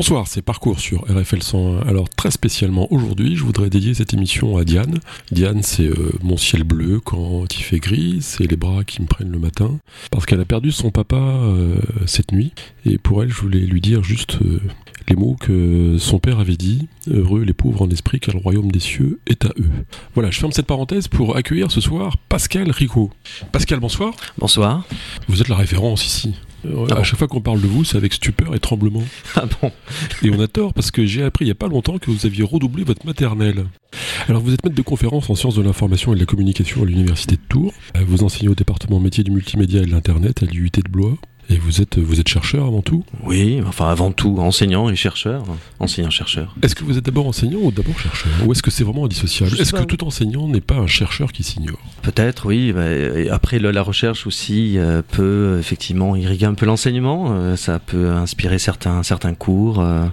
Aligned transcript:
Bonsoir, 0.00 0.26
c'est 0.26 0.40
Parcours 0.40 0.80
sur 0.80 1.02
RFL 1.02 1.42
101. 1.42 1.86
Alors 1.86 2.08
très 2.08 2.30
spécialement 2.30 2.90
aujourd'hui, 2.90 3.36
je 3.36 3.44
voudrais 3.44 3.68
dédier 3.68 3.92
cette 3.92 4.14
émission 4.14 4.56
à 4.56 4.64
Diane. 4.64 4.98
Diane, 5.30 5.62
c'est 5.62 5.88
euh, 5.90 6.12
mon 6.22 6.38
ciel 6.38 6.64
bleu 6.64 7.00
quand 7.00 7.44
il 7.54 7.62
fait 7.62 7.80
gris, 7.80 8.20
c'est 8.22 8.50
les 8.50 8.56
bras 8.56 8.82
qui 8.82 9.02
me 9.02 9.06
prennent 9.06 9.30
le 9.30 9.38
matin, 9.38 9.78
parce 10.10 10.24
qu'elle 10.24 10.40
a 10.40 10.46
perdu 10.46 10.72
son 10.72 10.90
papa 10.90 11.16
euh, 11.16 11.76
cette 12.06 12.32
nuit. 12.32 12.54
Et 12.86 12.96
pour 12.96 13.22
elle, 13.22 13.28
je 13.28 13.42
voulais 13.42 13.60
lui 13.60 13.82
dire 13.82 14.02
juste 14.02 14.38
euh, 14.40 14.62
les 15.10 15.16
mots 15.16 15.36
que 15.38 15.98
son 15.98 16.18
père 16.18 16.40
avait 16.40 16.56
dit 16.56 16.88
heureux 17.10 17.42
les 17.42 17.52
pauvres 17.52 17.82
en 17.82 17.90
esprit, 17.90 18.20
car 18.20 18.34
le 18.34 18.40
royaume 18.40 18.72
des 18.72 18.80
cieux 18.80 19.20
est 19.26 19.44
à 19.44 19.50
eux. 19.58 19.70
Voilà, 20.14 20.30
je 20.30 20.40
ferme 20.40 20.52
cette 20.52 20.64
parenthèse 20.64 21.08
pour 21.08 21.36
accueillir 21.36 21.70
ce 21.70 21.82
soir 21.82 22.16
Pascal 22.30 22.70
Rico. 22.70 23.10
Pascal, 23.52 23.80
bonsoir. 23.80 24.14
Bonsoir. 24.38 24.82
Vous 25.28 25.42
êtes 25.42 25.48
la 25.48 25.56
référence 25.56 26.06
ici. 26.06 26.36
Euh, 26.66 26.86
Ah 26.90 26.92
à 26.92 26.96
bon 26.96 27.02
chaque 27.04 27.18
fois 27.18 27.28
qu'on 27.28 27.40
parle 27.40 27.60
de 27.60 27.66
vous, 27.66 27.84
c'est 27.84 27.96
avec 27.96 28.12
stupeur 28.12 28.54
et 28.54 28.58
tremblement. 28.58 29.02
Ah 29.36 29.44
bon 29.60 29.70
Et 30.22 30.30
on 30.30 30.40
a 30.40 30.48
tort 30.48 30.74
parce 30.74 30.90
que 30.90 31.04
j'ai 31.06 31.22
appris 31.22 31.44
il 31.44 31.48
n'y 31.48 31.52
a 31.52 31.56
pas 31.56 31.68
longtemps 31.68 31.98
que 31.98 32.10
vous 32.10 32.26
aviez 32.26 32.44
redoublé 32.44 32.84
votre 32.84 33.06
maternelle. 33.06 33.64
Alors 34.28 34.42
vous 34.42 34.52
êtes 34.52 34.62
maître 34.64 34.76
de 34.76 34.82
conférence 34.82 35.30
en 35.30 35.34
sciences 35.34 35.56
de 35.56 35.62
l'information 35.62 36.12
et 36.12 36.14
de 36.16 36.20
la 36.20 36.26
communication 36.26 36.82
à 36.82 36.86
l'université 36.86 37.36
de 37.36 37.40
Tours. 37.48 37.72
Euh, 37.96 38.00
Vous 38.06 38.22
enseignez 38.22 38.48
au 38.48 38.54
département 38.54 39.00
métier 39.00 39.24
du 39.24 39.30
multimédia 39.30 39.82
et 39.82 39.86
de 39.86 39.90
l'internet 39.90 40.42
à 40.42 40.46
l'UT 40.46 40.70
de 40.74 40.90
Blois. 40.90 41.16
Et 41.52 41.58
vous 41.58 41.80
êtes, 41.82 41.98
vous 41.98 42.20
êtes 42.20 42.28
chercheur 42.28 42.64
avant 42.64 42.80
tout. 42.80 43.02
Oui, 43.24 43.60
enfin 43.66 43.88
avant 43.90 44.12
tout, 44.12 44.36
enseignant 44.38 44.88
et 44.88 44.94
chercheur. 44.94 45.42
Enseignant-chercheur. 45.80 46.54
Est-ce 46.62 46.76
que 46.76 46.84
vous 46.84 46.96
êtes 46.96 47.04
d'abord 47.04 47.26
enseignant 47.26 47.58
ou 47.60 47.72
d'abord 47.72 47.98
chercheur 47.98 48.30
Ou 48.46 48.52
est-ce 48.52 48.62
que 48.62 48.70
c'est 48.70 48.84
vraiment 48.84 49.04
indissociable 49.06 49.50
Est-ce 49.58 49.72
que 49.72 49.82
tout 49.82 50.04
enseignant 50.04 50.46
n'est 50.46 50.60
pas 50.60 50.76
un 50.76 50.86
chercheur 50.86 51.32
qui 51.32 51.42
s'ignore 51.42 51.80
Peut-être, 52.02 52.46
oui. 52.46 52.72
bah, 52.72 52.84
après, 53.34 53.58
la 53.58 53.82
recherche 53.82 54.28
aussi 54.28 54.78
euh, 54.78 55.02
peut 55.10 55.56
effectivement 55.58 56.14
irriguer 56.14 56.46
un 56.46 56.54
peu 56.54 56.66
l'enseignement. 56.66 57.32
euh, 57.32 57.56
ça 57.56 57.80
peut 57.80 58.10
inspirer 58.10 58.60
certains, 58.60 59.02
certains 59.02 59.34
cours. 59.34 59.80
euh. 59.80 60.06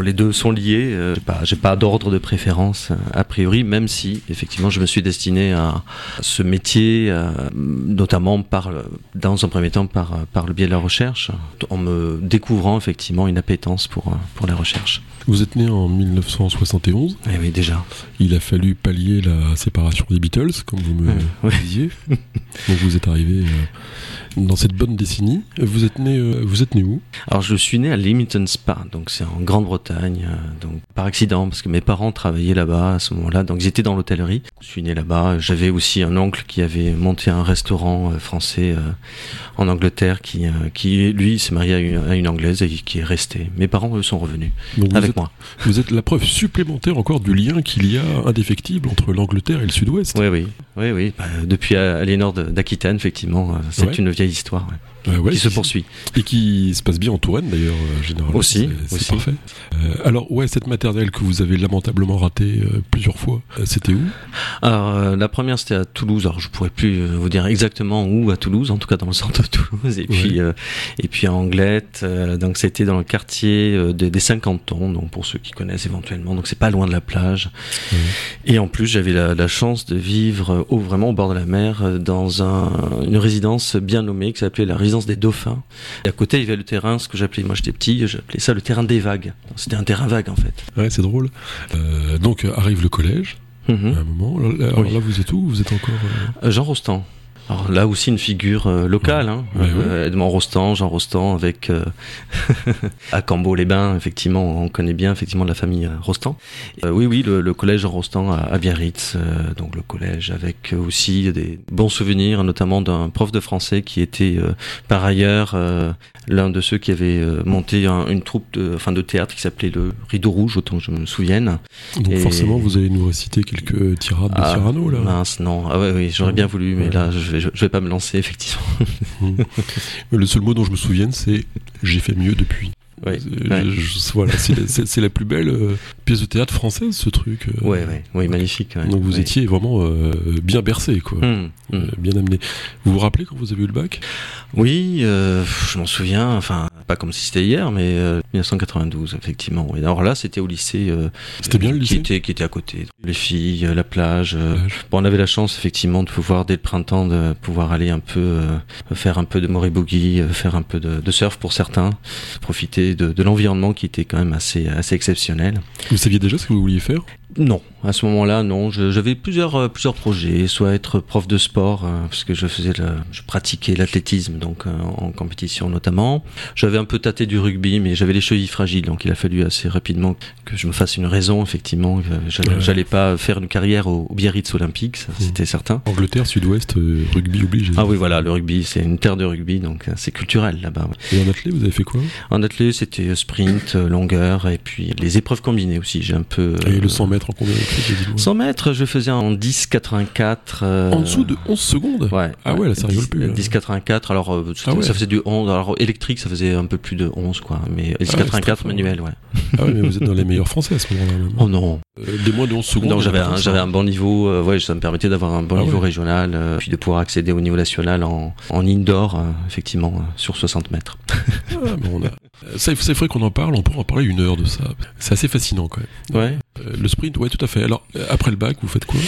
Les 0.00 0.12
deux 0.12 0.30
sont 0.30 0.52
liés. 0.52 0.96
j'ai 1.42 1.56
pas, 1.56 1.70
pas 1.70 1.76
d'ordre 1.76 2.12
de 2.12 2.18
préférence 2.18 2.92
a 3.12 3.24
priori, 3.24 3.64
même 3.64 3.88
si 3.88 4.22
effectivement 4.30 4.70
je 4.70 4.80
me 4.80 4.86
suis 4.86 5.02
destiné 5.02 5.52
à 5.54 5.82
ce 6.20 6.44
métier, 6.44 7.12
notamment 7.54 8.42
par, 8.42 8.70
dans 9.16 9.44
un 9.44 9.48
premier 9.48 9.70
temps 9.70 9.86
par, 9.86 10.18
par 10.32 10.46
le 10.46 10.52
biais 10.52 10.67
la 10.68 10.78
recherche, 10.78 11.30
en 11.70 11.76
me 11.76 12.18
découvrant 12.22 12.76
effectivement 12.76 13.28
une 13.28 13.38
appétence 13.38 13.88
pour, 13.88 14.08
euh, 14.08 14.16
pour 14.34 14.46
la 14.46 14.54
recherche. 14.54 15.02
Vous 15.28 15.42
êtes 15.42 15.56
né 15.56 15.68
en 15.68 15.88
1971. 15.88 17.18
Eh 17.26 17.38
oui, 17.38 17.50
déjà. 17.50 17.84
Il 18.18 18.34
a 18.34 18.40
fallu 18.40 18.74
pallier 18.74 19.20
la 19.20 19.56
séparation 19.56 20.06
des 20.08 20.18
Beatles, 20.18 20.62
comme 20.64 20.80
vous 20.80 20.94
me 20.94 21.12
oui. 21.42 21.52
disiez. 21.60 21.90
Donc 22.66 22.78
vous 22.78 22.96
êtes 22.96 23.08
arrivé 23.08 23.44
euh, 23.44 24.40
dans 24.42 24.56
cette 24.56 24.72
bonne 24.72 24.96
décennie. 24.96 25.42
Vous 25.58 25.84
êtes 25.84 25.98
né, 25.98 26.16
euh, 26.16 26.40
vous 26.42 26.62
êtes 26.62 26.74
né 26.74 26.82
où? 26.82 27.02
Alors 27.26 27.42
je 27.42 27.56
suis 27.56 27.78
né 27.78 27.92
à 27.92 27.96
Leamington 27.98 28.46
Spa, 28.46 28.86
donc 28.90 29.10
c'est 29.10 29.24
en 29.24 29.40
Grande-Bretagne, 29.40 30.26
euh, 30.30 30.36
donc 30.62 30.80
par 30.94 31.04
accident 31.04 31.46
parce 31.46 31.60
que 31.60 31.68
mes 31.68 31.82
parents 31.82 32.10
travaillaient 32.10 32.54
là-bas 32.54 32.94
à 32.94 32.98
ce 32.98 33.12
moment-là, 33.12 33.44
donc 33.44 33.62
ils 33.62 33.66
étaient 33.66 33.82
dans 33.82 33.96
l'hôtellerie. 33.96 34.42
Je 34.62 34.66
suis 34.66 34.82
né 34.82 34.94
là-bas. 34.94 35.38
J'avais 35.38 35.68
aussi 35.68 36.02
un 36.02 36.16
oncle 36.16 36.44
qui 36.48 36.62
avait 36.62 36.92
monté 36.92 37.30
un 37.30 37.42
restaurant 37.42 38.12
français 38.18 38.74
en 39.58 39.68
Angleterre, 39.68 40.22
qui, 40.22 40.46
qui 40.72 41.12
lui 41.12 41.38
s'est 41.38 41.52
marié 41.52 41.74
à 41.74 41.78
une, 41.78 41.98
à 41.98 42.14
une 42.14 42.28
anglaise 42.28 42.62
et 42.62 42.68
qui 42.68 43.00
est 43.00 43.04
resté. 43.04 43.50
Mes 43.58 43.68
parents 43.68 43.94
eux 43.94 44.02
sont 44.02 44.18
revenus 44.18 44.52
Donc 44.78 44.92
vous 44.92 44.96
avec 44.96 45.17
vous 45.60 45.78
êtes 45.80 45.90
la 45.90 46.02
preuve 46.02 46.24
supplémentaire 46.24 46.96
encore 46.98 47.20
du 47.20 47.34
lien 47.34 47.62
qu'il 47.62 47.90
y 47.90 47.98
a 47.98 48.02
indéfectible 48.26 48.88
entre 48.88 49.12
l'Angleterre 49.12 49.60
et 49.60 49.66
le 49.66 49.70
Sud-Ouest. 49.72 50.16
Oui, 50.18 50.28
oui, 50.28 50.46
oui, 50.76 50.90
oui. 50.92 51.12
Bah, 51.18 51.24
depuis 51.44 51.74
euh, 51.76 52.00
Aliénor 52.02 52.32
d'Aquitaine, 52.32 52.96
effectivement, 52.96 53.54
euh, 53.54 53.58
c'est 53.70 53.86
Ouais. 53.86 53.94
une 53.94 54.10
vieille 54.10 54.30
histoire 54.30 54.66
ouais, 54.68 54.76
Euh, 55.06 55.18
ouais, 55.18 55.32
qui 55.32 55.38
se 55.38 55.48
poursuit. 55.48 55.84
Et 56.16 56.22
qui 56.22 56.74
se 56.74 56.82
passe 56.82 56.98
bien 56.98 57.12
en 57.12 57.18
Touraine 57.18 57.48
d'ailleurs, 57.48 57.74
euh, 57.74 58.02
généralement. 58.02 58.36
Aussi, 58.38 58.68
C'est- 58.88 59.08
parfait. 59.08 59.34
Euh, 59.74 59.94
alors, 60.04 60.30
ouais, 60.32 60.48
cette 60.48 60.66
maternelle 60.66 61.10
que 61.10 61.20
vous 61.20 61.40
avez 61.40 61.56
lamentablement 61.56 62.16
ratée 62.16 62.60
euh, 62.64 62.80
plusieurs 62.90 63.16
fois, 63.16 63.40
c'était 63.64 63.92
où? 63.92 64.00
Alors 64.60 65.16
la 65.16 65.28
première 65.28 65.58
c'était 65.58 65.76
à 65.76 65.84
Toulouse. 65.84 66.26
Alors 66.26 66.40
je 66.40 66.48
pourrais 66.48 66.70
plus 66.70 67.06
vous 67.06 67.28
dire 67.28 67.46
exactement 67.46 68.04
où 68.04 68.30
à 68.30 68.36
Toulouse, 68.36 68.70
en 68.70 68.76
tout 68.76 68.88
cas 68.88 68.96
dans 68.96 69.06
le 69.06 69.12
centre 69.12 69.42
de 69.42 69.46
Toulouse. 69.48 69.98
Et 69.98 70.06
puis 70.06 70.38
et 70.98 71.08
puis 71.08 71.26
à 71.26 71.32
Anglette. 71.32 72.04
donc 72.40 72.56
c'était 72.58 72.84
dans 72.84 72.98
le 72.98 73.04
quartier 73.04 73.92
des, 73.94 74.10
des 74.10 74.20
50 74.20 74.72
ans. 74.72 74.88
Donc 74.90 75.10
pour 75.10 75.26
ceux 75.26 75.38
qui 75.38 75.52
connaissent 75.52 75.86
éventuellement. 75.86 76.34
Donc 76.34 76.46
c'est 76.48 76.58
pas 76.58 76.70
loin 76.70 76.86
de 76.86 76.92
la 76.92 77.00
plage. 77.00 77.50
Ouais. 77.92 77.98
Et 78.46 78.58
en 78.58 78.66
plus 78.68 78.86
j'avais 78.86 79.12
la, 79.12 79.34
la 79.34 79.48
chance 79.48 79.86
de 79.86 79.96
vivre 79.96 80.66
au 80.70 80.78
vraiment 80.78 81.10
au 81.10 81.12
bord 81.12 81.28
de 81.30 81.34
la 81.34 81.46
mer 81.46 81.98
dans 82.00 82.42
un, 82.42 82.70
une 83.06 83.16
résidence 83.16 83.76
bien 83.76 84.02
nommée 84.02 84.32
qui 84.32 84.40
s'appelait 84.40 84.64
la 84.66 84.76
résidence 84.76 84.87
des 85.06 85.16
Dauphins. 85.16 85.62
Et 86.04 86.08
à 86.08 86.12
côté 86.12 86.38
il 86.38 86.44
y 86.44 86.46
avait 86.46 86.56
le 86.56 86.64
terrain, 86.64 86.98
ce 86.98 87.08
que 87.08 87.16
j'appelais 87.16 87.42
moi 87.44 87.54
j'étais 87.54 87.72
petit, 87.72 88.06
j'appelais 88.06 88.40
ça 88.40 88.54
le 88.54 88.60
terrain 88.60 88.84
des 88.84 89.00
vagues. 89.00 89.32
C'était 89.56 89.76
un 89.76 89.84
terrain 89.84 90.06
vague 90.06 90.28
en 90.28 90.36
fait. 90.36 90.54
Ouais, 90.76 90.90
c'est 90.90 91.02
drôle. 91.02 91.28
Euh, 91.74 92.18
donc 92.18 92.44
arrive 92.56 92.82
le 92.82 92.88
collège, 92.88 93.36
Mhm. 93.68 93.94
à 93.96 94.00
un 94.00 94.04
moment. 94.04 94.38
Alors, 94.60 94.78
Oui. 94.80 94.92
là, 94.92 94.98
vous 94.98 95.20
êtes 95.20 95.32
où? 95.32 95.46
Vous 95.46 95.60
êtes 95.60 95.72
encore. 95.72 95.90
euh, 96.42 96.46
Euh, 96.48 96.50
Jean 96.50 96.64
Rostand. 96.64 97.04
Alors 97.48 97.70
là 97.70 97.86
aussi 97.86 98.10
une 98.10 98.18
figure 98.18 98.66
euh, 98.66 98.86
locale, 98.86 99.28
hein. 99.28 99.44
Ouais, 99.56 99.66
Euh, 99.74 100.06
Edmond 100.06 100.28
Rostand, 100.28 100.74
Jean 100.74 100.88
Rostand 100.88 101.34
avec 101.34 101.70
euh, 101.70 101.84
à 103.12 103.22
Cambo-les-Bains, 103.22 103.96
effectivement, 103.96 104.62
on 104.62 104.68
connaît 104.68 104.92
bien 104.92 105.12
effectivement 105.12 105.44
la 105.44 105.54
famille 105.54 105.86
euh, 105.86 105.90
Rostand. 106.00 106.36
Euh, 106.84 106.90
oui, 106.90 107.06
oui, 107.06 107.22
le, 107.26 107.40
le 107.40 107.54
collège 107.54 107.80
Jean 107.80 107.90
Rostand 107.90 108.30
à, 108.32 108.36
à 108.38 108.58
Biarritz, 108.58 109.14
euh, 109.16 109.54
donc 109.56 109.74
le 109.76 109.82
collège 109.82 110.30
avec 110.30 110.74
aussi 110.78 111.32
des 111.32 111.58
bons 111.72 111.88
souvenirs, 111.88 112.44
notamment 112.44 112.80
d'un 112.82 113.08
prof 113.08 113.32
de 113.32 113.40
français 113.40 113.82
qui 113.82 114.00
était 114.00 114.36
euh, 114.38 114.52
par 114.88 115.04
ailleurs 115.04 115.52
euh, 115.54 115.92
l'un 116.28 116.50
de 116.50 116.60
ceux 116.60 116.76
qui 116.78 116.90
avait 116.90 117.22
monté 117.46 117.86
un- 117.86 118.06
une 118.08 118.20
troupe 118.22 118.44
de, 118.52 118.72
enfin, 118.74 118.92
de 118.92 119.00
théâtre 119.00 119.34
qui 119.34 119.40
s'appelait 119.40 119.70
le 119.70 119.92
Rideau 120.10 120.30
Rouge, 120.30 120.56
autant 120.58 120.76
que 120.78 120.82
je 120.84 120.90
me 120.90 121.06
souvienne. 121.06 121.58
Donc 121.96 122.10
Et- 122.12 122.16
forcément, 122.18 122.58
vous 122.58 122.76
allez 122.76 122.90
nous 122.90 123.06
réciter 123.06 123.42
quelques 123.42 123.98
tirades 123.98 124.32
de 124.32 124.36
Ah, 124.36 124.54
Cyrano, 124.54 124.90
là. 124.90 124.98
Mince, 124.98 125.40
non. 125.40 125.64
Ah 125.70 125.78
ouais, 125.78 125.92
oui, 125.94 126.10
j'aurais 126.10 126.32
bien 126.34 126.46
voulu, 126.46 126.74
mais 126.74 126.86
Ouais. 126.88 126.92
là, 126.92 127.10
je 127.10 127.30
vais, 127.30 127.37
je 127.40 127.60
vais 127.60 127.68
pas 127.68 127.80
me 127.80 127.88
lancer, 127.88 128.18
effectivement. 128.18 128.64
Le 130.12 130.26
seul 130.26 130.42
mot 130.42 130.54
dont 130.54 130.64
je 130.64 130.70
me 130.70 130.76
souvienne, 130.76 131.12
c'est 131.12 131.44
j'ai 131.82 132.00
fait 132.00 132.14
mieux 132.14 132.34
depuis. 132.34 132.70
Euh, 133.06 133.10
ouais. 133.12 133.20
je- 133.64 133.80
je- 133.80 134.12
voilà, 134.12 134.32
c'est 134.36 135.00
la, 135.00 135.08
plus 135.08 135.24
belle 135.24 135.48
euh, 135.48 135.76
pièce 136.04 136.20
de 136.20 136.26
théâtre 136.26 136.52
française, 136.52 136.96
ce 136.96 137.08
truc. 137.10 137.46
euh. 137.48 137.64
Ouais, 137.64 137.84
ouais, 137.86 138.02
oui, 138.14 138.26
magnifique. 138.26 138.74
ouais. 138.76 138.88
Donc 138.88 139.02
vous 139.02 139.20
étiez 139.20 139.46
vraiment 139.46 139.82
euh, 139.84 140.12
bien 140.42 140.62
bercé, 140.62 140.98
quoi. 140.98 141.18
Hum, 141.22 141.50
hum. 141.72 141.90
Bien 141.96 142.16
amené. 142.16 142.40
Vous 142.84 142.92
vous 142.92 142.98
rappelez 142.98 143.24
quand 143.24 143.36
vous 143.36 143.52
avez 143.52 143.62
eu 143.62 143.66
le 143.68 143.72
bac? 143.72 144.00
Oui, 144.54 144.98
je 145.02 145.78
m'en 145.78 145.86
souviens, 145.86 146.28
enfin, 146.36 146.68
pas 146.88 146.96
comme 146.96 147.12
si 147.12 147.26
c'était 147.26 147.44
hier, 147.44 147.70
mais 147.70 147.82
euh, 147.84 148.20
1992, 148.32 149.14
effectivement. 149.20 149.74
Et 149.76 149.80
alors 149.80 150.02
là, 150.02 150.14
c'était 150.14 150.40
au 150.40 150.46
lycée. 150.46 150.86
euh, 150.88 151.10
C'était 151.42 151.58
bien 151.58 151.70
le 151.70 151.76
qui 151.76 151.82
lycée 151.82 151.94
était, 151.96 152.20
qui 152.20 152.30
était 152.32 152.42
à 152.44 152.48
côté. 152.48 152.86
Les 153.04 153.12
filles, 153.12 153.66
euh, 153.66 153.74
la 153.74 153.84
plage. 153.84 154.34
euh. 154.36 154.56
Bon, 154.90 155.00
on 155.02 155.04
avait 155.04 155.18
la 155.18 155.26
chance, 155.26 155.56
effectivement, 155.58 156.02
de 156.02 156.10
pouvoir, 156.10 156.44
dès 156.46 156.54
le 156.54 156.60
printemps, 156.60 157.06
de 157.06 157.34
pouvoir 157.42 157.72
aller 157.72 157.90
un 157.90 158.00
peu, 158.00 158.18
euh, 158.20 158.56
faire 158.94 159.18
un 159.18 159.24
peu 159.24 159.40
de 159.40 159.46
moriboogie, 159.46 160.20
euh, 160.20 160.28
faire 160.28 160.54
un 160.56 160.62
peu 160.62 160.80
de, 160.80 161.00
de 161.00 161.10
surf 161.10 161.36
pour 161.36 161.52
certains, 161.52 161.90
profiter 162.40 162.94
de, 162.94 163.12
de 163.12 163.22
l'environnement 163.22 163.72
qui 163.74 163.86
était 163.86 164.04
quand 164.06 164.18
même 164.18 164.32
assez, 164.32 164.66
assez 164.68 164.94
exceptionnel. 164.94 165.60
Vous 165.90 165.96
saviez 165.98 166.18
déjà 166.18 166.38
ce 166.38 166.46
que 166.46 166.54
vous 166.54 166.62
vouliez 166.62 166.80
faire? 166.80 167.00
Non, 167.36 167.60
à 167.84 167.92
ce 167.92 168.06
moment-là, 168.06 168.42
non. 168.42 168.70
J'avais 168.70 169.14
plusieurs 169.14 169.54
euh, 169.54 169.68
plusieurs 169.68 169.94
projets, 169.94 170.46
soit 170.46 170.72
être 170.72 170.98
prof 170.98 171.28
de 171.28 171.36
sport, 171.36 171.84
euh, 171.84 172.00
parce 172.08 172.24
que 172.24 172.32
je 172.32 172.46
faisais, 172.46 172.72
le- 172.78 172.96
je 173.12 173.20
pratiquais 173.22 173.76
l'athlétisme, 173.76 174.38
donc 174.38 174.66
euh, 174.66 174.70
en 174.96 175.12
compétition 175.12 175.68
notamment. 175.68 176.24
J'avais 176.54 176.78
un 176.78 176.86
peu 176.86 176.98
tâté 176.98 177.26
du 177.26 177.38
rugby, 177.38 177.80
mais 177.80 177.94
j'avais 177.94 178.14
les 178.14 178.22
chevilles 178.22 178.46
fragiles, 178.48 178.86
donc 178.86 179.04
il 179.04 179.10
a 179.10 179.14
fallu 179.14 179.44
assez 179.44 179.68
rapidement 179.68 180.16
que 180.46 180.56
je 180.56 180.66
me 180.66 180.72
fasse 180.72 180.96
une 180.96 181.04
raison, 181.04 181.42
effectivement. 181.42 182.00
J'allais 182.28 182.78
Ouais. 182.78 182.84
pas 182.84 183.16
faire 183.18 183.38
une 183.38 183.46
carrière 183.48 183.86
au, 183.88 184.06
au 184.08 184.14
Biarritz 184.14 184.54
Olympique, 184.54 184.96
ça, 184.96 185.12
c'était 185.18 185.44
certain. 185.46 185.82
Angleterre, 185.84 186.26
Sud-Ouest, 186.26 186.76
euh, 186.78 187.04
rugby 187.14 187.42
obligé. 187.42 187.72
Ah 187.76 187.84
oui, 187.84 187.96
voilà, 187.98 188.22
le 188.22 188.32
rugby, 188.32 188.64
c'est 188.64 188.80
une 188.80 188.98
terre 188.98 189.18
de 189.18 189.26
rugby, 189.26 189.60
donc 189.60 189.84
c'est 189.96 190.12
culturel 190.12 190.60
là-bas. 190.62 190.88
ouais. 191.12 191.18
Et 191.18 191.22
en 191.22 191.28
athlète, 191.28 191.52
vous 191.54 191.62
avez 191.62 191.72
fait 191.72 191.84
quoi? 191.84 192.00
En 192.30 192.42
athlète, 192.42 192.72
c'était 192.72 193.14
sprint, 193.14 193.74
longueur, 193.74 194.48
et 194.48 194.58
puis 194.58 194.94
les 194.98 195.18
épreuves 195.18 195.42
combinées 195.42 195.78
aussi. 195.78 196.02
J'ai 196.02 196.14
un 196.14 196.22
peu. 196.22 196.54
Et 196.66 196.80
le 196.80 196.88
100 196.88 197.06
mètres 197.06 197.17
en 197.28 197.32
combien 197.32 197.54
de 197.54 197.58
minutes, 197.58 197.98
dites-moi 197.98 198.18
100 198.18 198.34
mètres, 198.34 198.72
je 198.72 198.84
faisais 198.84 199.10
en 199.10 199.32
10,84. 199.32 200.36
euh, 200.62 200.92
En 200.92 201.00
dessous 201.00 201.24
de 201.24 201.36
11 201.46 201.58
secondes? 201.58 202.08
Ouais. 202.12 202.32
Ah 202.44 202.54
ouais, 202.54 202.68
là, 202.68 202.74
ça 202.74 202.86
rigole 202.86 203.04
10, 203.04 203.08
plus, 203.10 203.20
là. 203.26 203.32
10,84. 203.34 204.10
Alors, 204.10 204.34
euh, 204.34 204.52
Ah 204.66 204.74
ouais. 204.74 204.82
ça 204.82 204.94
faisait 204.94 205.06
du 205.06 205.20
11. 205.24 205.50
Alors, 205.50 205.74
électrique, 205.78 206.18
ça 206.18 206.28
faisait 206.28 206.54
un 206.54 206.66
peu 206.66 206.78
plus 206.78 206.96
de 206.96 207.10
11, 207.14 207.40
quoi. 207.40 207.60
Mais 207.74 207.96
c'est 208.00 208.16
10,84 208.16 208.40
très 208.40 208.56
fort. 208.56 208.66
manuel, 208.66 209.00
ouais. 209.00 209.10
Ah 209.58 209.64
ouais, 209.64 209.72
mais 209.72 209.80
vous 209.80 209.96
êtes 209.96 210.02
dans 210.04 210.14
les 210.14 210.24
meilleurs 210.24 210.48
français 210.48 210.74
à 210.74 210.78
ce 210.78 210.92
moment-là. 210.94 211.24
Oh 211.38 211.48
non. 211.48 211.80
Euh, 212.00 212.18
des 212.24 212.32
moins 212.32 212.46
de 212.46 212.54
11 212.54 212.64
secondes. 212.64 212.88
Donc, 212.90 213.02
j'avais 213.02 213.18
un, 213.58 213.66
bon 213.66 213.84
niveau. 213.84 214.42
ouais, 214.42 214.60
ça 214.60 214.74
me 214.74 214.80
permettait 214.80 215.08
d'avoir 215.08 215.34
un 215.34 215.42
bon 215.42 215.56
Ah 215.58 215.64
niveau 215.64 215.80
régional, 215.80 216.56
puis 216.58 216.70
de 216.70 216.76
pouvoir 216.76 217.00
accéder 217.00 217.32
au 217.32 217.40
niveau 217.40 217.56
national 217.56 218.04
en, 218.04 218.34
en 218.50 218.66
indoor, 218.66 219.20
effectivement, 219.48 219.92
sur 220.16 220.36
60 220.36 220.70
mètres. 220.70 220.98
Ah, 221.52 221.74
mais 221.82 221.88
on 221.92 222.02
a... 222.04 222.10
C'est 222.56 222.92
vrai 222.92 223.08
qu'on 223.08 223.22
en 223.22 223.30
parle, 223.32 223.54
on 223.56 223.62
pourrait 223.62 223.78
en 223.78 223.84
parler 223.84 224.04
une 224.06 224.20
heure 224.20 224.36
de 224.36 224.44
ça. 224.44 224.62
C'est 224.98 225.12
assez 225.12 225.28
fascinant 225.28 225.66
quand 225.68 225.80
même. 226.12 226.22
Ouais. 226.22 226.38
Euh, 226.66 226.72
le 226.80 226.88
sprint, 226.88 227.16
ouais, 227.18 227.28
tout 227.28 227.42
à 227.44 227.48
fait. 227.48 227.62
Alors, 227.62 227.86
euh, 227.96 228.04
après 228.10 228.30
le 228.30 228.36
bac, 228.36 228.56
vous 228.62 228.68
faites 228.68 228.84
quoi? 228.84 229.00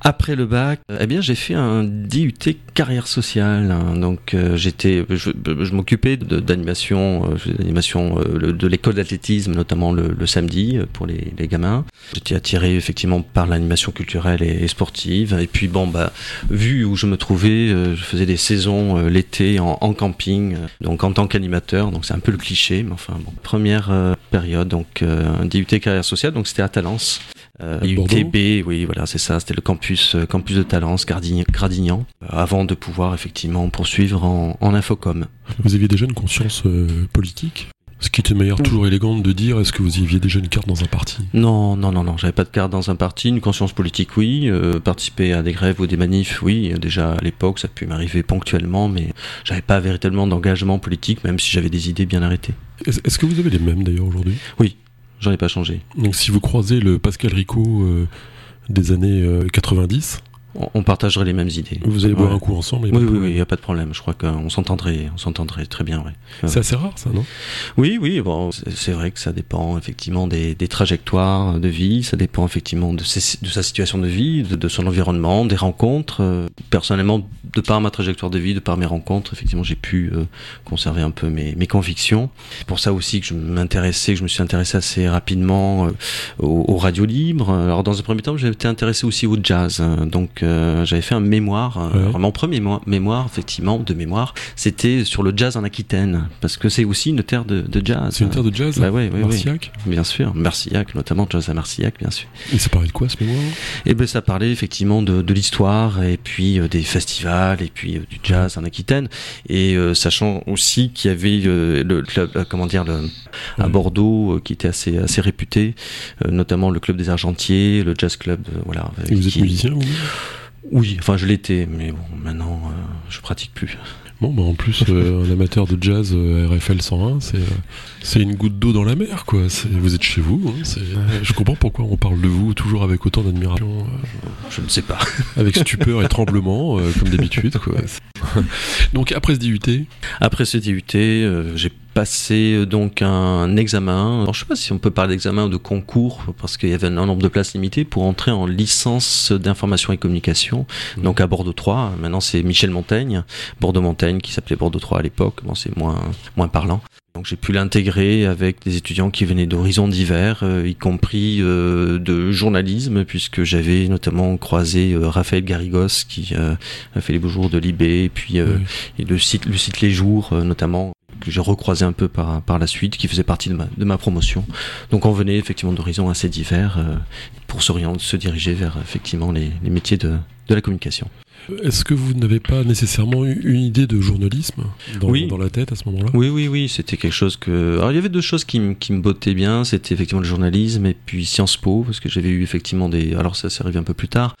Après 0.00 0.36
le 0.36 0.46
bac, 0.46 0.80
euh, 0.90 0.98
eh 1.00 1.06
bien, 1.06 1.20
j'ai 1.20 1.34
fait 1.34 1.54
un 1.54 1.84
DUT 1.84 2.32
carrière 2.74 3.06
sociale. 3.06 3.70
hein. 3.70 3.96
Donc, 3.96 4.36
j'étais, 4.54 5.04
je, 5.08 5.72
m'occupais 5.74 6.16
d'animation, 6.16 7.34
d'animation 7.58 8.16
de 8.16 8.66
l'école 8.66 8.94
d'athlétisme, 8.94 9.54
notamment 9.54 9.92
le, 9.92 10.26
samedi 10.26 10.78
pour 10.92 11.06
les, 11.06 11.32
gamins. 11.48 11.84
J'étais 12.14 12.34
attiré 12.34 12.76
effectivement 12.76 13.22
par 13.22 13.46
l'animation 13.46 13.92
culturelle 13.92 14.42
et, 14.42 14.66
sportive. 14.68 15.36
Et 15.40 15.46
puis, 15.46 15.68
bon, 15.68 15.86
bah, 15.86 16.12
vu 16.50 16.84
où 16.84 16.96
je 16.96 17.06
me 17.06 17.16
trouvais, 17.16 17.68
je 17.68 18.02
faisais 18.02 18.26
des 18.26 18.36
saisons 18.36 19.06
l'été 19.08 19.58
en, 19.60 19.94
camping, 19.94 20.56
donc 20.80 21.04
en 21.04 21.12
tant 21.12 21.26
qu'animateur. 21.26 21.90
Donc, 21.90 22.04
c'est 22.04 22.14
un 22.14 22.18
peu 22.18 22.32
le 22.32 22.38
cliché, 22.38 22.82
mais 22.82 22.92
enfin, 22.92 23.14
bon. 23.24 23.32
Première 23.42 23.90
période, 24.30 24.68
donc 24.68 25.02
un 25.02 25.46
DUT 25.46 25.64
carrière 25.64 26.04
sociale, 26.04 26.32
donc 26.32 26.46
c'était 26.46 26.62
à 26.62 26.68
Talence. 26.96 27.20
Euh, 27.62 27.80
UTB, 27.82 28.66
oui, 28.66 28.84
voilà, 28.84 29.06
c'est 29.06 29.18
ça. 29.18 29.40
C'était 29.40 29.54
le 29.54 29.62
campus, 29.62 30.14
euh, 30.14 30.26
campus 30.26 30.56
de 30.56 30.62
Talence, 30.62 31.06
Gradignan, 31.06 32.04
euh, 32.22 32.26
avant 32.28 32.64
de 32.64 32.74
pouvoir 32.74 33.14
effectivement 33.14 33.68
poursuivre 33.70 34.24
en, 34.24 34.58
en 34.60 34.74
infocom. 34.74 35.26
Vous 35.64 35.74
aviez 35.74 35.88
déjà 35.88 36.04
une 36.04 36.12
conscience 36.12 36.62
euh, 36.66 37.06
politique? 37.12 37.68
Ce 37.98 38.10
qui 38.10 38.20
une 38.30 38.36
manière 38.36 38.56
toujours 38.56 38.86
élégante 38.86 39.22
de 39.22 39.32
dire 39.32 39.58
est-ce 39.58 39.72
que 39.72 39.82
vous 39.82 39.96
aviez 39.98 40.20
déjà 40.20 40.38
une 40.38 40.48
carte 40.48 40.68
dans 40.68 40.82
un 40.82 40.86
parti? 40.86 41.16
Non, 41.32 41.76
non, 41.76 41.92
non, 41.92 42.04
non, 42.04 42.18
j'avais 42.18 42.32
pas 42.34 42.44
de 42.44 42.50
carte 42.50 42.70
dans 42.70 42.90
un 42.90 42.94
parti, 42.94 43.30
une 43.30 43.40
conscience 43.40 43.72
politique, 43.72 44.18
oui. 44.18 44.50
euh, 44.50 44.78
participer 44.78 45.32
à 45.32 45.42
des 45.42 45.52
grèves 45.52 45.80
ou 45.80 45.86
des 45.86 45.96
manifs, 45.96 46.42
oui. 46.42 46.74
Déjà 46.78 47.14
à 47.14 47.22
l'époque, 47.22 47.58
ça 47.58 47.68
a 47.68 47.70
pu 47.74 47.86
m'arriver 47.86 48.22
ponctuellement, 48.22 48.88
mais 48.90 49.14
j'avais 49.44 49.62
pas 49.62 49.80
véritablement 49.80 50.26
d'engagement 50.26 50.78
politique, 50.78 51.24
même 51.24 51.38
si 51.38 51.50
j'avais 51.50 51.70
des 51.70 51.88
idées 51.88 52.04
bien 52.04 52.22
arrêtées. 52.22 52.52
Est-ce 52.84 53.18
que 53.18 53.24
vous 53.24 53.38
avez 53.40 53.48
les 53.48 53.58
mêmes 53.58 53.82
d'ailleurs 53.82 54.06
aujourd'hui? 54.08 54.36
J'en 55.20 55.32
ai 55.32 55.36
pas 55.36 55.48
changé. 55.48 55.80
Donc, 55.96 56.14
si 56.14 56.30
vous 56.30 56.40
croisez 56.40 56.80
le 56.80 56.98
Pascal 56.98 57.32
Rico 57.32 57.62
euh, 57.82 58.06
des 58.68 58.92
années 58.92 59.22
euh, 59.22 59.46
90, 59.52 60.22
On, 60.58 60.68
on 60.74 60.82
partagerait 60.82 61.24
les 61.24 61.32
mêmes 61.32 61.48
idées. 61.48 61.80
vous 61.84 62.04
allez 62.04 62.14
boire 62.14 62.30
Ouais. 62.30 62.36
un 62.36 62.38
coup 62.38 62.54
ensemble. 62.56 62.88
Oui, 62.92 63.04
oui, 63.04 63.30
il 63.30 63.36
y 63.36 63.40
a 63.40 63.46
pas 63.46 63.56
de 63.56 63.60
problème. 63.60 63.90
Je 63.92 64.00
crois 64.00 64.14
qu'on 64.14 64.48
s'entendrait, 64.50 65.10
on 65.14 65.18
s'entendrait 65.18 65.66
très 65.66 65.84
bien, 65.84 65.98
ouais. 66.02 66.12
C'est 66.48 66.60
assez 66.60 66.76
rare 66.76 66.92
ça, 66.96 67.10
non? 67.12 67.24
Oui, 67.76 67.98
oui, 68.00 68.20
bon, 68.20 68.50
c'est 68.52 68.92
vrai 68.92 69.10
que 69.10 69.18
ça 69.20 69.32
dépend 69.32 69.76
effectivement 69.78 70.26
des, 70.26 70.54
des 70.54 70.68
trajectoires 70.68 71.58
de 71.60 71.68
vie, 71.68 72.02
ça 72.02 72.16
dépend 72.16 72.46
effectivement 72.46 72.92
de, 72.94 73.02
ses- 73.04 73.38
de 73.42 73.48
sa 73.48 73.62
situation 73.62 73.98
de 73.98 74.06
vie, 74.06 74.42
de, 74.42 74.56
de 74.56 74.68
son 74.68 74.86
environnement, 74.86 75.44
des 75.44 75.56
rencontres. 75.56 76.18
Euh, 76.22 76.46
Personnellement, 76.70 77.28
de 77.54 77.60
par 77.60 77.80
ma 77.80 77.90
trajectoire 77.90 78.30
de 78.30 78.38
vie, 78.38 78.54
de 78.54 78.60
par 78.60 78.76
mes 78.76 78.86
rencontres, 78.86 79.32
effectivement, 79.34 79.62
j'ai 79.62 79.76
pu 79.76 80.10
euh, 80.14 80.24
conserver 80.64 81.02
un 81.02 81.10
peu 81.10 81.28
mes, 81.28 81.54
mes 81.54 81.66
convictions. 81.66 82.30
C'est 82.58 82.66
pour 82.66 82.78
ça 82.78 82.92
aussi 82.92 83.20
que 83.20 83.26
je 83.26 83.34
m'intéressais, 83.34 84.12
que 84.12 84.18
je 84.18 84.22
me 84.22 84.28
suis 84.28 84.42
intéressé 84.42 84.76
assez 84.76 85.08
rapidement 85.08 85.86
euh, 85.86 85.90
aux, 86.38 86.64
aux 86.68 86.76
radios 86.76 87.04
libres. 87.04 87.50
Alors, 87.52 87.82
dans 87.84 87.98
un 87.98 88.02
premier 88.02 88.22
temps, 88.22 88.36
été 88.36 88.68
intéressé 88.68 89.06
aussi 89.06 89.26
au 89.26 89.36
jazz. 89.42 89.80
hein. 89.80 90.06
Donc, 90.06 90.42
euh, 90.46 90.84
j'avais 90.84 91.02
fait 91.02 91.14
un 91.14 91.20
mémoire. 91.20 91.78
euh, 91.78 91.90
Ouais. 91.96 92.02
alors, 92.08 92.18
mon 92.18 92.30
premier 92.32 92.56
mémoire, 92.60 92.80
mémoire, 92.86 93.26
effectivement, 93.30 93.78
de 93.78 93.94
mémoire, 93.94 94.34
c'était 94.56 95.04
sur 95.04 95.22
le 95.22 95.32
jazz 95.36 95.56
en 95.56 95.64
Aquitaine, 95.64 96.28
parce 96.40 96.56
que 96.56 96.68
c'est 96.68 96.84
aussi 96.84 97.10
une 97.10 97.22
terre 97.22 97.44
de, 97.44 97.60
de 97.60 97.82
jazz. 97.84 98.08
C'est 98.14 98.24
une 98.24 98.30
terre 98.30 98.42
de 98.44 98.54
jazz 98.54 98.78
Bah 98.78 98.90
ouais, 98.90 99.10
Bien 99.86 100.04
sûr, 100.04 100.34
Marcillac, 100.34 100.94
notamment 100.94 101.26
jazz 101.30 101.48
à 101.48 101.54
Marcillac, 101.54 101.94
bien 101.98 102.10
sûr. 102.10 102.28
Et 102.54 102.58
ça 102.58 102.68
parlait 102.68 102.88
de 102.88 102.92
quoi 102.92 103.08
ce 103.08 103.16
mémoire? 103.22 103.42
Et 103.84 103.94
ben 103.94 104.06
ça 104.06 104.22
parlait 104.22 104.50
effectivement 104.50 105.02
de, 105.02 105.22
de 105.22 105.34
l'histoire 105.34 106.02
et 106.02 106.16
puis 106.16 106.58
euh, 106.58 106.68
des 106.68 106.82
festivals 106.82 107.62
et 107.62 107.70
puis 107.72 107.92
du 108.10 108.18
jazz 108.22 108.56
en 108.58 108.64
Aquitaine 108.64 109.08
et 109.48 109.76
sachant 109.94 110.42
aussi 110.46 110.90
qu'il 110.90 111.10
y 111.10 111.14
avait 111.14 111.38
le 111.38 112.02
club, 112.02 112.30
euh, 112.36 112.44
comment 112.48 112.66
dire, 112.66 112.84
le, 112.84 113.08
à. 113.58 113.68
Bordeaux 113.68 114.40
qui 114.44 114.52
était 114.52 114.68
assez 114.68 114.98
assez 114.98 115.20
réputé, 115.20 115.74
notamment 116.28 116.70
le 116.70 116.80
club 116.80 116.96
des 116.96 117.08
Argentiers, 117.10 117.82
le 117.84 117.94
jazz 117.96 118.16
club, 118.16 118.40
voilà. 118.64 118.90
Et 119.10 119.14
vous 119.14 119.26
êtes 119.28 119.36
musicien 119.36 119.70
vous? 119.70 119.80
Oui, 120.72 120.96
enfin 120.98 121.16
je 121.16 121.26
l'étais, 121.26 121.66
mais 121.70 121.92
bon 121.92 121.98
maintenant 122.22 122.60
euh, 122.66 122.70
je 123.08 123.20
pratique 123.20 123.52
plus. 123.54 123.76
Bon, 124.22 124.32
bah 124.32 124.42
en 124.44 124.54
plus, 124.54 124.82
euh, 124.88 125.24
un 125.28 125.30
amateur 125.30 125.66
de 125.66 125.76
jazz 125.80 126.12
euh, 126.14 126.48
RFL 126.48 126.80
101, 126.80 127.20
c'est 127.20 127.36
c'est 128.02 128.20
une 128.22 128.34
goutte 128.34 128.58
d'eau 128.58 128.72
dans 128.72 128.82
la 128.82 128.96
mer, 128.96 129.26
quoi. 129.26 129.42
C'est- 129.50 129.68
Vous 129.68 129.94
êtes 129.94 130.02
chez 130.02 130.22
vous. 130.22 130.42
hein, 130.48 130.60
c'est- 130.64 130.80
je 131.22 131.32
comprends 131.34 131.54
pourquoi 131.54 131.84
on 131.84 131.98
parle 131.98 132.20
de 132.22 132.26
vous 132.28 132.54
toujours 132.54 132.82
avec 132.82 133.04
autant 133.04 133.20
d'admiration, 133.22 133.86
Je 134.50 134.62
ne 134.62 134.68
sais 134.68 134.80
pas. 134.80 134.98
avec 135.36 135.56
stupeur 135.58 136.02
et 136.02 136.08
tremblement, 136.08 136.78
comme 136.98 137.10
d'habitude, 137.10 137.58
quoi. 137.58 137.74
Donc 138.94 139.12
après 139.12 139.34
ce 139.34 139.38
DUT, 139.40 139.86
Après 140.20 140.46
ce 140.46 140.56
DUT, 140.56 140.82
j'ai 141.54 141.70
passé 141.96 142.52
euh, 142.52 142.66
donc 142.66 143.00
un 143.00 143.56
examen. 143.56 144.20
Alors, 144.20 144.34
je 144.34 144.40
sais 144.40 144.46
pas 144.46 144.54
si 144.54 144.70
on 144.70 144.78
peut 144.78 144.90
parler 144.90 145.14
d'examen 145.14 145.46
ou 145.46 145.48
de 145.48 145.56
concours 145.56 146.34
parce 146.38 146.58
qu'il 146.58 146.68
y 146.68 146.74
avait 146.74 146.88
un 146.88 146.90
nombre 146.90 147.22
de 147.22 147.28
places 147.28 147.54
limitées 147.54 147.84
pour 147.86 148.02
entrer 148.02 148.32
en 148.32 148.44
licence 148.44 149.32
d'information 149.32 149.94
et 149.94 149.96
communication. 149.96 150.66
Mhm. 150.98 151.04
Donc 151.04 151.22
à 151.22 151.26
Bordeaux 151.26 151.54
3. 151.54 151.94
Maintenant 151.98 152.20
c'est 152.20 152.42
Michel 152.42 152.68
Montaigne, 152.68 153.24
Bordeaux 153.62 153.80
Montaigne 153.80 154.18
qui 154.18 154.30
s'appelait 154.32 154.56
Bordeaux 154.56 154.78
3 154.78 154.98
à 154.98 155.02
l'époque. 155.02 155.40
Bon 155.42 155.54
c'est 155.54 155.74
moins 155.74 155.98
moins 156.36 156.48
parlant. 156.48 156.82
Donc 157.14 157.24
j'ai 157.24 157.36
pu 157.36 157.52
l'intégrer 157.52 158.26
avec 158.26 158.62
des 158.62 158.76
étudiants 158.76 159.10
qui 159.10 159.24
venaient 159.24 159.46
d'horizons 159.46 159.88
divers, 159.88 160.40
euh, 160.42 160.68
y 160.68 160.74
compris 160.74 161.38
euh, 161.40 161.98
de 161.98 162.30
journalisme, 162.30 163.06
puisque 163.06 163.42
j'avais 163.42 163.88
notamment 163.88 164.36
croisé 164.36 164.92
euh, 164.92 165.08
Raphaël 165.08 165.42
Garrigos 165.42 166.04
qui 166.06 166.34
euh, 166.36 166.54
a 166.94 167.00
fait 167.00 167.14
les 167.14 167.18
beaux 167.18 167.30
jours 167.30 167.48
de 167.48 167.56
Libé, 167.56 168.04
et 168.04 168.10
puis 168.10 168.38
euh, 168.38 168.58
Ouais. 168.58 168.62
et 168.98 169.04
le 169.06 169.18
site, 169.18 169.46
le 169.46 169.56
site 169.56 169.80
Les 169.80 169.90
Jours 169.90 170.28
euh, 170.34 170.44
notamment 170.44 170.92
que 171.26 171.30
j'ai 171.32 171.40
recroisé 171.40 171.84
un 171.84 171.92
peu 171.92 172.08
par, 172.08 172.40
par 172.42 172.58
la 172.58 172.66
suite, 172.66 172.96
qui 172.96 173.08
faisait 173.08 173.22
partie 173.24 173.48
de 173.48 173.54
ma, 173.54 173.66
de 173.76 173.84
ma 173.84 173.98
promotion. 173.98 174.44
Donc 174.90 175.04
on 175.06 175.12
venait 175.12 175.36
effectivement 175.36 175.72
d'horizons 175.72 176.08
assez 176.08 176.28
divers 176.28 176.78
euh, 176.78 176.96
pour 177.46 177.62
s'orienter, 177.62 177.98
se 178.02 178.16
diriger 178.16 178.54
vers 178.54 178.76
effectivement 178.80 179.32
les, 179.32 179.50
les 179.62 179.70
métiers 179.70 179.96
de, 179.98 180.14
de 180.48 180.54
la 180.54 180.60
communication. 180.60 181.08
est-ce 181.62 181.84
que 181.84 181.94
vous 181.94 182.14
n'avez 182.14 182.40
pas 182.40 182.64
nécessairement 182.64 183.24
eu 183.24 183.40
une 183.44 183.60
idée 183.60 183.86
de 183.86 184.00
journalisme 184.00 184.64
dans, 185.00 185.08
Oui. 185.08 185.26
dans 185.28 185.38
la 185.38 185.48
tête 185.50 185.70
à 185.72 185.76
ce 185.76 185.82
moment-là? 185.88 186.10
Oui, 186.14 186.28
oui, 186.28 186.48
oui, 186.48 186.68
c'était 186.68 186.96
quelque 186.96 187.12
chose 187.12 187.36
que... 187.36 187.76
Alors 187.78 187.92
il 187.92 187.94
y 187.94 187.98
avait 187.98 188.08
deux 188.08 188.20
choses 188.20 188.44
qui, 188.44 188.58
me- 188.60 188.74
qui 188.74 188.92
me 188.92 189.00
bottaient 189.00 189.34
bien, 189.34 189.62
c'était 189.64 189.94
effectivement 189.94 190.20
le 190.22 190.26
journalisme 190.28 190.86
et 190.86 190.94
puis 191.06 191.24
Sciences 191.24 191.56
Po, 191.56 191.82
parce 191.84 192.00
que 192.00 192.08
j'avais 192.08 192.30
eu 192.30 192.42
effectivement 192.42 192.88
des... 192.88 193.14
Alors 193.14 193.36
ça, 193.36 193.48
c'est 193.50 193.62
arrivé 193.62 193.78
un 193.78 193.84
peu 193.84 193.94
plus 193.94 194.08
tard, 194.08 194.34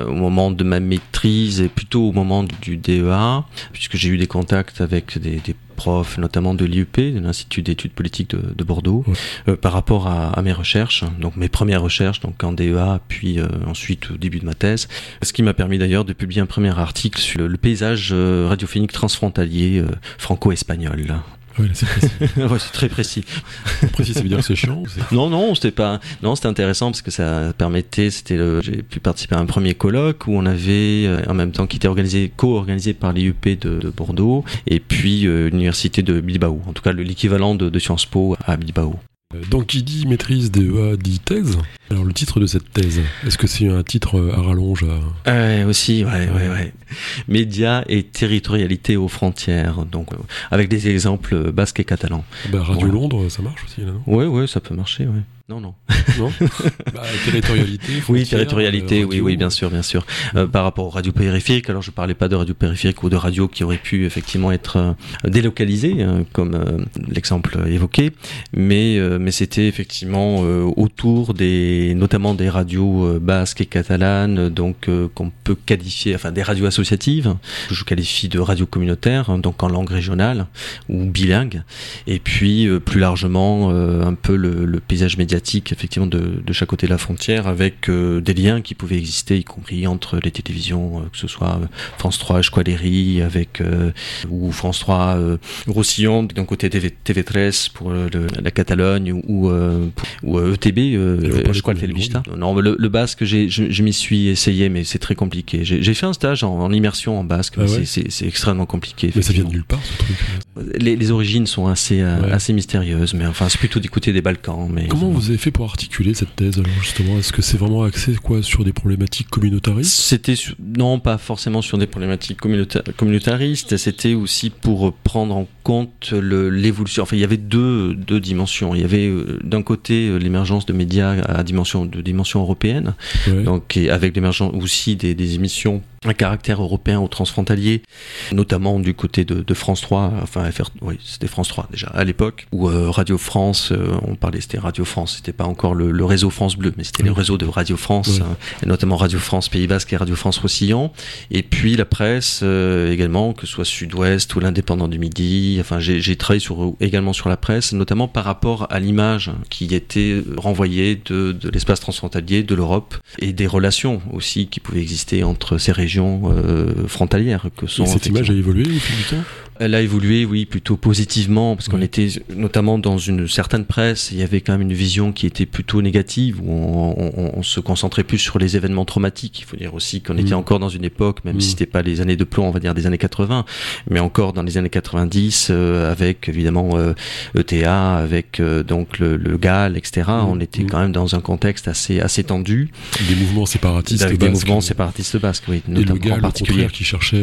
euh, 0.00 0.04
au 0.06 0.12
moment 0.14 0.50
de 0.50 0.64
ma 0.64 0.80
maîtrise 0.80 1.60
et 1.60 1.68
plutôt 1.68 2.08
au 2.08 2.12
moment 2.12 2.42
du, 2.44 2.54
du 2.60 2.76
DEA, 2.76 3.44
puisque 3.72 3.96
j'ai 3.96 4.08
eu 4.10 4.18
des 4.18 4.26
contacts 4.26 4.80
avec 4.82 5.18
des, 5.18 5.36
des 5.40 5.54
profs, 5.80 6.18
notamment 6.18 6.52
de 6.52 6.66
l'IUP, 6.66 6.96
de 6.98 7.20
l'Institut 7.20 7.62
d'études 7.62 7.92
politiques 7.92 8.30
de, 8.30 8.42
de 8.54 8.64
Bordeaux, 8.64 9.02
euh, 9.48 9.56
par 9.56 9.72
rapport 9.72 10.08
à, 10.08 10.30
à 10.38 10.42
mes 10.42 10.52
recherches, 10.52 11.04
donc 11.18 11.36
mes 11.36 11.48
premières 11.48 11.80
recherches, 11.80 12.20
donc 12.20 12.44
en 12.44 12.52
DEA, 12.52 12.98
puis 13.08 13.38
euh, 13.38 13.46
ensuite 13.66 14.10
au 14.10 14.18
début 14.18 14.40
de 14.40 14.44
ma 14.44 14.52
thèse, 14.52 14.88
ce 15.22 15.32
qui 15.32 15.42
m'a 15.42 15.54
permis 15.54 15.78
d'ailleurs 15.78 16.04
de 16.04 16.12
publier 16.12 16.42
un 16.42 16.50
premier 16.56 16.78
article 16.78 17.18
sur 17.18 17.40
le, 17.40 17.46
le 17.48 17.56
paysage 17.56 18.10
euh, 18.12 18.46
radiophonique 18.50 18.92
transfrontalier 18.92 19.82
franco-espagnol. 20.18 21.16
Là, 21.62 21.68
c'est 21.74 21.86
précis. 21.86 22.10
Ouais, 22.36 22.58
c'est 22.58 22.72
très 22.72 22.88
précis. 22.88 23.24
précis, 23.92 24.14
ça 24.14 24.22
veut 24.22 24.28
dire 24.28 24.38
que 24.38 24.44
c'est 24.44 24.54
chiant 24.56 24.82
Non, 25.12 25.28
non, 25.30 25.54
c'était 25.54 25.70
pas. 25.70 26.00
Non, 26.22 26.34
c'était 26.34 26.48
intéressant 26.48 26.86
parce 26.90 27.02
que 27.02 27.10
ça 27.10 27.52
permettait. 27.56 28.10
C'était 28.10 28.36
le. 28.36 28.60
J'ai 28.62 28.82
pu 28.82 29.00
participer 29.00 29.34
à 29.36 29.38
un 29.38 29.46
premier 29.46 29.74
colloque 29.74 30.26
où 30.26 30.32
on 30.32 30.46
avait, 30.46 31.04
euh, 31.06 31.22
en 31.28 31.34
même 31.34 31.52
temps, 31.52 31.66
qui 31.66 31.76
était 31.76 31.88
organisé, 31.88 32.32
co-organisé 32.36 32.94
par 32.94 33.12
l'IUP 33.12 33.46
de, 33.60 33.78
de 33.78 33.90
Bordeaux 33.90 34.44
et 34.66 34.80
puis 34.80 35.26
euh, 35.26 35.48
l'université 35.50 36.02
de 36.02 36.20
Bilbao. 36.20 36.60
En 36.66 36.72
tout 36.72 36.82
cas, 36.82 36.92
le- 36.92 37.02
l'équivalent 37.02 37.54
de, 37.54 37.68
de 37.68 37.78
Sciences 37.78 38.06
Po 38.06 38.36
à 38.46 38.56
Bilbao. 38.56 38.94
Euh, 39.34 39.42
Donc 39.50 39.66
qui 39.68 39.82
dit 39.84 40.06
maîtrise 40.06 40.50
DEA 40.50 40.96
dit 40.96 41.20
thèse. 41.20 41.56
Alors 41.90 42.04
le 42.04 42.12
titre 42.12 42.40
de 42.40 42.46
cette 42.46 42.72
thèse, 42.72 43.00
est-ce 43.24 43.38
que 43.38 43.46
c'est 43.46 43.68
un 43.68 43.82
titre 43.84 44.18
euh, 44.18 44.32
à 44.34 44.42
rallonge 44.42 44.84
à... 45.24 45.66
Aussi, 45.66 46.04
ouais, 46.04 46.28
ouais, 46.30 46.48
ouais. 46.48 46.72
Médias 47.28 47.84
et 47.88 48.02
territorialité 48.02 48.96
aux 48.96 49.06
frontières. 49.08 49.84
Donc, 49.84 50.12
euh, 50.12 50.16
avec 50.50 50.68
des 50.68 50.88
exemples 50.88 51.52
basques 51.52 51.78
et 51.78 51.84
catalans. 51.84 52.24
Bah, 52.50 52.62
Radio 52.62 52.86
Ouais. 52.88 52.92
Londres, 52.92 53.28
ça 53.28 53.42
marche 53.42 53.64
aussi 53.64 53.82
là, 53.82 53.92
non? 53.92 54.02
Ouais, 54.12 54.26
ouais, 54.26 54.46
ça 54.48 54.60
peut 54.60 54.74
marcher, 54.74 55.04
ouais. 55.06 55.22
Non, 55.50 55.60
non. 55.60 55.74
Non 56.16 56.30
bah, 56.94 57.02
Territorialité. 57.24 57.92
Oui, 58.08 58.24
territorialité, 58.24 59.02
euh, 59.02 59.06
oui, 59.06 59.20
oui, 59.20 59.36
bien 59.36 59.50
sûr, 59.50 59.68
bien 59.68 59.82
sûr. 59.82 60.06
Euh, 60.36 60.46
par 60.46 60.62
rapport 60.62 60.86
aux 60.86 60.90
radios 60.90 61.10
périphériques, 61.10 61.68
alors 61.68 61.82
je 61.82 61.90
parlais 61.90 62.14
pas 62.14 62.28
de 62.28 62.36
radios 62.36 62.54
périphériques 62.54 63.02
ou 63.02 63.08
de 63.08 63.16
radios 63.16 63.48
qui 63.48 63.64
auraient 63.64 63.76
pu 63.76 64.06
effectivement 64.06 64.52
être 64.52 64.76
euh, 64.76 64.92
délocalisées, 65.24 65.96
euh, 65.98 66.22
comme 66.32 66.54
euh, 66.54 66.84
l'exemple 67.08 67.58
évoqué, 67.66 68.12
mais 68.52 68.96
euh, 68.98 69.18
mais 69.20 69.32
c'était 69.32 69.66
effectivement 69.66 70.44
euh, 70.44 70.70
autour 70.76 71.34
des, 71.34 71.94
notamment 71.96 72.34
des 72.34 72.48
radios 72.48 73.06
euh, 73.06 73.18
basques 73.18 73.60
et 73.60 73.66
catalanes, 73.66 74.50
donc 74.50 74.88
euh, 74.88 75.08
qu'on 75.16 75.32
peut 75.42 75.56
qualifier, 75.56 76.14
enfin 76.14 76.30
des 76.30 76.44
radios 76.44 76.66
associatives, 76.66 77.34
que 77.68 77.74
je 77.74 77.82
qualifie 77.82 78.28
de 78.28 78.38
radios 78.38 78.66
communautaires, 78.66 79.30
hein, 79.30 79.38
donc 79.38 79.64
en 79.64 79.68
langue 79.68 79.90
régionale 79.90 80.46
ou 80.88 81.06
bilingue, 81.06 81.64
et 82.06 82.20
puis 82.20 82.68
euh, 82.68 82.78
plus 82.78 83.00
largement 83.00 83.72
euh, 83.72 84.04
un 84.04 84.14
peu 84.14 84.36
le, 84.36 84.64
le 84.64 84.78
paysage 84.78 85.16
médiatique 85.16 85.39
médiatique 85.40 85.72
effectivement 85.72 86.06
de, 86.06 86.42
de 86.44 86.52
chaque 86.52 86.68
côté 86.68 86.86
de 86.86 86.92
la 86.92 86.98
frontière, 86.98 87.46
avec 87.46 87.90
des 87.90 88.34
liens 88.34 88.60
qui 88.60 88.74
pouvaient 88.74 88.98
exister, 88.98 89.38
y 89.38 89.44
compris 89.44 89.86
entre 89.86 90.18
les 90.22 90.30
télévisions, 90.30 91.02
que 91.12 91.18
ce 91.18 91.28
soit 91.28 91.60
France 91.98 92.18
3, 92.18 92.42
Squaleri, 92.42 93.22
avec 93.22 93.62
ou 94.28 94.52
France 94.52 94.80
3 94.80 95.18
Roussillon 95.66 96.24
d'un 96.24 96.44
côté 96.44 96.68
TV, 96.68 96.92
TV13 97.04 97.72
pour 97.72 97.92
la 97.92 98.50
Catalogne 98.50 99.12
ou 99.12 99.50
ou 100.22 100.38
ETB, 100.38 100.78
je 101.52 101.60
crois 101.62 101.74
le 101.74 102.36
Non, 102.36 102.54
le, 102.54 102.76
le 102.78 102.88
basque, 102.88 103.24
je, 103.24 103.48
je 103.48 103.82
m'y 103.82 103.92
suis 103.92 104.28
essayé, 104.28 104.68
mais 104.68 104.84
c'est 104.84 104.98
très 104.98 105.14
compliqué. 105.14 105.60
J'ai 105.64 105.94
fait 105.94 106.06
un 106.06 106.12
stage 106.12 106.44
en, 106.44 106.70
immersion 106.72 107.18
en 107.18 107.24
basque, 107.24 107.54
ah 107.58 107.66
c'est 107.84 108.26
extrêmement 108.26 108.66
compliqué. 108.66 109.10
Mais 109.14 109.22
ça 109.22 109.32
vient 109.32 109.44
de 109.44 109.50
nulle 109.50 109.64
part, 109.64 109.80
ce 109.82 109.96
truc. 109.98 110.16
Les, 110.78 110.96
les 110.96 111.10
origines 111.10 111.46
sont 111.46 111.66
assez, 111.66 112.00
euh, 112.00 112.32
assez 112.32 112.52
mystérieuses, 112.52 113.14
mais 113.14 113.26
enfin, 113.26 113.48
c'est 113.48 113.58
plutôt 113.58 113.80
d'écouter 113.80 114.12
des 114.12 114.20
Balkans. 114.20 114.68
Mais 114.70 114.88
Comment 114.88 115.10
vous 115.10 115.29
fait 115.36 115.50
pour 115.50 115.64
articuler 115.64 116.14
cette 116.14 116.34
thèse, 116.36 116.58
alors, 116.58 116.72
justement 116.82 117.18
Est-ce 117.18 117.32
que 117.32 117.42
c'est 117.42 117.56
vraiment 117.56 117.82
axé 117.84 118.14
quoi, 118.16 118.42
sur 118.42 118.64
des 118.64 118.72
problématiques 118.72 119.28
communautaristes? 119.28 119.92
C'était, 119.92 120.34
non, 120.58 120.98
pas 120.98 121.18
forcément 121.18 121.62
sur 121.62 121.78
des 121.78 121.86
problématiques 121.86 122.38
communautaristes, 122.38 123.76
c'était 123.76 124.14
aussi 124.14 124.50
pour 124.50 124.92
prendre 124.92 125.36
en 125.36 125.46
compte 125.70 126.10
l'évolution. 126.10 127.04
Enfin, 127.04 127.14
il 127.14 127.20
y 127.20 127.24
avait 127.24 127.36
deux, 127.36 127.94
deux 127.94 128.18
dimensions. 128.18 128.74
Il 128.74 128.80
y 128.80 128.84
avait 128.84 129.06
euh, 129.06 129.38
d'un 129.44 129.62
côté 129.62 130.08
euh, 130.08 130.16
l'émergence 130.16 130.66
de 130.66 130.72
médias 130.72 131.12
à 131.22 131.44
dimension, 131.44 131.84
de 131.84 132.00
dimension 132.00 132.40
européenne, 132.40 132.94
donc 133.28 133.76
avec 133.76 134.16
l'émergence 134.16 134.52
aussi 134.52 134.96
des, 134.96 135.14
des 135.14 135.36
émissions 135.36 135.80
un 136.06 136.14
caractère 136.14 136.62
européen 136.62 136.98
ou 136.98 137.08
transfrontalier, 137.08 137.82
notamment 138.32 138.80
du 138.80 138.94
côté 138.94 139.26
de, 139.26 139.42
de 139.42 139.54
France 139.54 139.82
3, 139.82 140.14
enfin 140.22 140.50
FR, 140.50 140.70
oui, 140.80 140.98
c'était 141.04 141.26
France 141.26 141.48
3 141.48 141.68
déjà 141.70 141.88
à 141.88 142.04
l'époque, 142.04 142.46
ou 142.52 142.70
euh, 142.70 142.88
Radio 142.88 143.18
France, 143.18 143.70
euh, 143.70 143.98
on 144.08 144.14
parlait, 144.14 144.40
c'était 144.40 144.58
Radio 144.58 144.86
France, 144.86 145.16
c'était 145.16 145.34
pas 145.34 145.44
encore 145.44 145.74
le, 145.74 145.90
le, 145.90 146.04
réseau 146.06 146.30
France 146.30 146.56
Bleu, 146.56 146.72
mais 146.78 146.84
c'était 146.84 147.02
le 147.02 147.12
réseau 147.12 147.36
de 147.36 147.44
Radio 147.44 147.76
France, 147.76 148.20
hein, 148.22 148.36
et 148.62 148.66
notamment 148.66 148.96
Radio 148.96 149.18
France 149.18 149.50
Pays 149.50 149.66
Basque 149.66 149.92
et 149.92 149.98
Radio 149.98 150.16
France 150.16 150.38
Roussillon, 150.38 150.90
et 151.30 151.42
puis 151.42 151.76
la 151.76 151.84
presse 151.84 152.40
euh, 152.42 152.90
également, 152.90 153.34
que 153.34 153.44
ce 153.46 153.52
soit 153.52 153.66
Sud-Ouest 153.66 154.34
ou 154.34 154.40
l'Indépendant 154.40 154.88
du 154.88 154.98
Midi, 154.98 155.59
enfin 155.60 155.78
j'ai 155.78 156.16
travaillé 156.16 156.40
sur, 156.40 156.74
également 156.80 157.12
sur 157.12 157.28
la 157.28 157.36
presse, 157.36 157.72
notamment 157.72 158.08
par 158.08 158.24
rapport 158.24 158.66
à 158.70 158.80
l'image 158.80 159.30
qui 159.48 159.74
était 159.74 160.22
renvoyée 160.36 161.00
de, 161.06 161.32
de 161.32 161.48
l'espace 161.50 161.80
transfrontalier, 161.80 162.42
de 162.42 162.54
l'Europe, 162.54 162.96
et 163.18 163.32
des 163.32 163.46
relations 163.46 164.00
aussi 164.12 164.46
qui 164.46 164.60
pouvaient 164.60 164.80
exister 164.80 165.24
entre 165.24 165.58
ces 165.58 165.72
régions 165.72 166.22
euh, 166.26 166.86
frontalières 166.86 167.46
que 167.56 167.66
sont. 167.66 167.84
Et 167.84 167.86
cette 167.86 168.06
image 168.06 168.30
a 168.30 168.34
évolué 168.34 168.64
au 168.64 168.78
fil 168.78 168.96
du 168.96 169.04
temps? 169.04 169.24
Elle 169.60 169.74
a 169.74 169.82
évolué, 169.82 170.24
oui, 170.24 170.46
plutôt 170.46 170.78
positivement, 170.78 171.54
parce 171.54 171.68
qu'on 171.68 171.82
était 171.82 172.08
notamment 172.34 172.78
dans 172.78 172.96
une 172.96 173.28
certaine 173.28 173.66
presse, 173.66 174.08
il 174.10 174.18
y 174.18 174.22
avait 174.22 174.40
quand 174.40 174.52
même 174.52 174.62
une 174.62 174.72
vision 174.72 175.12
qui 175.12 175.26
était 175.26 175.44
plutôt 175.44 175.82
négative, 175.82 176.40
où 176.42 176.50
on, 176.50 177.42
se 177.42 177.60
concentrait 177.60 178.04
plus 178.04 178.18
sur 178.18 178.38
les 178.38 178.56
événements 178.56 178.86
traumatiques. 178.86 179.40
Il 179.40 179.44
faut 179.44 179.56
dire 179.56 179.74
aussi 179.74 180.00
qu'on 180.00 180.16
était 180.16 180.34
mm. 180.34 180.38
encore 180.38 180.60
dans 180.60 180.70
une 180.70 180.84
époque, 180.84 181.24
même 181.26 181.40
si 181.40 181.48
mm. 181.48 181.50
c'était 181.50 181.66
pas 181.66 181.82
les 181.82 182.00
années 182.00 182.16
de 182.16 182.24
plomb, 182.24 182.46
on 182.46 182.50
va 182.50 182.60
dire 182.60 182.72
des 182.72 182.86
années 182.86 182.98
80, 182.98 183.44
mais 183.90 184.00
encore 184.00 184.32
dans 184.32 184.42
les 184.42 184.56
années 184.56 184.70
90, 184.70 185.48
euh, 185.50 185.92
avec 185.92 186.30
évidemment 186.30 186.70
ETA, 187.34 187.98
euh, 187.98 188.00
e 188.00 188.02
avec 188.02 188.40
euh, 188.40 188.62
donc 188.62 188.98
le, 188.98 189.18
le, 189.18 189.36
GAL, 189.36 189.76
etc. 189.76 190.04
Mm. 190.08 190.26
On 190.26 190.40
était 190.40 190.64
quand 190.64 190.80
même 190.80 190.92
dans 190.92 191.14
un 191.14 191.20
contexte 191.20 191.68
assez 191.68 192.00
assez 192.00 192.24
tendu. 192.24 192.70
Des 193.08 193.14
mouvements 193.14 193.46
séparatistes 193.46 194.04
basques. 194.04 194.16
Des 194.16 194.28
mouvements 194.30 194.60
séparatistes 194.62 195.18
basques, 195.18 195.44
oui, 195.48 195.62
notamment 195.68 195.96
Et 195.96 195.98
le 195.98 196.08
GAL, 196.08 196.18
en 196.18 196.22
particulier, 196.22 196.66
qui 196.72 196.84
cherchait 196.84 197.20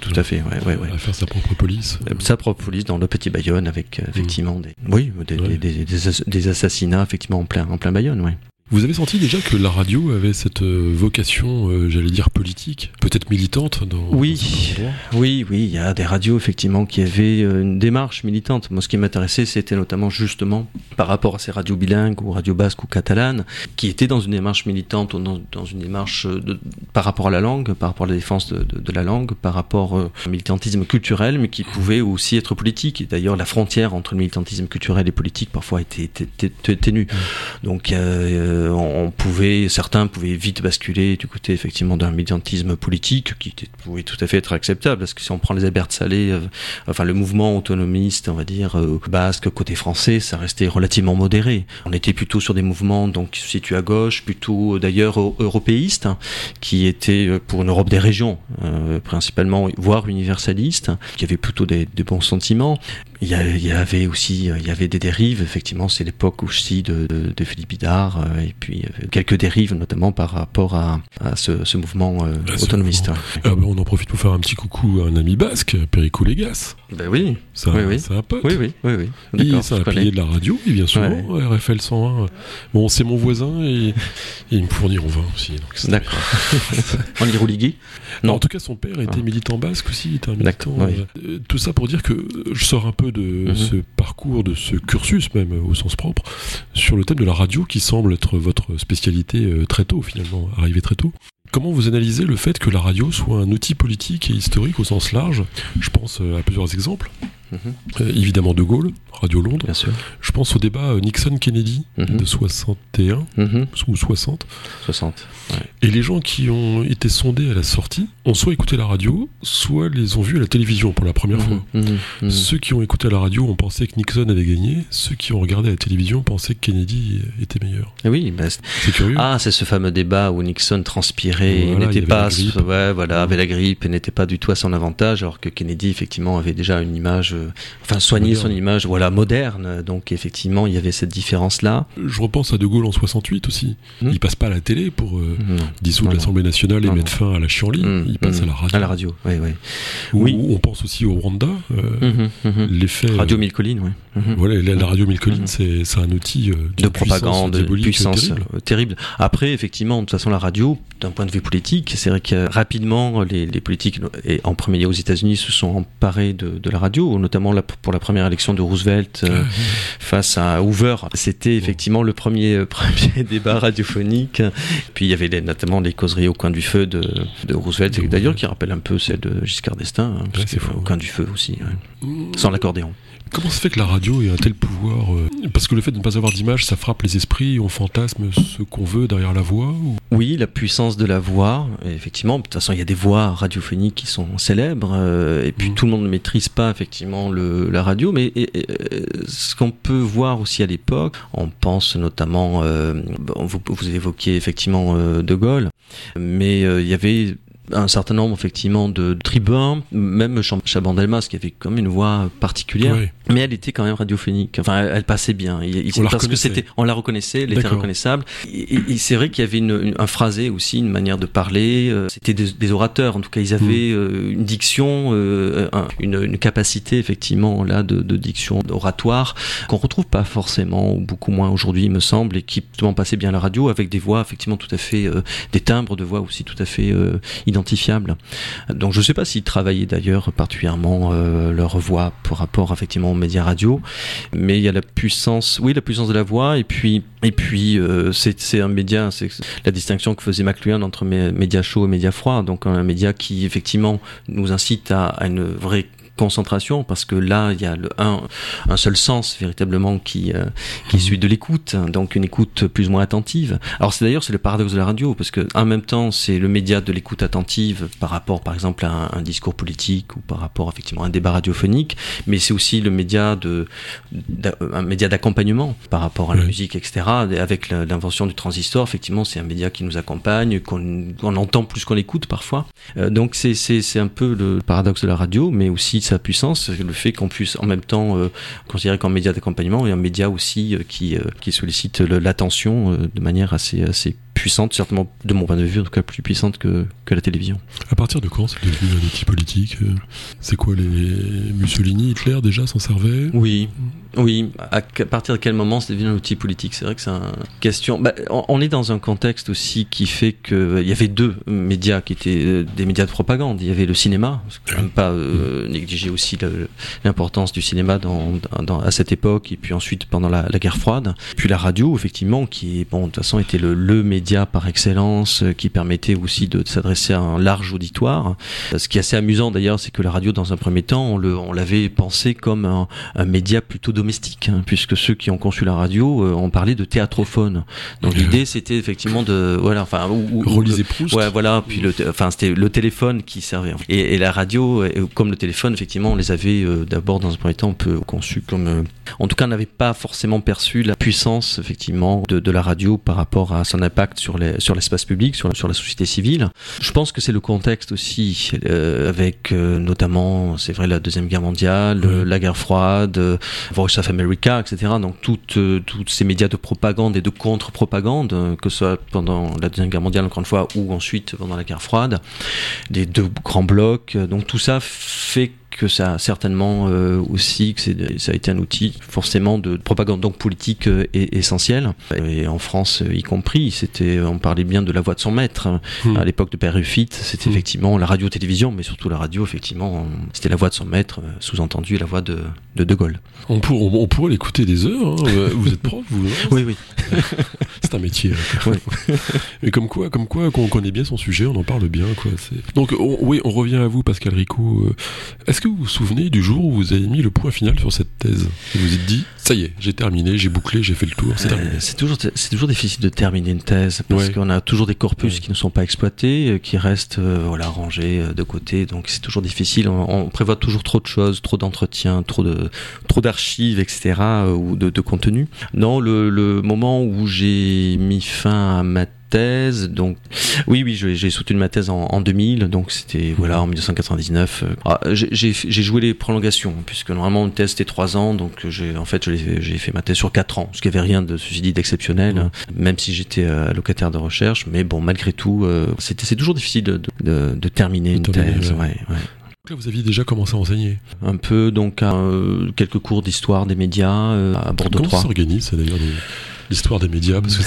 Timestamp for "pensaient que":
126.22-126.60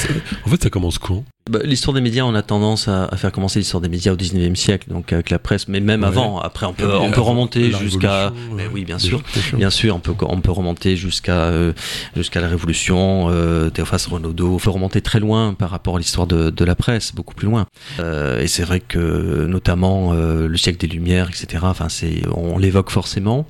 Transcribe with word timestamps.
en 0.45 0.49
fait, 0.49 0.63
ça 0.63 0.69
commence 0.69 0.99
quand? 0.99 1.23
Bah, 1.47 1.59
l'histoire 1.63 1.93
des 1.93 2.01
médias, 2.01 2.23
on 2.23 2.33
a 2.33 2.41
tendance 2.41 2.87
à, 2.87 3.07
faire 3.17 3.31
commencer 3.31 3.59
l'histoire 3.59 3.79
des 3.79 3.87
médias 3.87 4.11
au 4.11 4.15
19e 4.15 4.55
siècle, 4.55 4.89
donc 4.89 5.13
avec 5.13 5.29
la 5.29 5.37
presse, 5.37 5.67
mais 5.67 5.79
même 5.79 6.03
avant. 6.03 6.39
Après, 6.39 6.65
on 6.65 6.73
peut, 6.73 6.91
on 6.97 7.11
peut 7.11 7.21
remonter 7.21 7.71
jusqu'à. 7.71 8.33
Mais 8.55 8.67
oui, 8.67 8.83
bien 8.83 8.97
sûr, 8.97 9.21
bien 9.53 9.69
sûr, 9.69 9.95
on 9.95 9.99
peut, 9.99 10.15
on 10.21 10.41
peut 10.41 10.51
remonter 10.51 10.95
jusqu'à 10.97 11.45
euh, 11.45 11.73
jusqu'à 12.15 12.41
la 12.41 12.47
Révolution, 12.47 13.27
euh, 13.29 13.69
Théophas 13.69 14.07
Renaudot. 14.09 14.55
On 14.55 14.57
peut 14.57 14.71
remonter 14.71 15.01
très 15.01 15.19
loin 15.19 15.53
par 15.53 15.69
rapport 15.69 15.97
à 15.97 15.99
l'histoire 15.99 16.25
de, 16.25 16.49
de, 16.49 16.65
la 16.65 16.73
presse, 16.73 17.13
beaucoup 17.13 17.35
plus 17.35 17.47
loin. 17.47 17.67
Euh, 17.99 18.41
et 18.41 18.47
c'est 18.47 18.63
vrai 18.63 18.79
que 18.79 19.45
notamment 19.45 20.13
euh, 20.13 20.47
le 20.47 20.57
siècle 20.57 20.79
des 20.79 20.87
Lumières, 20.87 21.29
etc. 21.29 21.63
Enfin, 21.67 21.89
c'est, 21.89 22.23
on 22.35 22.57
l'évoque 22.57 22.89
forcément. 22.89 23.47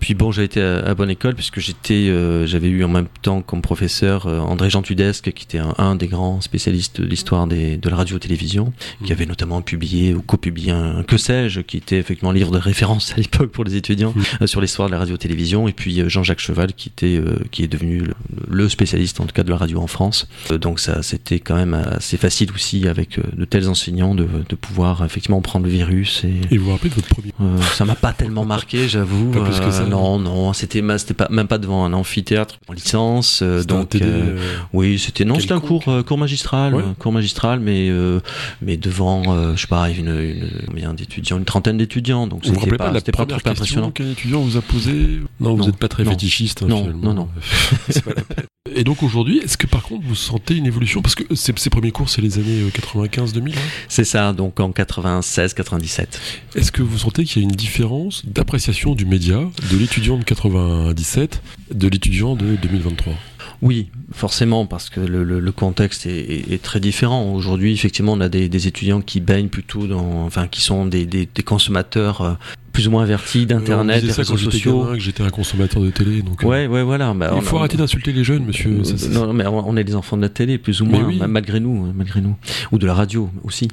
Puis 0.00 0.12
bon, 0.12 0.32
j'ai 0.32 0.44
été 0.44 0.60
à, 0.60 0.94
bonne 0.94 1.10
école 1.10 1.34
puisque 1.34 1.60
j'étais, 1.60 2.08
euh, 2.10 2.46
j'avais 2.46 2.68
eu 2.68 2.84
en 2.84 2.88
même 2.88 3.08
temps 3.22 3.40
comme 3.40 3.62
professeur 3.62 4.26
André 4.26 4.68
Jean 4.68 4.82
Qui 4.98 5.30
était 5.30 5.58
un, 5.58 5.74
un 5.78 5.94
des 5.94 6.08
grands 6.08 6.40
spécialistes 6.40 7.00
de 7.00 7.06
l'histoire 7.06 7.46
de 7.46 7.88
la 7.88 7.96
radio-télévision, 7.96 8.72
qui 9.04 9.10
mmh. 9.10 9.12
avait 9.12 9.26
notamment 9.26 9.62
publié 9.62 10.12
ou 10.12 10.22
co-publié 10.22 10.72
un 10.72 11.04
Que 11.04 11.16
sais-je, 11.16 11.60
qui 11.60 11.76
était 11.76 11.98
effectivement 11.98 12.30
un 12.30 12.34
livre 12.34 12.50
de 12.50 12.58
référence 12.58 13.12
à 13.16 13.16
l'époque 13.16 13.52
pour 13.52 13.62
les 13.62 13.76
étudiants 13.76 14.12
mmh. 14.14 14.22
euh, 14.42 14.46
sur 14.48 14.60
l'histoire 14.60 14.88
de 14.88 14.92
la 14.92 14.98
radio-télévision, 14.98 15.68
et 15.68 15.72
puis 15.72 16.00
euh, 16.00 16.08
Jean-Jacques 16.08 16.40
Cheval, 16.40 16.72
qui 16.72 16.88
était, 16.88 17.16
euh, 17.16 17.38
qui 17.52 17.62
est 17.62 17.68
devenu 17.68 18.02
le, 18.48 18.68
spécialiste 18.68 19.20
en 19.20 19.26
tout 19.26 19.32
cas 19.32 19.44
de 19.44 19.50
la 19.50 19.56
radio 19.56 19.80
en 19.80 19.86
France. 19.86 20.28
donc 20.50 20.80
ça, 20.80 21.02
c'était 21.04 21.38
quand 21.38 21.54
même 21.54 21.74
assez 21.74 22.16
facile 22.16 22.50
aussi 22.52 22.88
avec 22.88 23.20
de 23.36 23.44
tels 23.44 23.68
enseignants 23.68 24.16
de, 24.16 24.26
de, 24.48 24.56
pouvoir 24.56 25.04
effectivement 25.04 25.40
prendre 25.40 25.66
le 25.66 25.70
virus. 25.70 26.24
Et, 26.24 26.54
et 26.54 26.58
vous 26.58 26.66
vous 26.66 26.72
rappelez 26.72 26.90
de 26.90 26.94
votre 26.96 27.08
premier 27.08 27.32
Ça 27.74 27.84
m'a 27.84 27.94
pas 27.94 28.12
tellement 28.12 28.44
marqué, 28.44 28.88
j'avoue. 28.88 29.30
non, 29.88 30.18
non, 30.18 30.52
c'était 30.52 30.82
pas 31.14 31.28
même 31.30 31.46
pas 31.46 31.58
devant 31.58 31.84
un 31.84 31.92
amphithéâtre 31.92 32.58
en 32.68 32.72
licence. 32.72 33.42
donc 33.42 33.96
oui, 34.78 34.98
c'était 34.98 35.24
non, 35.24 35.38
c'était 35.38 35.52
un 35.52 35.60
cours 35.60 35.84
cours 36.06 36.18
magistral, 36.18 36.94
cours 36.98 37.12
magistral 37.12 37.60
mais 37.60 37.88
euh, 37.90 38.20
mais 38.62 38.76
devant, 38.76 39.22
euh, 39.28 39.56
je 39.56 39.62
sais 39.62 39.66
pas, 39.66 39.90
une, 39.90 40.08
une 40.08 40.50
combien 40.66 40.94
d'étudiants, 40.94 41.38
une 41.38 41.44
trentaine 41.44 41.76
d'étudiants. 41.76 42.26
Donc 42.26 42.44
c'était 42.44 42.76
pas, 42.76 42.92
pas, 42.92 43.00
pas, 43.00 43.26
trop 43.26 43.50
impressionnant. 43.50 43.90
Qu'un 43.90 44.10
étudiant 44.10 44.40
vous 44.40 44.56
a 44.56 44.62
posé 44.62 45.20
Non, 45.40 45.54
vous 45.54 45.64
n'êtes 45.64 45.76
pas 45.76 45.88
très 45.88 46.04
fétichiste. 46.04 46.62
Hein, 46.62 46.68
non, 46.68 46.86
non, 46.94 47.14
non, 47.14 47.28
Et 48.74 48.84
donc 48.84 49.02
aujourd'hui, 49.02 49.38
est-ce 49.38 49.56
que 49.56 49.66
par 49.66 49.82
contre 49.82 50.06
vous 50.06 50.14
sentez 50.14 50.56
une 50.56 50.66
évolution? 50.66 51.00
Parce 51.00 51.14
que 51.14 51.34
ces, 51.34 51.52
ces, 51.56 51.70
premiers 51.70 51.90
cours, 51.90 52.08
c'est 52.08 52.20
les 52.20 52.38
années 52.38 52.64
95-2000 52.68 53.48
euh, 53.48 53.52
hein? 53.56 53.60
C'est 53.88 54.04
ça, 54.04 54.32
donc 54.32 54.60
en 54.60 54.70
96-97. 54.70 56.06
Est-ce 56.54 56.70
que 56.70 56.82
vous 56.82 56.98
sentez 56.98 57.24
qu'il 57.24 57.42
y 57.42 57.44
a 57.44 57.48
une 57.48 57.56
différence 57.56 58.26
d'appréciation 58.26 58.94
du 58.94 59.06
média 59.06 59.40
de 59.70 59.76
l'étudiant 59.76 60.18
de 60.18 60.24
97 60.24 61.42
de 61.72 61.88
l'étudiant 61.88 62.36
de 62.36 62.56
2023 62.56 63.14
oui, 63.60 63.90
forcément, 64.12 64.66
parce 64.66 64.88
que 64.88 65.00
le, 65.00 65.24
le, 65.24 65.52
contexte 65.52 66.06
est, 66.06 66.52
est, 66.52 66.62
très 66.62 66.78
différent. 66.78 67.32
Aujourd'hui, 67.32 67.72
effectivement, 67.72 68.12
on 68.12 68.20
a 68.20 68.28
des, 68.28 68.66
étudiants 68.68 69.00
qui 69.00 69.20
baignent 69.20 69.48
plutôt 69.48 69.86
dans, 69.86 70.24
enfin, 70.24 70.46
qui 70.46 70.60
sont 70.60 70.86
des 70.86 71.28
consommateurs 71.44 72.20
euh, 72.20 72.34
plus 72.78 72.86
ou 72.86 72.92
moins 72.92 73.02
averti 73.02 73.44
d'internet, 73.44 74.04
des 74.04 74.12
réseaux 74.12 74.36
sociaux. 74.36 74.86
que 74.92 75.00
j'étais 75.00 75.24
un 75.24 75.30
consommateur 75.30 75.82
de 75.82 75.90
télé. 75.90 76.22
Donc, 76.22 76.42
ouais, 76.44 76.68
ouais, 76.68 76.84
voilà. 76.84 77.12
Bah, 77.12 77.32
il 77.34 77.42
faut 77.42 77.58
arrêter 77.58 77.76
d'insulter 77.76 78.12
les 78.12 78.22
jeunes, 78.22 78.44
monsieur. 78.44 78.70
non, 79.10 79.32
mais 79.32 79.44
on 79.48 79.76
est 79.76 79.82
des 79.82 79.96
enfants 79.96 80.16
de 80.16 80.22
la 80.22 80.28
télé, 80.28 80.58
plus 80.58 80.80
ou 80.80 80.84
moins, 80.84 81.26
malgré 81.26 81.58
nous, 81.58 81.92
malgré 81.92 82.20
nous, 82.20 82.36
ou 82.70 82.78
de 82.78 82.86
la 82.86 82.94
radio 82.94 83.30
aussi, 83.42 83.66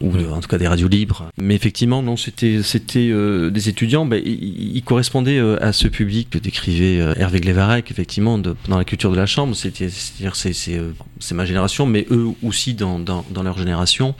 ou 0.00 0.12
en 0.30 0.38
tout 0.40 0.48
cas 0.48 0.58
des 0.58 0.68
radios 0.68 0.86
libres. 0.86 1.28
Mais 1.38 1.56
effectivement, 1.56 2.02
non, 2.02 2.16
c'était, 2.16 2.62
c'était 2.62 3.08
euh, 3.10 3.50
des 3.50 3.68
étudiants. 3.68 4.06
Bah, 4.06 4.18
ils, 4.18 4.82
correspondaient 4.84 5.38
euh, 5.38 5.56
à 5.60 5.72
ce 5.72 5.88
public 5.88 6.30
que 6.30 6.38
décrivait 6.38 7.00
euh, 7.00 7.14
Hervé 7.16 7.40
Glevarec, 7.40 7.90
effectivement, 7.90 8.38
de, 8.38 8.54
dans 8.68 8.78
la 8.78 8.84
culture 8.84 9.10
de 9.10 9.16
la 9.16 9.26
chambre. 9.26 9.56
C'était, 9.56 9.88
c'est-à-dire, 9.88 10.36
c'est, 10.36 10.52
c'est, 10.52 10.80
c'est 11.18 11.34
ma 11.34 11.46
génération, 11.46 11.84
mais 11.84 12.06
eux 12.12 12.28
aussi 12.44 12.74
dans, 12.74 13.00
dans, 13.00 13.24
dans 13.30 13.42
leur 13.42 13.58
génération, 13.58 14.14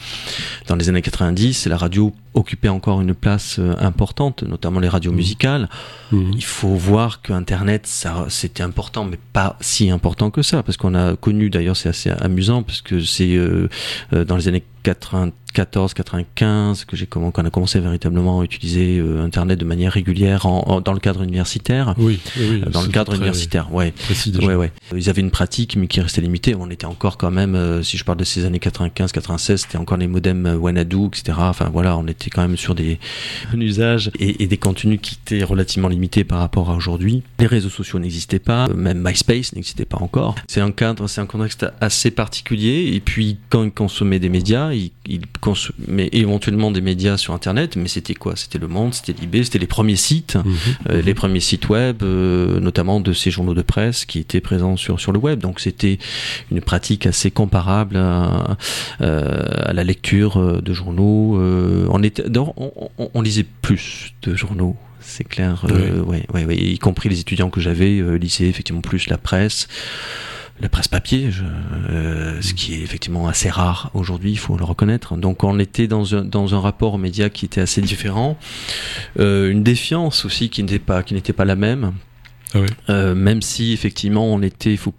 dans 0.67 0.75
les 0.75 0.89
années 0.89 1.03
90, 1.03 1.67
la 1.67 1.77
radio 1.77 2.13
occupait 2.35 2.69
encore 2.69 3.01
une 3.01 3.15
place 3.15 3.59
euh, 3.59 3.75
importante, 3.79 4.43
notamment 4.43 4.81
les 4.81 4.89
radios 4.89 5.13
mmh. 5.13 5.17
musicales. 5.17 5.69
Mmh. 6.11 6.33
Il 6.35 6.45
faut 6.45 6.75
voir 6.75 7.23
que 7.23 7.33
Internet, 7.33 7.87
ça, 7.87 8.27
c'était 8.29 8.63
important, 8.63 9.05
mais 9.05 9.19
pas 9.33 9.57
si 9.61 9.91
important 9.91 10.31
que 10.31 10.43
ça, 10.43 10.63
parce 10.63 10.77
qu'on 10.77 10.95
a 10.95 11.17
connu, 11.17 11.51
d'ailleurs, 11.51 11.77
c'est 11.77 11.89
assez 11.89 12.11
amusant, 12.11 12.63
parce 12.63 12.81
que 12.81 13.01
c'est 13.01 13.35
euh, 13.35 13.69
euh, 14.13 14.25
dans 14.25 14.37
les 14.37 14.49
années 14.49 14.65
94, 14.83 15.95
95 15.95 16.85
que 16.85 16.97
j'ai 16.97 17.07
qu'on 17.07 17.31
a 17.31 17.51
commencé 17.51 17.79
véritablement 17.81 18.41
à 18.41 18.45
utiliser 18.45 18.99
euh, 18.99 19.23
Internet 19.23 19.59
de 19.59 19.65
manière 19.65 19.93
régulière 19.93 20.47
en, 20.47 20.81
dans 20.81 20.93
le 20.93 20.99
cadre 20.99 21.23
universitaire. 21.23 21.95
Oui, 21.99 22.19
oui 22.37 22.63
euh, 22.67 22.71
dans 22.71 22.83
le 22.83 22.89
cadre 22.89 23.15
universitaire, 23.15 23.73
ouais. 23.73 23.93
Ouais, 24.43 24.55
ouais. 24.55 24.73
Ils 24.95 25.09
avaient 25.09 25.21
une 25.21 25.31
pratique 25.31 25.77
mais 25.77 25.87
qui 25.87 26.01
restait 26.01 26.21
limitée. 26.21 26.55
On 26.55 26.71
était 26.71 26.87
encore 26.87 27.17
quand 27.17 27.31
même, 27.31 27.55
euh, 27.55 27.83
si 27.83 27.97
je 27.97 28.05
parle 28.05 28.19
de 28.19 28.25
ces 28.25 28.45
années 28.45 28.59
95, 28.59 29.13
96, 29.13 29.61
c'était 29.63 29.79
encore 29.79 29.99
les 29.99 30.09
modems 30.09 30.57
Wanadu, 30.61 31.07
etc. 31.07 31.39
Enfin 31.39 31.71
voilà, 31.73 31.97
on 31.97 32.07
était 32.07 32.31
quand 32.31 32.43
même 32.43 32.57
sur 32.57 32.75
des 32.75 32.99
un 33.55 33.61
usage 33.61 34.11
et, 34.19 34.43
et, 34.43 34.47
des 34.47 34.57
contenus 34.57 34.99
qui 35.01 35.19
étaient 35.23 35.45
relativement 35.45 35.89
limités 35.89 36.25
par 36.25 36.39
rapport 36.39 36.71
à 36.71 36.75
aujourd'hui. 36.75 37.23
Les 37.39 37.47
réseaux 37.47 37.69
sociaux 37.69 37.99
n'existaient 37.99 38.39
pas, 38.39 38.69
même 38.69 39.03
MySpace 39.05 39.55
n'existait 39.55 39.85
pas 39.85 39.99
encore. 39.99 40.35
C'est 40.49 40.61
un 40.61 40.73
cadre, 40.73 41.07
c'est 41.09 41.21
un 41.21 41.27
contexte 41.27 41.67
assez 41.81 42.11
particulier. 42.11 42.91
Et 42.95 43.01
puis 43.01 43.39
quand 43.49 43.65
ils 43.65 43.73
consommaient 43.73 44.19
des 44.19 44.29
médias 44.29 44.72
il, 44.75 44.91
consommait 45.41 46.09
éventuellement 46.13 46.71
des 46.71 46.81
médias 46.81 47.17
sur 47.17 47.35
Internet, 47.35 47.77
mais 47.77 47.89
c'était 47.89 48.15
quoi? 48.15 48.37
C'était 48.37 48.59
Le 48.59 48.69
Monde, 48.69 48.95
c'était 48.95 49.21
Libé, 49.21 49.45
c'était 49.45 49.59
les 49.59 49.67
premiers 49.67 49.97
sites, 49.97 50.37
mhm. 50.37 50.55
Euh, 50.91 51.03
les 51.03 51.15
premiers 51.15 51.41
sites 51.41 51.69
web, 51.69 52.03
euh, 52.03 52.61
notamment 52.61 53.01
de 53.01 53.13
ces 53.13 53.31
journaux 53.31 53.55
de 53.55 53.63
presse 53.63 54.05
qui 54.05 54.19
étaient 54.19 54.41
présents 54.41 54.77
sur, 54.77 55.01
sur 55.01 55.13
le 55.13 55.19
web. 55.19 55.41
Donc 55.41 55.61
c'était 55.61 55.99
une 56.51 56.61
pratique 56.61 57.07
assez 57.07 57.31
comparable 57.31 57.97
à, 57.97 58.57
euh, 59.01 59.47
à 59.65 59.73
la 59.73 59.85
lecture 59.85 60.63
de 60.63 60.73
journaux. 60.73 61.39
on, 61.91 62.03
était, 62.03 62.25
on, 62.37 62.73
on, 63.15 63.23
lisait 63.23 63.47
plus 63.63 64.15
de 64.23 64.35
journaux 64.35 64.77
c'est 65.05 65.25
clair, 65.25 65.65
ouais, 65.69 66.25
ouais, 66.33 66.45
ouais, 66.45 66.57
y 66.57 66.79
compris 66.79 67.09
les 67.09 67.19
étudiants 67.19 67.51
que 67.51 67.61
j'avais, 67.61 68.01
lycée, 68.19 68.47
effectivement 68.47 68.83
plus 68.83 69.09
la 69.09 69.19
presse 69.19 69.67
la 70.61 70.69
presse 70.69 70.89
papier, 70.89 71.31
euh, 71.91 72.41
ce 72.41 72.55
qui 72.55 72.75
est 72.75 72.83
effectivement 72.83 73.27
assez 73.27 73.51
rare 73.51 73.91
aujourd'hui, 73.95 74.31
il 74.31 74.39
faut 74.39 74.57
le 74.57 74.65
reconnaître. 74.65 75.17
Donc 75.17 75.45
on 75.45 75.59
était 75.59 75.87
dans 75.87 76.15
un, 76.15 76.25
dans 76.25 76.55
un 76.55 76.61
rapport 76.61 76.95
aux 76.95 76.99
médias 76.99 77.31
qui 77.31 77.45
était 77.45 77.61
assez 77.61 77.81
différent, 77.81 78.39
euh, 79.19 79.51
une 79.51 79.63
défiance 79.63 80.25
aussi 80.25 80.51
qui 80.51 80.63
n'était 80.63 80.79
pas 80.79 81.03
qui 81.03 81.15
n'était 81.15 81.33
pas 81.33 81.45
la 81.45 81.57
même. 81.57 81.93
Ah 82.55 82.59
euh, 82.91 83.15
même 83.15 83.41
si 83.41 83.73
effectivement 83.73 84.27
on 84.27 84.43
était, 84.43 84.73
il 84.73 84.79
faut 84.79 84.95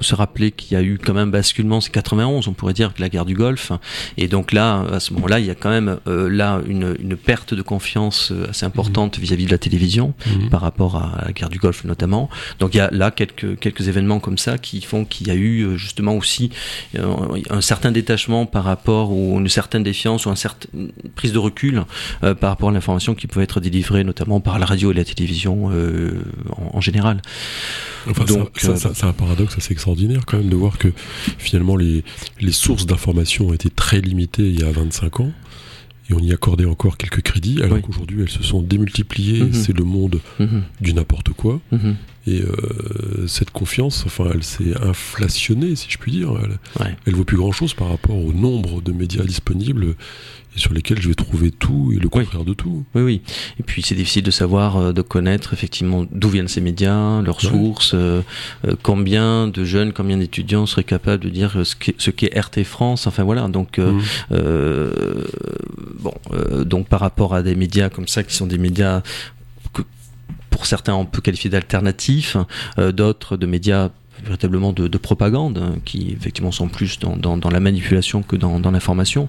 se 0.00 0.14
rappeler 0.14 0.52
qu'il 0.52 0.72
y 0.72 0.76
a 0.76 0.82
eu 0.82 0.98
quand 1.02 1.14
même 1.14 1.30
basculement, 1.30 1.80
c'est 1.80 1.90
91, 1.90 2.48
on 2.48 2.52
pourrait 2.52 2.72
dire, 2.72 2.94
que 2.94 3.00
la 3.00 3.08
guerre 3.08 3.24
du 3.24 3.34
Golfe. 3.34 3.72
Et 4.16 4.28
donc 4.28 4.52
là, 4.52 4.84
à 4.92 5.00
ce 5.00 5.12
moment-là, 5.14 5.40
il 5.40 5.46
y 5.46 5.50
a 5.50 5.54
quand 5.54 5.70
même 5.70 5.98
euh, 6.06 6.28
là 6.28 6.60
une, 6.66 6.96
une, 7.00 7.16
perte 7.16 7.54
de 7.54 7.62
confiance 7.62 8.30
euh, 8.32 8.50
assez 8.50 8.64
importante 8.66 9.16
mhm. 9.16 9.24
vis-à-vis 9.24 9.46
de 9.46 9.50
la 9.50 9.58
télévision 9.58 10.14
mhm. 10.26 10.50
par 10.50 10.60
rapport 10.60 10.96
à 10.96 11.24
la 11.26 11.32
guerre 11.32 11.48
du 11.48 11.58
Golfe 11.58 11.84
notamment. 11.84 12.28
Donc 12.58 12.74
il 12.74 12.78
y 12.78 12.80
a 12.80 12.90
là 12.92 13.10
quelques 13.10 13.58
quelques 13.58 13.88
événements 13.88 14.20
comme 14.20 14.38
ça 14.38 14.58
qui 14.58 14.80
font 14.80 15.04
qu'il 15.04 15.28
y 15.28 15.30
a 15.30 15.34
eu 15.34 15.62
euh, 15.62 15.76
justement 15.76 16.14
aussi 16.16 16.50
un 17.50 17.60
certain 17.60 17.92
détachement 17.92 18.46
par 18.46 18.64
rapport 18.64 19.12
ou 19.12 19.38
une 19.38 19.48
certaine 19.48 19.82
défiance 19.82 20.26
ou 20.26 20.30
une 20.30 20.36
certaine 20.36 20.90
prise 21.14 21.32
de 21.32 21.38
recul 21.38 21.84
par 22.20 22.50
rapport 22.50 22.68
à 22.68 22.72
l'information 22.72 23.14
qui 23.14 23.26
peut 23.26 23.40
être 23.40 23.60
délivrée 23.60 24.04
notamment 24.04 24.40
par 24.40 24.58
la 24.58 24.66
radio 24.66 24.90
et 24.92 24.94
la 24.94 25.04
télévision 25.04 25.66
en, 25.66 26.76
en, 26.76 26.80
général. 26.80 27.22
Enfin, 28.08 28.24
Donc, 28.24 28.50
c'est 28.54 29.04
un 29.04 29.12
paradoxe 29.12 29.56
extraordinaire 29.72 30.26
quand 30.26 30.38
même 30.38 30.48
de 30.48 30.56
voir 30.56 30.78
que 30.78 30.88
finalement 31.38 31.76
les, 31.76 32.04
les 32.40 32.52
sources 32.52 32.86
d'information 32.86 33.52
étaient 33.52 33.70
très 33.70 34.00
limitées 34.00 34.48
il 34.48 34.60
y 34.60 34.64
a 34.64 34.70
25 34.70 35.20
ans 35.20 35.32
et 36.08 36.14
on 36.14 36.20
y 36.20 36.32
accordait 36.32 36.64
encore 36.64 36.96
quelques 36.96 37.22
crédits, 37.22 37.62
alors 37.62 37.80
qu'aujourd'hui 37.80 38.22
elles 38.22 38.28
se 38.28 38.42
sont 38.42 38.62
démultipliées, 38.62 39.42
mhm. 39.42 39.52
c'est 39.52 39.76
le 39.76 39.84
monde 39.84 40.20
mhm. 40.38 40.62
du 40.80 40.94
n'importe 40.94 41.30
quoi. 41.30 41.60
Mhm. 41.72 41.96
Et 42.28 42.42
euh, 42.42 43.26
cette 43.26 43.50
confiance, 43.50 44.04
enfin, 44.06 44.26
elle 44.32 44.42
s'est 44.42 44.76
inflationnée, 44.82 45.76
si 45.76 45.86
je 45.90 45.98
puis 45.98 46.12
dire. 46.12 46.32
Elle, 46.42 46.96
elle 47.06 47.14
vaut 47.14 47.24
plus 47.24 47.36
grand 47.36 47.52
chose 47.52 47.74
par 47.74 47.88
rapport 47.88 48.16
au 48.16 48.32
nombre 48.32 48.82
de 48.82 48.92
médias 48.92 49.24
disponibles 49.24 49.94
sur 50.56 50.72
lesquels 50.72 51.00
je 51.00 51.08
vais 51.08 51.14
trouver 51.14 51.50
tout 51.50 51.92
et 51.94 51.98
le 51.98 52.08
contraire 52.08 52.44
de 52.44 52.54
tout. 52.54 52.84
Oui, 52.94 53.02
oui. 53.02 53.22
Et 53.60 53.62
puis 53.62 53.82
c'est 53.82 53.94
difficile 53.94 54.22
de 54.22 54.30
savoir, 54.30 54.76
euh, 54.76 54.92
de 54.92 55.02
connaître 55.02 55.52
effectivement 55.52 56.06
d'où 56.10 56.28
viennent 56.28 56.48
ces 56.48 56.60
médias, 56.60 57.20
leurs 57.22 57.40
sources, 57.40 57.92
euh, 57.94 58.22
euh, 58.66 58.74
combien 58.82 59.48
de 59.48 59.64
jeunes, 59.64 59.92
combien 59.92 60.16
d'étudiants 60.16 60.66
seraient 60.66 60.84
capables 60.84 61.22
de 61.24 61.28
dire 61.28 61.60
ce 61.64 61.76
qu'est, 61.76 61.94
ce 61.98 62.10
qu'est 62.10 62.36
RT 62.38 62.64
France. 62.64 63.06
Enfin 63.06 63.24
voilà. 63.24 63.48
Donc 63.48 63.78
mmh. 63.78 64.00
bon, 66.00 66.14
donc 66.64 66.88
par 66.88 67.00
rapport 67.00 67.34
à 67.34 67.42
des 67.42 67.54
médias 67.54 67.88
comme 67.88 68.08
ça 68.08 68.22
qui 68.22 68.34
sont 68.34 68.46
des 68.46 68.58
médias 68.58 69.02
que 69.72 69.82
pour 70.50 70.66
certains 70.66 70.94
on 70.94 71.04
peut 71.04 71.20
qualifier 71.20 71.50
d'alternatifs, 71.50 72.36
d'autres 72.78 73.36
de 73.36 73.46
médias 73.46 73.90
véritablement 74.24 74.72
de, 74.72 74.98
propagande, 74.98 75.58
hein, 75.58 75.78
qui 75.84 76.14
effectivement 76.18 76.52
sont 76.52 76.68
plus 76.68 76.98
dans, 76.98 77.36
dans, 77.36 77.50
la 77.50 77.60
manipulation 77.60 78.22
que 78.22 78.36
dans, 78.36 78.58
dans 78.58 78.70
l'information. 78.70 79.28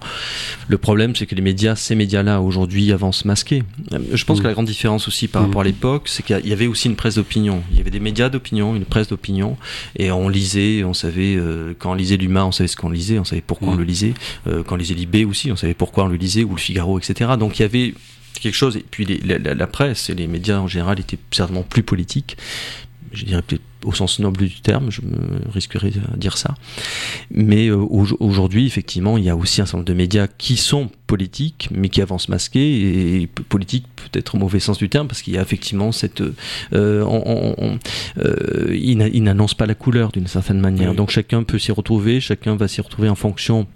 Le 0.68 0.78
problème, 0.78 1.16
c'est 1.16 1.26
que 1.26 1.36
les 1.36 1.42
médias, 1.42 1.76
ces 1.76 1.96
médias-là, 1.96 2.42
aujourd'hui, 2.42 2.92
avancent 2.92 3.26
masqués. 3.26 3.64
Je 4.12 4.24
pense 4.26 4.40
mmh. 4.40 4.42
que 4.42 4.48
la 4.48 4.54
grande 4.54 4.66
différence 4.66 5.08
aussi 5.08 5.28
par 5.28 5.44
rapport 5.44 5.62
à 5.62 5.66
l'époque, 5.66 6.08
c'est 6.08 6.24
qu'il 6.24 6.48
y 6.48 6.54
avait 6.54 6.68
aussi 6.68 6.88
une 6.88 6.96
presse 6.96 7.16
d'opinion. 7.16 7.64
Il 7.72 7.78
y 7.78 7.82
avait 7.82 7.92
des 7.92 8.00
médias 8.00 8.30
d'opinion, 8.30 8.76
une 8.76 8.86
presse 8.86 9.10
d'opinion, 9.10 9.58
et 9.98 10.12
on 10.12 10.30
lisait, 10.30 10.84
on 10.84 10.94
savait, 10.94 11.36
euh, 11.36 11.74
quand 11.78 11.92
on 11.92 11.96
lisait 11.96 12.18
l'humain, 12.18 12.46
on 12.46 12.52
savait 12.52 12.68
ce 12.68 12.78
qu'on 12.78 12.90
lisait, 12.90 13.20
on 13.20 13.26
savait 13.26 13.44
pourquoi 13.46 13.70
on 13.70 13.76
mmh. 13.76 13.80
le 13.80 13.84
lisait. 13.84 14.14
Euh, 14.48 14.64
quand 14.64 14.76
on 14.76 14.78
lisait 14.78 14.96
Libé 14.96 15.26
aussi, 15.26 15.52
on 15.52 15.56
savait 15.56 15.74
pourquoi 15.74 16.06
on 16.06 16.08
le 16.08 16.16
lisait, 16.16 16.44
ou 16.44 16.52
le 16.52 16.60
Figaro, 16.60 16.98
etc. 16.98 17.32
Donc 17.38 17.60
il 17.60 17.62
y 17.62 17.66
avait 17.66 17.94
quelque 18.40 18.56
chose. 18.56 18.78
Et 18.78 18.86
puis 18.90 19.06
la, 19.06 19.68
presse 19.68 20.10
et 20.10 20.16
les 20.16 20.28
médias 20.28 20.60
en 20.60 20.68
général 20.68 21.00
étaient 21.00 21.18
certainement 21.32 21.64
plus 21.64 21.84
politiques. 21.84 22.38
Je 23.18 23.26
dirais 23.26 23.42
peut-être 23.42 23.64
au 23.84 23.94
sens 23.94 24.20
noble 24.20 24.46
du 24.48 24.62
terme, 24.62 24.92
je 24.92 25.02
me 25.02 25.52
risquerais 25.52 25.92
de 25.92 26.00
dire 26.18 26.38
ça. 26.38 26.56
Mais 27.32 27.68
euh, 27.68 27.78
aujourd'hui, 28.20 28.66
effectivement, 28.66 29.18
il 29.18 29.24
y 29.24 29.30
a 29.30 29.36
aussi 29.36 29.62
un 29.62 29.66
certain 29.66 29.80
nombre 29.80 29.88
de 29.88 29.94
médias 29.94 30.28
qui 30.28 30.58
sont 30.58 30.90
politiques, 31.06 31.70
mais 31.72 31.90
qui 31.90 32.02
avancent 32.02 32.30
masqués, 32.30 33.22
et 33.22 33.28
politiques 33.28 33.86
peut-être 33.96 34.36
au 34.36 34.38
mauvais 34.38 34.60
sens 34.60 34.78
du 34.78 34.90
terme, 34.90 35.08
parce 35.08 35.22
qu'il 35.22 35.34
y 35.34 35.38
a 35.38 35.42
effectivement 35.42 35.92
cette... 35.92 36.22
Euh, 36.74 37.04
on, 37.04 37.80
euh, 38.20 38.76
ils 38.76 39.24
n'annoncent 39.24 39.56
pas 39.56 39.66
la 39.66 39.76
couleur 39.76 40.12
d'une 40.12 40.28
certaine 40.28 40.60
manière. 40.60 40.94
Donc 40.94 41.10
chacun 41.10 41.44
peut 41.44 41.60
s'y 41.60 41.72
retrouver, 41.72 42.20
chacun 42.20 42.56
va 42.56 42.68
s'y 42.68 42.82
retrouver 42.82 43.10
en 43.10 43.16
fonction 43.16 43.68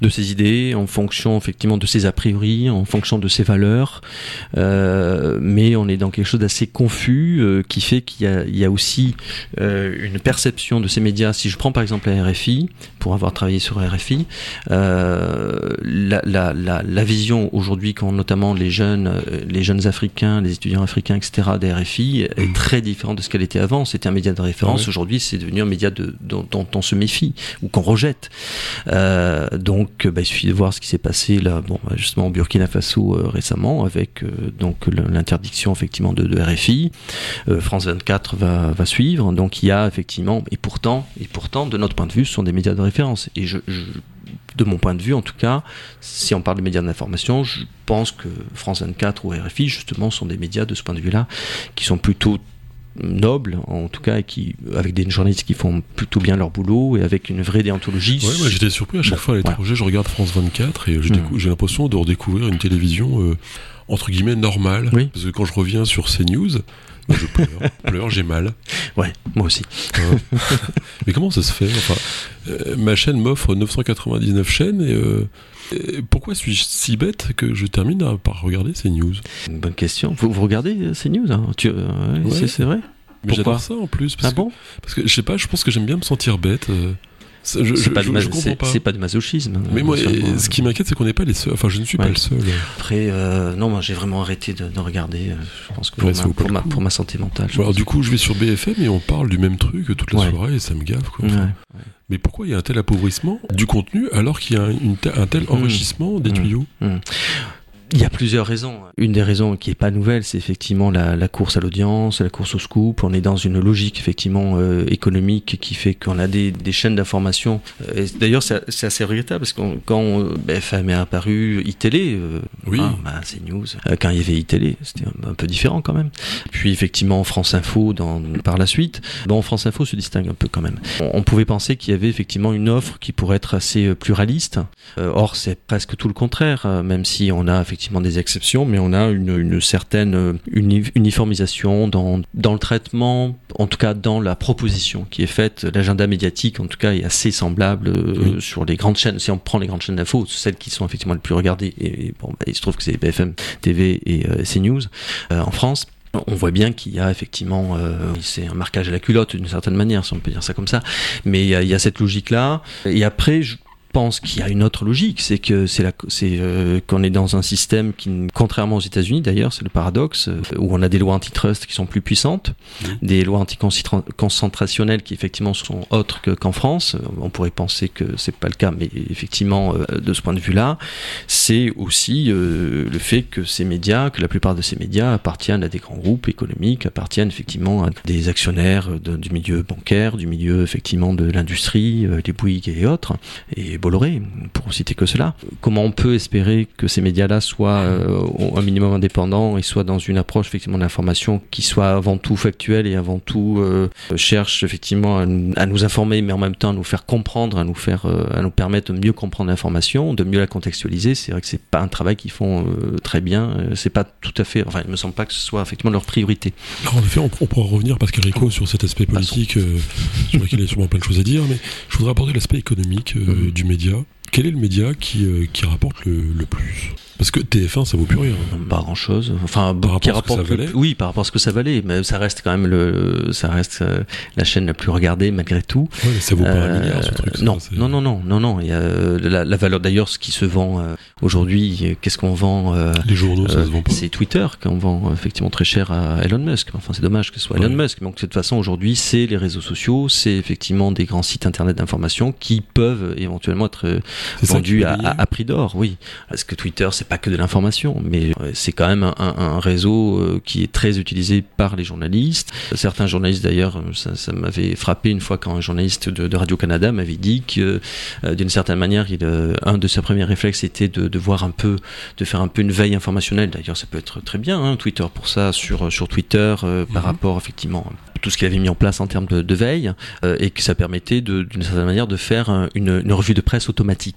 de 0.00 0.08
ses 0.08 0.32
idées, 0.32 0.74
en 0.74 0.86
fonction 0.86 1.36
effectivement 1.38 1.78
de 1.78 1.86
ses 1.86 2.06
a 2.06 2.12
priori, 2.12 2.70
en 2.70 2.84
fonction 2.84 3.18
de 3.18 3.28
ses 3.28 3.42
valeurs. 3.42 4.00
Euh, 4.56 5.38
mais 5.40 5.76
on 5.76 5.88
est 5.88 5.96
dans 5.96 6.10
quelque 6.10 6.26
chose 6.26 6.40
d'assez 6.40 6.66
confus 6.66 7.38
euh, 7.40 7.62
qui 7.66 7.80
fait 7.80 8.02
qu'il 8.02 8.26
y, 8.48 8.64
a 8.64 8.70
aussi 8.70 9.14
euh, 9.60 9.96
une 10.00 10.18
perception 10.18 10.80
de 10.80 10.88
ces 10.88 11.00
médias. 11.00 11.32
Si 11.32 11.50
je 11.50 11.56
prends 11.56 11.72
par 11.72 11.82
exemple 11.82 12.10
la 12.10 12.24
RFI, 12.24 12.68
pour 12.98 13.14
avoir 13.14 13.32
travaillé 13.32 13.58
sur 13.58 13.78
RFI, 13.78 14.26
la, 14.68 16.20
la, 16.24 17.04
vision 17.04 17.54
aujourd'hui, 17.54 17.94
quand 17.94 18.12
notamment 18.12 18.54
les 18.54 18.70
jeunes, 18.70 19.10
les 19.48 19.62
jeunes 19.62 19.86
africains, 19.86 20.40
les 20.40 20.52
étudiants 20.52 20.82
africains, 20.82 21.16
etc., 21.16 21.50
des 21.60 21.72
RFI, 21.72 22.28
est 22.36 22.38
mmh. 22.38 22.52
très 22.52 22.80
différente 22.80 23.18
de 23.18 23.22
ce 23.22 23.28
qu'elle 23.28 23.42
était 23.42 23.58
avant. 23.58 23.84
C'était 23.84 24.08
un 24.08 24.12
média 24.12 24.32
de 24.32 24.40
référence. 24.40 24.88
Aujourd'hui, 24.88 25.20
c'est 25.20 25.38
devenu 25.38 25.62
un 25.62 25.66
média 25.66 25.90
de, 25.90 26.14
dont, 26.20 26.66
on 26.74 26.82
se 26.82 26.94
méfie 26.94 27.34
ou 27.62 27.68
qu'on 27.68 27.80
rejette. 27.80 28.30
Euh, 28.88 29.48
donc, 29.58 30.06
bah, 30.06 30.20
il 30.20 30.26
suffit 30.26 30.48
de 30.48 30.52
voir 30.52 30.72
ce 30.72 30.80
qui 30.80 30.88
s'est 30.88 30.98
passé 30.98 31.38
là, 31.38 31.60
bon, 31.60 31.78
bah, 31.84 31.94
justement 31.96 32.26
au 32.26 32.30
Burkina 32.30 32.66
Faso 32.66 33.14
euh, 33.14 33.28
récemment, 33.28 33.84
avec 33.84 34.22
euh, 34.22 34.30
donc 34.58 34.86
l'interdiction 34.86 35.72
effectivement 35.72 36.12
de, 36.12 36.40
RFI. 36.40 36.92
France 37.60 37.86
24 37.86 38.36
va, 38.36 38.86
suivre. 38.86 39.32
Donc, 39.32 39.62
il 39.62 39.66
y 39.66 39.70
a 39.70 39.86
effectivement, 39.86 40.42
et 40.50 40.56
pourtant, 40.56 41.06
et 41.20 41.26
pourtant, 41.26 41.66
de 41.66 41.76
notre 41.76 41.94
point 41.94 42.06
de 42.06 42.12
vue, 42.12 42.24
ce 42.24 42.32
sont 42.32 42.42
des 42.42 42.52
médias 42.52 42.74
de 42.74 42.80
référence. 42.80 43.30
Et 43.36 43.46
je, 43.46 43.58
de 44.56 44.64
mon 44.64 44.78
point 44.78 44.94
de 44.94 45.02
vue 45.02 45.14
en 45.14 45.22
tout 45.22 45.34
cas, 45.36 45.62
si 46.00 46.34
on 46.34 46.42
parle 46.42 46.58
de 46.58 46.62
médias 46.62 46.82
d'information, 46.82 47.44
je 47.44 47.62
pense 47.86 48.12
que 48.12 48.28
France 48.54 48.82
24 48.82 49.24
ou 49.24 49.30
RFI 49.30 49.68
justement 49.68 50.10
sont 50.10 50.26
des 50.26 50.36
médias 50.36 50.64
de 50.64 50.74
ce 50.74 50.82
point 50.82 50.94
de 50.94 51.00
vue-là 51.00 51.26
qui 51.74 51.84
sont 51.84 51.98
plutôt 51.98 52.38
nobles, 53.00 53.58
en 53.66 53.88
tout 53.88 54.02
cas, 54.02 54.18
et 54.18 54.22
qui, 54.22 54.54
avec 54.76 54.94
des 54.94 55.08
journalistes 55.08 55.44
qui 55.44 55.54
font 55.54 55.82
plutôt 55.96 56.20
bien 56.20 56.36
leur 56.36 56.50
boulot 56.50 56.96
et 56.96 57.02
avec 57.02 57.30
une 57.30 57.42
vraie 57.42 57.62
déontologie. 57.62 58.20
Ouais, 58.22 58.50
j'étais 58.50 58.70
surpris 58.70 58.98
à 58.98 59.02
chaque 59.02 59.18
fois 59.18 59.34
à 59.34 59.36
l'étranger, 59.38 59.74
je 59.74 59.84
regarde 59.84 60.08
France 60.08 60.32
24 60.34 60.88
et 60.88 60.98
hmm. 60.98 61.38
j'ai 61.38 61.48
l'impression 61.48 61.88
de 61.88 61.96
redécouvrir 61.96 62.48
une 62.48 62.58
télévision 62.58 63.22
euh, 63.22 63.36
entre 63.88 64.10
guillemets 64.10 64.36
normale. 64.36 64.90
Parce 65.12 65.24
que 65.24 65.30
quand 65.30 65.44
je 65.44 65.52
reviens 65.52 65.84
sur 65.84 66.06
CNews, 66.06 66.58
je 67.12 67.26
pleure, 67.26 67.70
pleure 67.84 68.10
j'ai 68.10 68.22
mal. 68.22 68.52
Ouais, 68.96 69.12
moi 69.34 69.46
aussi. 69.46 69.62
Hein. 69.94 70.18
Mais 71.06 71.12
comment 71.12 71.30
ça 71.30 71.42
se 71.42 71.52
fait 71.52 71.66
enfin, 71.66 71.94
euh, 72.48 72.76
Ma 72.76 72.96
chaîne 72.96 73.20
m'offre 73.20 73.54
999 73.54 74.48
chaînes 74.48 74.82
et. 74.82 74.94
Euh, 74.94 75.28
pourquoi 76.10 76.34
suis-je 76.34 76.64
si 76.64 76.98
bête 76.98 77.28
que 77.34 77.54
je 77.54 77.66
termine 77.66 78.18
par 78.22 78.42
regarder 78.42 78.72
ces 78.74 78.90
news? 78.90 79.14
Une 79.48 79.58
bonne 79.58 79.72
question. 79.72 80.14
Vous, 80.18 80.30
vous 80.30 80.42
regardez 80.42 80.74
euh, 80.74 80.94
ces 80.94 81.08
news 81.08 81.30
hein? 81.30 81.46
Tu, 81.56 81.70
C'est 82.46 82.64
vrai? 82.64 82.80
Mais 83.24 83.34
j'adore 83.34 83.60
ça 83.60 83.74
en 83.74 83.86
plus. 83.86 84.16
Parce 84.16 84.32
ah 84.32 84.34
bon? 84.34 84.52
Parce 84.82 84.94
que 84.94 85.06
je 85.06 85.14
sais 85.14 85.22
pas, 85.22 85.36
je 85.36 85.46
pense 85.46 85.64
que 85.64 85.70
j'aime 85.70 85.86
bien 85.86 85.96
me 85.96 86.02
sentir 86.02 86.38
bête. 86.38 86.66
C'est 87.42 87.90
pas, 87.90 88.02
pas, 88.84 88.92
du 88.92 88.98
masochisme. 88.98 89.56
Hein, 89.56 89.62
mais 89.72 89.82
moi, 89.82 89.96
ce 89.96 90.48
qui 90.48 90.62
m'inquiète, 90.62 90.86
c'est 90.86 90.94
qu'on 90.94 91.04
n'est 91.04 91.12
pas 91.12 91.24
les 91.24 91.34
seuls. 91.34 91.52
Enfin, 91.52 91.68
je 91.68 91.80
ne 91.80 91.84
suis 91.84 91.98
pas 91.98 92.08
le 92.08 92.16
seul. 92.16 92.38
Après, 92.76 93.08
euh, 93.10 93.54
non, 93.54 93.68
moi, 93.68 93.80
j'ai 93.80 93.94
vraiment 93.94 94.22
arrêté 94.22 94.52
de, 94.52 94.80
regarder. 94.80 95.30
Euh, 95.30 95.34
je 95.68 95.74
pense 95.74 95.90
que 95.90 96.00
pour, 96.00 96.50
ma, 96.50 96.62
pour, 96.62 96.80
ma, 96.80 96.90
santé 96.90 97.18
mentale. 97.18 97.48
alors, 97.54 97.74
du 97.74 97.84
coup, 97.84 98.02
je 98.02 98.10
vais 98.10 98.16
sur 98.16 98.34
BFM 98.34 98.74
et 98.80 98.88
on 98.88 99.00
parle 99.00 99.28
du 99.28 99.38
même 99.38 99.56
truc 99.56 99.86
toute 99.96 100.12
la 100.12 100.30
soirée 100.30 100.56
et 100.56 100.60
ça 100.60 100.74
me 100.74 100.82
gave. 100.82 101.08
Quoi. 101.10 101.28
mais 102.08 102.18
pourquoi 102.18 102.46
il 102.46 102.50
y 102.50 102.54
a 102.54 102.58
un 102.58 102.62
tel 102.62 102.78
appauvrissement 102.78 103.40
du 103.52 103.66
contenu 103.66 104.08
alors 104.12 104.38
qu'il 104.40 104.56
y 104.56 104.58
a 104.58 104.64
un 104.64 105.26
tel 105.26 105.42
mmh. 105.42 105.46
enrichissement 105.50 106.20
des 106.20 106.30
mmh. 106.30 106.34
tuyaux? 106.34 106.66
Mmh. 106.80 106.96
Il 107.92 108.00
y 108.00 108.04
a 108.04 108.10
plusieurs 108.10 108.46
raisons. 108.46 108.80
Une 108.96 109.12
des 109.12 109.22
raisons 109.22 109.56
qui 109.56 109.70
est 109.70 109.74
pas 109.74 109.90
nouvelle, 109.90 110.24
c'est 110.24 110.38
effectivement 110.38 110.90
la, 110.90 111.14
la, 111.14 111.28
course 111.28 111.58
à 111.58 111.60
l'audience, 111.60 112.22
la 112.22 112.30
course 112.30 112.54
au 112.54 112.58
scoop. 112.58 113.04
On 113.04 113.12
est 113.12 113.20
dans 113.20 113.36
une 113.36 113.60
logique 113.60 113.98
effectivement 113.98 114.54
euh, 114.56 114.86
économique 114.88 115.58
qui 115.60 115.74
fait 115.74 115.94
qu'on 115.94 116.18
a 116.18 116.26
des, 116.26 116.52
des 116.52 116.72
chaînes 116.72 116.96
d'information. 116.96 117.60
Euh, 117.94 118.06
d'ailleurs, 118.18 118.42
c'est 118.42 118.86
assez 118.86 119.04
regrettable 119.04 119.40
parce 119.40 119.52
que 119.52 119.60
quand 119.84 120.22
BFM 120.46 120.88
est 120.88 120.94
apparu, 120.94 121.62
iTélé, 121.66 122.14
euh, 122.14 122.40
oui. 122.66 122.78
Ah, 122.80 122.94
bah, 123.04 123.20
c'est 123.24 123.46
news. 123.46 123.66
Euh, 123.86 123.96
quand 124.00 124.08
il 124.08 124.16
y 124.16 124.20
avait 124.20 124.38
iTélé, 124.38 124.76
c'était 124.82 125.04
un, 125.26 125.34
peu 125.34 125.46
différent 125.46 125.82
quand 125.82 125.94
même. 125.94 126.10
Puis 126.50 126.72
effectivement 126.72 127.22
France 127.24 127.52
Info 127.52 127.92
dans, 127.92 128.22
par 128.42 128.56
la 128.56 128.66
suite. 128.66 129.02
Bon, 129.26 129.42
France 129.42 129.66
Info 129.66 129.84
se 129.84 129.96
distingue 129.96 130.28
un 130.28 130.34
peu 130.34 130.48
quand 130.48 130.62
même. 130.62 130.78
On, 131.00 131.10
on 131.12 131.22
pouvait 131.22 131.44
penser 131.44 131.76
qu'il 131.76 131.92
y 131.92 131.94
avait 131.94 132.08
effectivement 132.08 132.54
une 132.54 132.70
offre 132.70 132.98
qui 133.00 133.12
pourrait 133.12 133.36
être 133.36 133.54
assez 133.54 133.94
pluraliste. 133.94 134.60
or, 134.96 135.36
c'est 135.36 135.60
presque 135.66 135.96
tout 135.96 136.08
le 136.08 136.14
contraire, 136.14 136.66
même 136.82 137.04
si 137.04 137.30
on 137.32 137.48
a 137.48 137.60
effectivement 137.60 137.81
des 138.00 138.18
exceptions, 138.18 138.64
mais 138.64 138.78
on 138.78 138.92
a 138.92 139.08
une, 139.08 139.60
certaine 139.60 140.14
euh, 140.14 140.32
uniformisation 140.94 141.88
dans, 141.88 142.20
dans 142.34 142.52
le 142.52 142.58
traitement, 142.58 143.38
en 143.58 143.66
tout 143.66 143.78
cas 143.78 143.94
dans 143.94 144.20
la 144.20 144.36
proposition 144.36 145.06
qui 145.10 145.22
est 145.22 145.26
faite. 145.26 145.66
L'agenda 145.74 146.06
médiatique, 146.06 146.60
en 146.60 146.66
tout 146.66 146.78
cas, 146.78 146.92
est 146.92 147.04
assez 147.04 147.30
semblable 147.30 147.88
euh, 147.88 148.40
sur 148.40 148.64
les 148.64 148.76
grandes 148.76 148.96
chaînes. 148.96 149.18
Si 149.18 149.30
on 149.30 149.38
prend 149.38 149.58
les 149.58 149.66
grandes 149.66 149.82
chaînes 149.82 149.96
d'info, 149.96 150.26
celles 150.26 150.56
qui 150.56 150.70
sont 150.70 150.86
effectivement 150.86 151.14
les 151.14 151.20
plus 151.20 151.34
regardées, 151.34 151.74
et, 151.78 152.14
bon, 152.20 152.28
bah, 152.28 152.44
il 152.46 152.54
se 152.54 152.60
trouve 152.60 152.76
que 152.76 152.82
c'est 152.82 152.98
BFM 152.98 153.34
TV 153.60 154.00
et 154.06 154.26
euh, 154.28 154.42
CNews 154.44 154.82
en 155.30 155.50
France 155.50 155.86
on 156.26 156.34
voit 156.34 156.50
bien 156.50 156.72
qu'il 156.72 156.92
y 156.94 157.00
a 157.00 157.10
effectivement, 157.10 157.78
c'est 158.20 158.46
un 158.46 158.52
marquage 158.52 158.86
à 158.86 158.92
la 158.92 158.98
culotte 158.98 159.34
d'une 159.34 159.48
certaine 159.48 159.74
manière, 159.74 160.04
si 160.04 160.12
on 160.12 160.18
peut 160.18 160.30
dire 160.30 160.42
ça 160.42 160.52
comme 160.52 160.68
ça, 160.68 160.82
mais 161.24 161.40
il 161.40 161.48
y 161.48 161.54
a, 161.54 161.62
il 161.62 161.68
y 161.68 161.72
a 161.72 161.78
cette 161.78 162.00
logique-là. 162.00 162.60
Et 162.84 163.02
après, 163.02 163.40
je, 163.40 163.56
pense 163.92 164.20
qu'il 164.20 164.40
y 164.40 164.42
a 164.42 164.48
une 164.48 164.62
autre 164.62 164.84
logique, 164.84 165.20
c'est 165.20 165.38
que 165.38 165.66
c'est 165.66 165.84
euh, 166.22 166.80
qu'on 166.86 167.02
est 167.02 167.10
dans 167.10 167.36
un 167.36 167.42
système 167.42 167.92
qui, 167.92 168.10
contrairement 168.32 168.76
aux 168.76 168.80
États-Unis 168.80 169.20
d'ailleurs, 169.20 169.52
c'est 169.52 169.64
le 169.64 169.70
paradoxe 169.70 170.28
euh, 170.28 170.40
où 170.58 170.74
on 170.74 170.82
a 170.82 170.88
des 170.88 170.98
lois 170.98 171.14
antitrust 171.14 171.66
qui 171.66 171.74
sont 171.74 171.86
plus 171.86 172.00
puissantes, 172.00 172.54
des 173.02 173.22
lois 173.22 173.38
anticoncentrationnelles 173.38 175.02
qui 175.02 175.14
effectivement 175.14 175.54
sont 175.54 175.86
autres 175.90 176.20
qu'en 176.34 176.52
France. 176.52 176.96
On 177.20 177.28
pourrait 177.28 177.50
penser 177.50 177.88
que 177.88 178.04
c'est 178.16 178.34
pas 178.34 178.48
le 178.48 178.54
cas, 178.54 178.70
mais 178.70 178.88
effectivement, 179.10 179.74
euh, 179.74 179.98
de 179.98 180.12
ce 180.14 180.22
point 180.22 180.34
de 180.34 180.40
vue-là, 180.40 180.78
c'est 181.26 181.70
aussi 181.76 182.24
le 182.24 182.98
fait 182.98 183.22
que 183.22 183.44
ces 183.44 183.64
médias, 183.64 184.10
que 184.10 184.22
la 184.22 184.28
plupart 184.28 184.54
de 184.54 184.62
ces 184.62 184.76
médias 184.76 185.12
appartiennent 185.12 185.64
à 185.64 185.68
des 185.68 185.78
grands 185.78 185.96
groupes 185.96 186.28
économiques, 186.28 186.86
appartiennent 186.86 187.28
effectivement 187.28 187.84
à 187.84 187.90
des 188.04 188.28
actionnaires 188.28 188.88
du 188.98 189.30
milieu 189.30 189.62
bancaire, 189.62 190.16
du 190.16 190.26
milieu 190.26 190.62
effectivement 190.62 191.12
de 191.12 191.30
l'industrie, 191.30 192.06
les 192.24 192.32
Bouygues 192.32 192.68
et 192.68 192.86
autres, 192.86 193.16
et 193.56 193.78
Bolloré, 193.82 194.22
pour 194.52 194.72
citer 194.72 194.94
que 194.94 195.06
cela. 195.06 195.34
Comment 195.60 195.82
on 195.82 195.90
peut 195.90 196.14
espérer 196.14 196.68
que 196.76 196.86
ces 196.86 197.00
médias-là 197.00 197.40
soient 197.40 197.80
euh, 197.80 198.22
un 198.56 198.62
minimum 198.62 198.92
indépendants 198.94 199.58
et 199.58 199.62
soient 199.62 199.82
dans 199.82 199.98
une 199.98 200.18
approche 200.18 200.46
effectivement 200.46 200.78
d'information 200.78 201.42
qui 201.50 201.62
soit 201.62 201.90
avant 201.90 202.16
tout 202.16 202.36
factuelle 202.36 202.86
et 202.86 202.94
avant 202.94 203.18
tout 203.18 203.58
euh, 203.58 203.88
cherche 204.14 204.62
effectivement 204.62 205.18
à 205.18 205.26
nous, 205.26 205.84
informer, 205.84 206.22
mais 206.22 206.32
en 206.32 206.38
même 206.38 206.54
temps 206.54 206.70
à 206.70 206.72
nous 206.72 206.84
faire 206.84 207.04
comprendre, 207.04 207.58
à 207.58 207.64
nous 207.64 207.74
faire, 207.74 208.06
euh, 208.06 208.24
à 208.32 208.40
nous 208.40 208.50
permettre 208.50 208.92
de 208.92 208.98
mieux 209.04 209.12
comprendre 209.12 209.50
l'information, 209.50 210.14
de 210.14 210.22
mieux 210.22 210.38
la 210.38 210.46
contextualiser. 210.46 211.16
C'est 211.16 211.32
vrai 211.32 211.40
que 211.40 211.48
c'est 211.48 211.60
pas 211.60 211.80
un 211.80 211.88
travail 211.88 212.14
qu'ils 212.14 212.30
font 212.30 212.64
très 213.02 213.20
bien. 213.20 213.56
C'est 213.74 213.90
pas 213.90 214.04
tout 214.04 214.34
à 214.36 214.44
fait. 214.44 214.64
Enfin, 214.66 214.82
il 214.84 214.90
me 214.90 214.96
semble 214.96 215.14
pas 215.14 215.26
que 215.26 215.32
ce 215.32 215.40
soit 215.40 215.60
effectivement 215.60 215.90
leur 215.90 216.04
priorité. 216.04 216.52
Alors, 216.82 216.98
en 216.98 217.00
effet, 217.00 217.18
on, 217.18 217.28
pourra 217.28 217.66
revenir 217.66 217.98
Pascal 217.98 218.24
Rico 218.24 218.48
sur 218.48 218.68
cet 218.68 218.84
aspect 218.84 219.06
politique, 219.06 219.58
sur 220.30 220.40
lequel 220.40 220.60
il 220.60 220.62
y 220.62 220.64
a 220.64 220.68
sûrement 220.68 220.86
plein 220.86 221.00
de 221.00 221.04
choses 221.04 221.18
à 221.18 221.24
dire, 221.24 221.42
mais 221.48 221.58
je 221.88 221.96
voudrais 221.98 222.12
aborder 222.12 222.32
l'aspect 222.32 222.58
économique 222.58 223.16
mm-hmm. 223.16 223.52
du 223.52 223.64
média 223.64 223.71
médias 223.72 224.04
quel 224.32 224.46
est 224.46 224.50
le 224.50 224.56
média 224.58 224.94
qui, 224.98 225.24
euh, 225.26 225.46
rapporte 225.68 226.04
le, 226.06 226.46
plus? 226.48 226.92
Parce 227.18 227.30
que 227.30 227.38
TF1, 227.38 227.84
ça 227.84 227.96
vaut 227.96 228.04
plus 228.06 228.18
rien. 228.18 228.32
Pas 228.68 228.78
grand 228.78 228.94
chose. 228.96 229.32
Enfin, 229.44 229.76
Par 229.80 230.00
qui 230.00 230.10
rapport 230.10 230.40
à 230.40 230.42
ce 230.42 230.48
que 230.48 230.48
ça 230.48 230.56
valait 230.56 230.70
Oui, 230.74 230.94
par 230.96 231.08
rapport 231.08 231.20
à 231.20 231.24
ce 231.24 231.30
que 231.30 231.38
ça 231.38 231.52
valait. 231.52 231.82
Mais 231.84 232.02
ça 232.02 232.18
reste 232.18 232.40
quand 232.42 232.50
même 232.50 232.66
le, 232.66 233.28
ça 233.32 233.48
reste 233.48 233.80
euh, 233.82 234.02
la 234.36 234.42
chaîne 234.42 234.66
la 234.66 234.74
plus 234.74 234.90
regardée 234.90 235.30
malgré 235.30 235.62
tout. 235.62 235.88
Ouais, 236.02 236.10
mais 236.14 236.20
ça 236.20 236.34
vaut 236.34 236.42
pas 236.42 236.50
un 236.50 236.54
Euh, 236.54 236.80
milliard, 236.80 237.04
ce 237.04 237.10
truc. 237.10 237.36
ça, 237.36 237.44
non, 237.44 237.58
non, 237.76 237.88
non, 237.88 238.00
non, 238.00 238.22
non, 238.24 238.40
non. 238.40 238.60
Il 238.60 238.66
y 238.66 238.72
a 238.72 238.80
euh, 238.80 239.18
la, 239.22 239.44
la 239.44 239.56
valeur 239.56 239.78
d'ailleurs, 239.78 240.08
ce 240.08 240.18
qui 240.18 240.32
se 240.32 240.44
vend 240.46 240.82
aujourd'hui. 241.20 241.96
Qu'est-ce 242.00 242.18
qu'on 242.18 242.34
vend 242.34 242.74
Les 243.06 243.14
journaux, 243.14 243.46
ça 243.48 243.58
euh, 243.58 243.64
se 243.66 243.70
vend 243.70 243.82
pas. 243.82 243.92
C'est 243.92 244.08
Twitter 244.08 244.46
qu'on 244.60 244.78
vend 244.78 245.12
effectivement 245.12 245.50
très 245.50 245.64
cher 245.66 245.92
à 245.92 246.24
Elon 246.24 246.38
Musk. 246.38 246.68
Enfin, 246.74 246.92
c'est 246.94 247.02
dommage 247.02 247.30
que 247.30 247.38
ce 247.38 247.44
soit 247.44 247.58
Elon 247.58 247.68
Ouais. 247.68 247.82
Musk. 247.84 248.00
Donc, 248.02 248.14
de 248.16 248.20
toute 248.20 248.34
façon, 248.34 248.56
aujourd'hui, 248.56 248.96
c'est 248.96 249.26
les 249.26 249.36
réseaux 249.36 249.60
sociaux, 249.60 250.08
c'est 250.08 250.34
effectivement 250.34 250.90
des 250.90 251.04
grands 251.04 251.22
sites 251.22 251.46
internet 251.46 251.76
d'information 251.76 252.32
qui 252.32 252.62
peuvent 252.62 253.14
éventuellement 253.16 253.66
être 253.66 254.00
vendu 254.42 254.84
à, 254.84 254.96
payer. 254.96 255.08
à- 255.08 255.14
à 255.18 255.26
prix 255.26 255.44
d'or, 255.44 255.72
oui. 255.74 255.96
Parce 256.28 256.44
que 256.44 256.54
Twitter, 256.54 256.88
c'est 256.92 257.06
pas 257.08 257.18
que 257.18 257.30
de 257.30 257.36
l'information, 257.36 258.00
mais 258.04 258.32
euh, 258.40 258.50
c'est 258.54 258.72
quand 258.72 258.88
même 258.88 259.12
un, 259.18 259.58
réseau 259.60 260.18
euh, 260.18 260.40
qui 260.44 260.62
est 260.62 260.72
très 260.72 260.98
utilisé 260.98 261.42
par 261.42 261.76
les 261.76 261.84
journalistes. 261.84 262.50
Certains 262.74 263.06
journalistes, 263.06 263.42
d'ailleurs, 263.44 263.76
euh, 263.78 263.92
ça, 263.94 264.14
ça 264.16 264.32
m'avait 264.32 264.74
frappé 264.76 265.10
une 265.10 265.20
fois 265.20 265.38
quand 265.38 265.54
un 265.56 265.60
journaliste 265.60 266.08
de, 266.08 266.26
de 266.28 266.36
Radio-Canada 266.36 266.92
m'avait 266.92 267.16
dit 267.16 267.42
que, 267.42 267.80
euh, 268.24 268.34
d'une 268.34 268.48
certaine 268.48 268.78
manière, 268.78 269.10
il, 269.10 269.18
euh, 269.22 269.54
un 269.62 269.78
de 269.78 269.88
ses 269.88 270.02
premiers 270.02 270.24
réflexes 270.24 270.64
était 270.64 270.88
de, 270.88 271.08
de 271.08 271.18
voir 271.18 271.44
un 271.44 271.50
peu, 271.50 271.76
de 272.18 272.24
faire 272.24 272.40
un 272.40 272.48
peu 272.48 272.62
une 272.62 272.72
veille 272.72 272.94
informationnelle. 272.94 273.50
D'ailleurs, 273.50 273.76
ça 273.76 273.86
peut 273.90 273.98
être 273.98 274.20
très 274.22 274.38
bien, 274.38 274.62
hein, 274.62 274.76
Twitter 274.76 275.04
pour 275.12 275.28
ça, 275.28 275.52
sur, 275.52 275.92
sur 275.92 276.08
Twitter, 276.08 276.54
euh, 276.64 276.84
par 276.86 277.02
Mhm. 277.02 277.06
rapport, 277.06 277.36
effectivement, 277.36 277.86
à 278.14 278.18
tout 278.20 278.30
ce 278.30 278.36
qu'il 278.38 278.46
avait 278.46 278.58
mis 278.58 278.68
en 278.68 278.74
place 278.74 279.00
en 279.00 279.06
termes 279.06 279.26
de, 279.26 279.42
de 279.42 279.54
veille, 279.54 279.92
et 280.38 280.50
que 280.50 280.62
ça 280.62 280.74
permettait, 280.76 281.20
d'une 281.20 281.46
certaine 281.62 281.86
manière, 281.86 282.06
de 282.06 282.16
faire 282.16 282.50
un- 282.50 282.68
une, 282.76 283.02
une 283.04 283.12
revue 283.12 283.34
de 283.34 283.40
presse 283.40 283.68
automatique. 283.68 284.11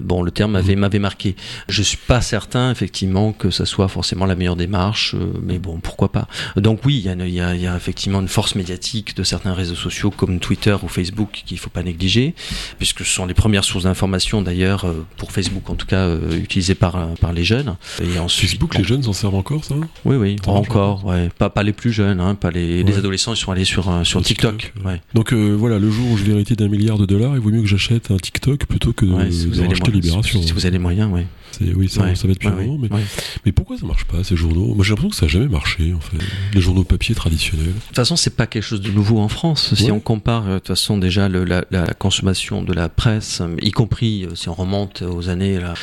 Bon, 0.00 0.22
le 0.22 0.30
terme 0.30 0.52
m'avait 0.52 0.76
m'avait 0.76 0.98
marqué. 0.98 1.36
Je 1.68 1.82
suis 1.82 1.96
pas 1.96 2.20
certain, 2.20 2.70
effectivement, 2.70 3.32
que 3.32 3.50
ça 3.50 3.64
soit 3.66 3.88
forcément 3.88 4.26
la 4.26 4.34
meilleure 4.34 4.56
démarche, 4.56 5.14
euh, 5.14 5.26
mais 5.42 5.58
bon, 5.58 5.78
pourquoi 5.80 6.10
pas. 6.12 6.26
Donc 6.56 6.80
oui, 6.84 6.96
il 6.98 7.06
y, 7.06 7.08
a 7.08 7.12
une- 7.12 7.20
il 7.26 7.34
y 7.34 7.40
a, 7.40 7.54
il 7.54 7.60
y 7.62 7.66
a 7.66 7.76
effectivement 7.76 8.20
une 8.20 8.28
force 8.28 8.54
médiatique 8.54 9.16
de 9.16 9.22
certains 9.22 9.54
réseaux 9.54 9.74
sociaux 9.74 10.10
comme 10.10 10.38
Twitter 10.40 10.76
ou 10.82 10.88
Facebook 10.88 11.42
qu'il 11.46 11.58
faut 11.58 11.70
pas 11.70 11.82
négliger, 11.82 12.34
puisque 12.78 13.00
ce 13.00 13.04
sont 13.12 13.26
les 13.26 13.34
premières 13.34 13.64
sources 13.64 13.84
d'information, 13.84 14.42
d'ailleurs, 14.42 14.84
euh, 14.86 15.04
pour 15.16 15.32
Facebook 15.32 15.68
en 15.70 15.74
tout 15.74 15.86
cas, 15.86 16.04
euh, 16.06 16.36
utilisées 16.36 16.74
par, 16.74 17.08
par 17.20 17.32
les 17.32 17.44
jeunes. 17.44 17.76
Et 18.02 18.18
ensuite, 18.18 18.50
Facebook, 18.50 18.76
les 18.76 18.84
jeunes 18.84 19.02
s'en 19.02 19.12
servent 19.12 19.34
encore, 19.36 19.64
ça? 19.64 19.74
Oui, 20.04 20.16
oui, 20.16 20.36
encore, 20.46 21.04
ouais. 21.06 21.28
Pas, 21.38 21.50
pas 21.50 21.62
les 21.62 21.72
plus 21.72 21.92
jeunes, 21.92 22.20
hein, 22.20 22.34
pas 22.34 22.50
les, 22.50 22.82
les 22.82 22.96
adolescents, 22.98 23.32
ils 23.34 23.36
sont 23.36 23.52
allés 23.52 23.64
sur, 23.64 23.84
sur 23.84 24.04
Sur 24.06 24.22
TikTok. 24.22 24.58
TikTok, 24.58 24.84
ouais. 24.86 25.00
Donc 25.14 25.32
euh, 25.32 25.52
voilà, 25.54 25.78
le 25.78 25.90
jour 25.90 26.10
où 26.10 26.16
je 26.16 26.24
vais 26.24 26.32
hériter 26.32 26.54
d'un 26.56 26.68
milliard 26.68 26.98
de 26.98 27.06
dollars, 27.06 27.34
il 27.34 27.40
vaut 27.40 27.50
mieux 27.50 27.60
que 27.62 27.66
j'achète 27.68 28.10
un 28.10 28.16
TikTok 28.16 28.66
plutôt 28.66 28.92
que 28.92 29.04
de, 29.04 29.23
Ouais, 29.24 29.32
si 29.32 29.46
vous 29.46 29.60
avez 29.60 29.68
Libération. 29.90 30.42
Si 30.42 30.52
vous 30.52 30.66
avez 30.66 30.72
les 30.72 30.78
moyens, 30.78 31.10
oui. 31.12 31.22
Oui, 31.74 31.88
ça, 31.88 32.02
Ouais. 32.02 32.14
ça 32.14 32.26
va 32.26 32.34
depuis 32.34 32.48
un 32.48 32.52
Ouais, 32.56 32.66
moment, 32.66 32.82
ouais, 32.82 32.88
mais, 32.90 32.96
ouais. 32.96 33.02
mais 33.46 33.52
pourquoi 33.52 33.76
ça 33.78 33.86
marche 33.86 34.04
pas, 34.04 34.22
ces 34.24 34.36
journaux? 34.36 34.74
Moi 34.74 34.84
j'ai 34.84 34.90
l'impression 34.90 35.10
que 35.10 35.16
ça 35.16 35.26
n'a 35.26 35.32
jamais 35.32 35.48
marché, 35.48 35.92
en 35.94 36.00
fait. 36.00 36.16
Les 36.54 36.60
journaux 36.60 36.84
papier 36.84 37.14
traditionnels. 37.14 37.66
De 37.66 37.72
toute 37.72 37.96
façon, 37.96 38.16
c'est 38.16 38.34
pas 38.36 38.46
quelque 38.46 38.62
chose 38.62 38.80
de 38.80 38.90
nouveau 38.90 39.18
en 39.20 39.28
France. 39.28 39.74
Si 39.74 39.90
on 39.90 40.00
compare, 40.00 40.46
euh, 40.48 40.54
de 40.54 40.58
toute 40.58 40.68
façon, 40.68 40.98
déjà 40.98 41.28
le- 41.28 41.44
la, 41.44 41.64
la 41.70 41.86
consommation 41.94 42.62
de 42.62 42.72
la 42.72 42.88
presse, 42.88 43.42
y 43.62 43.70
compris 43.70 44.24
euh, 44.24 44.34
si 44.34 44.48
on 44.48 44.54
remonte 44.54 45.02
aux 45.02 45.28
années, 45.28 45.58
là, 45.60 45.74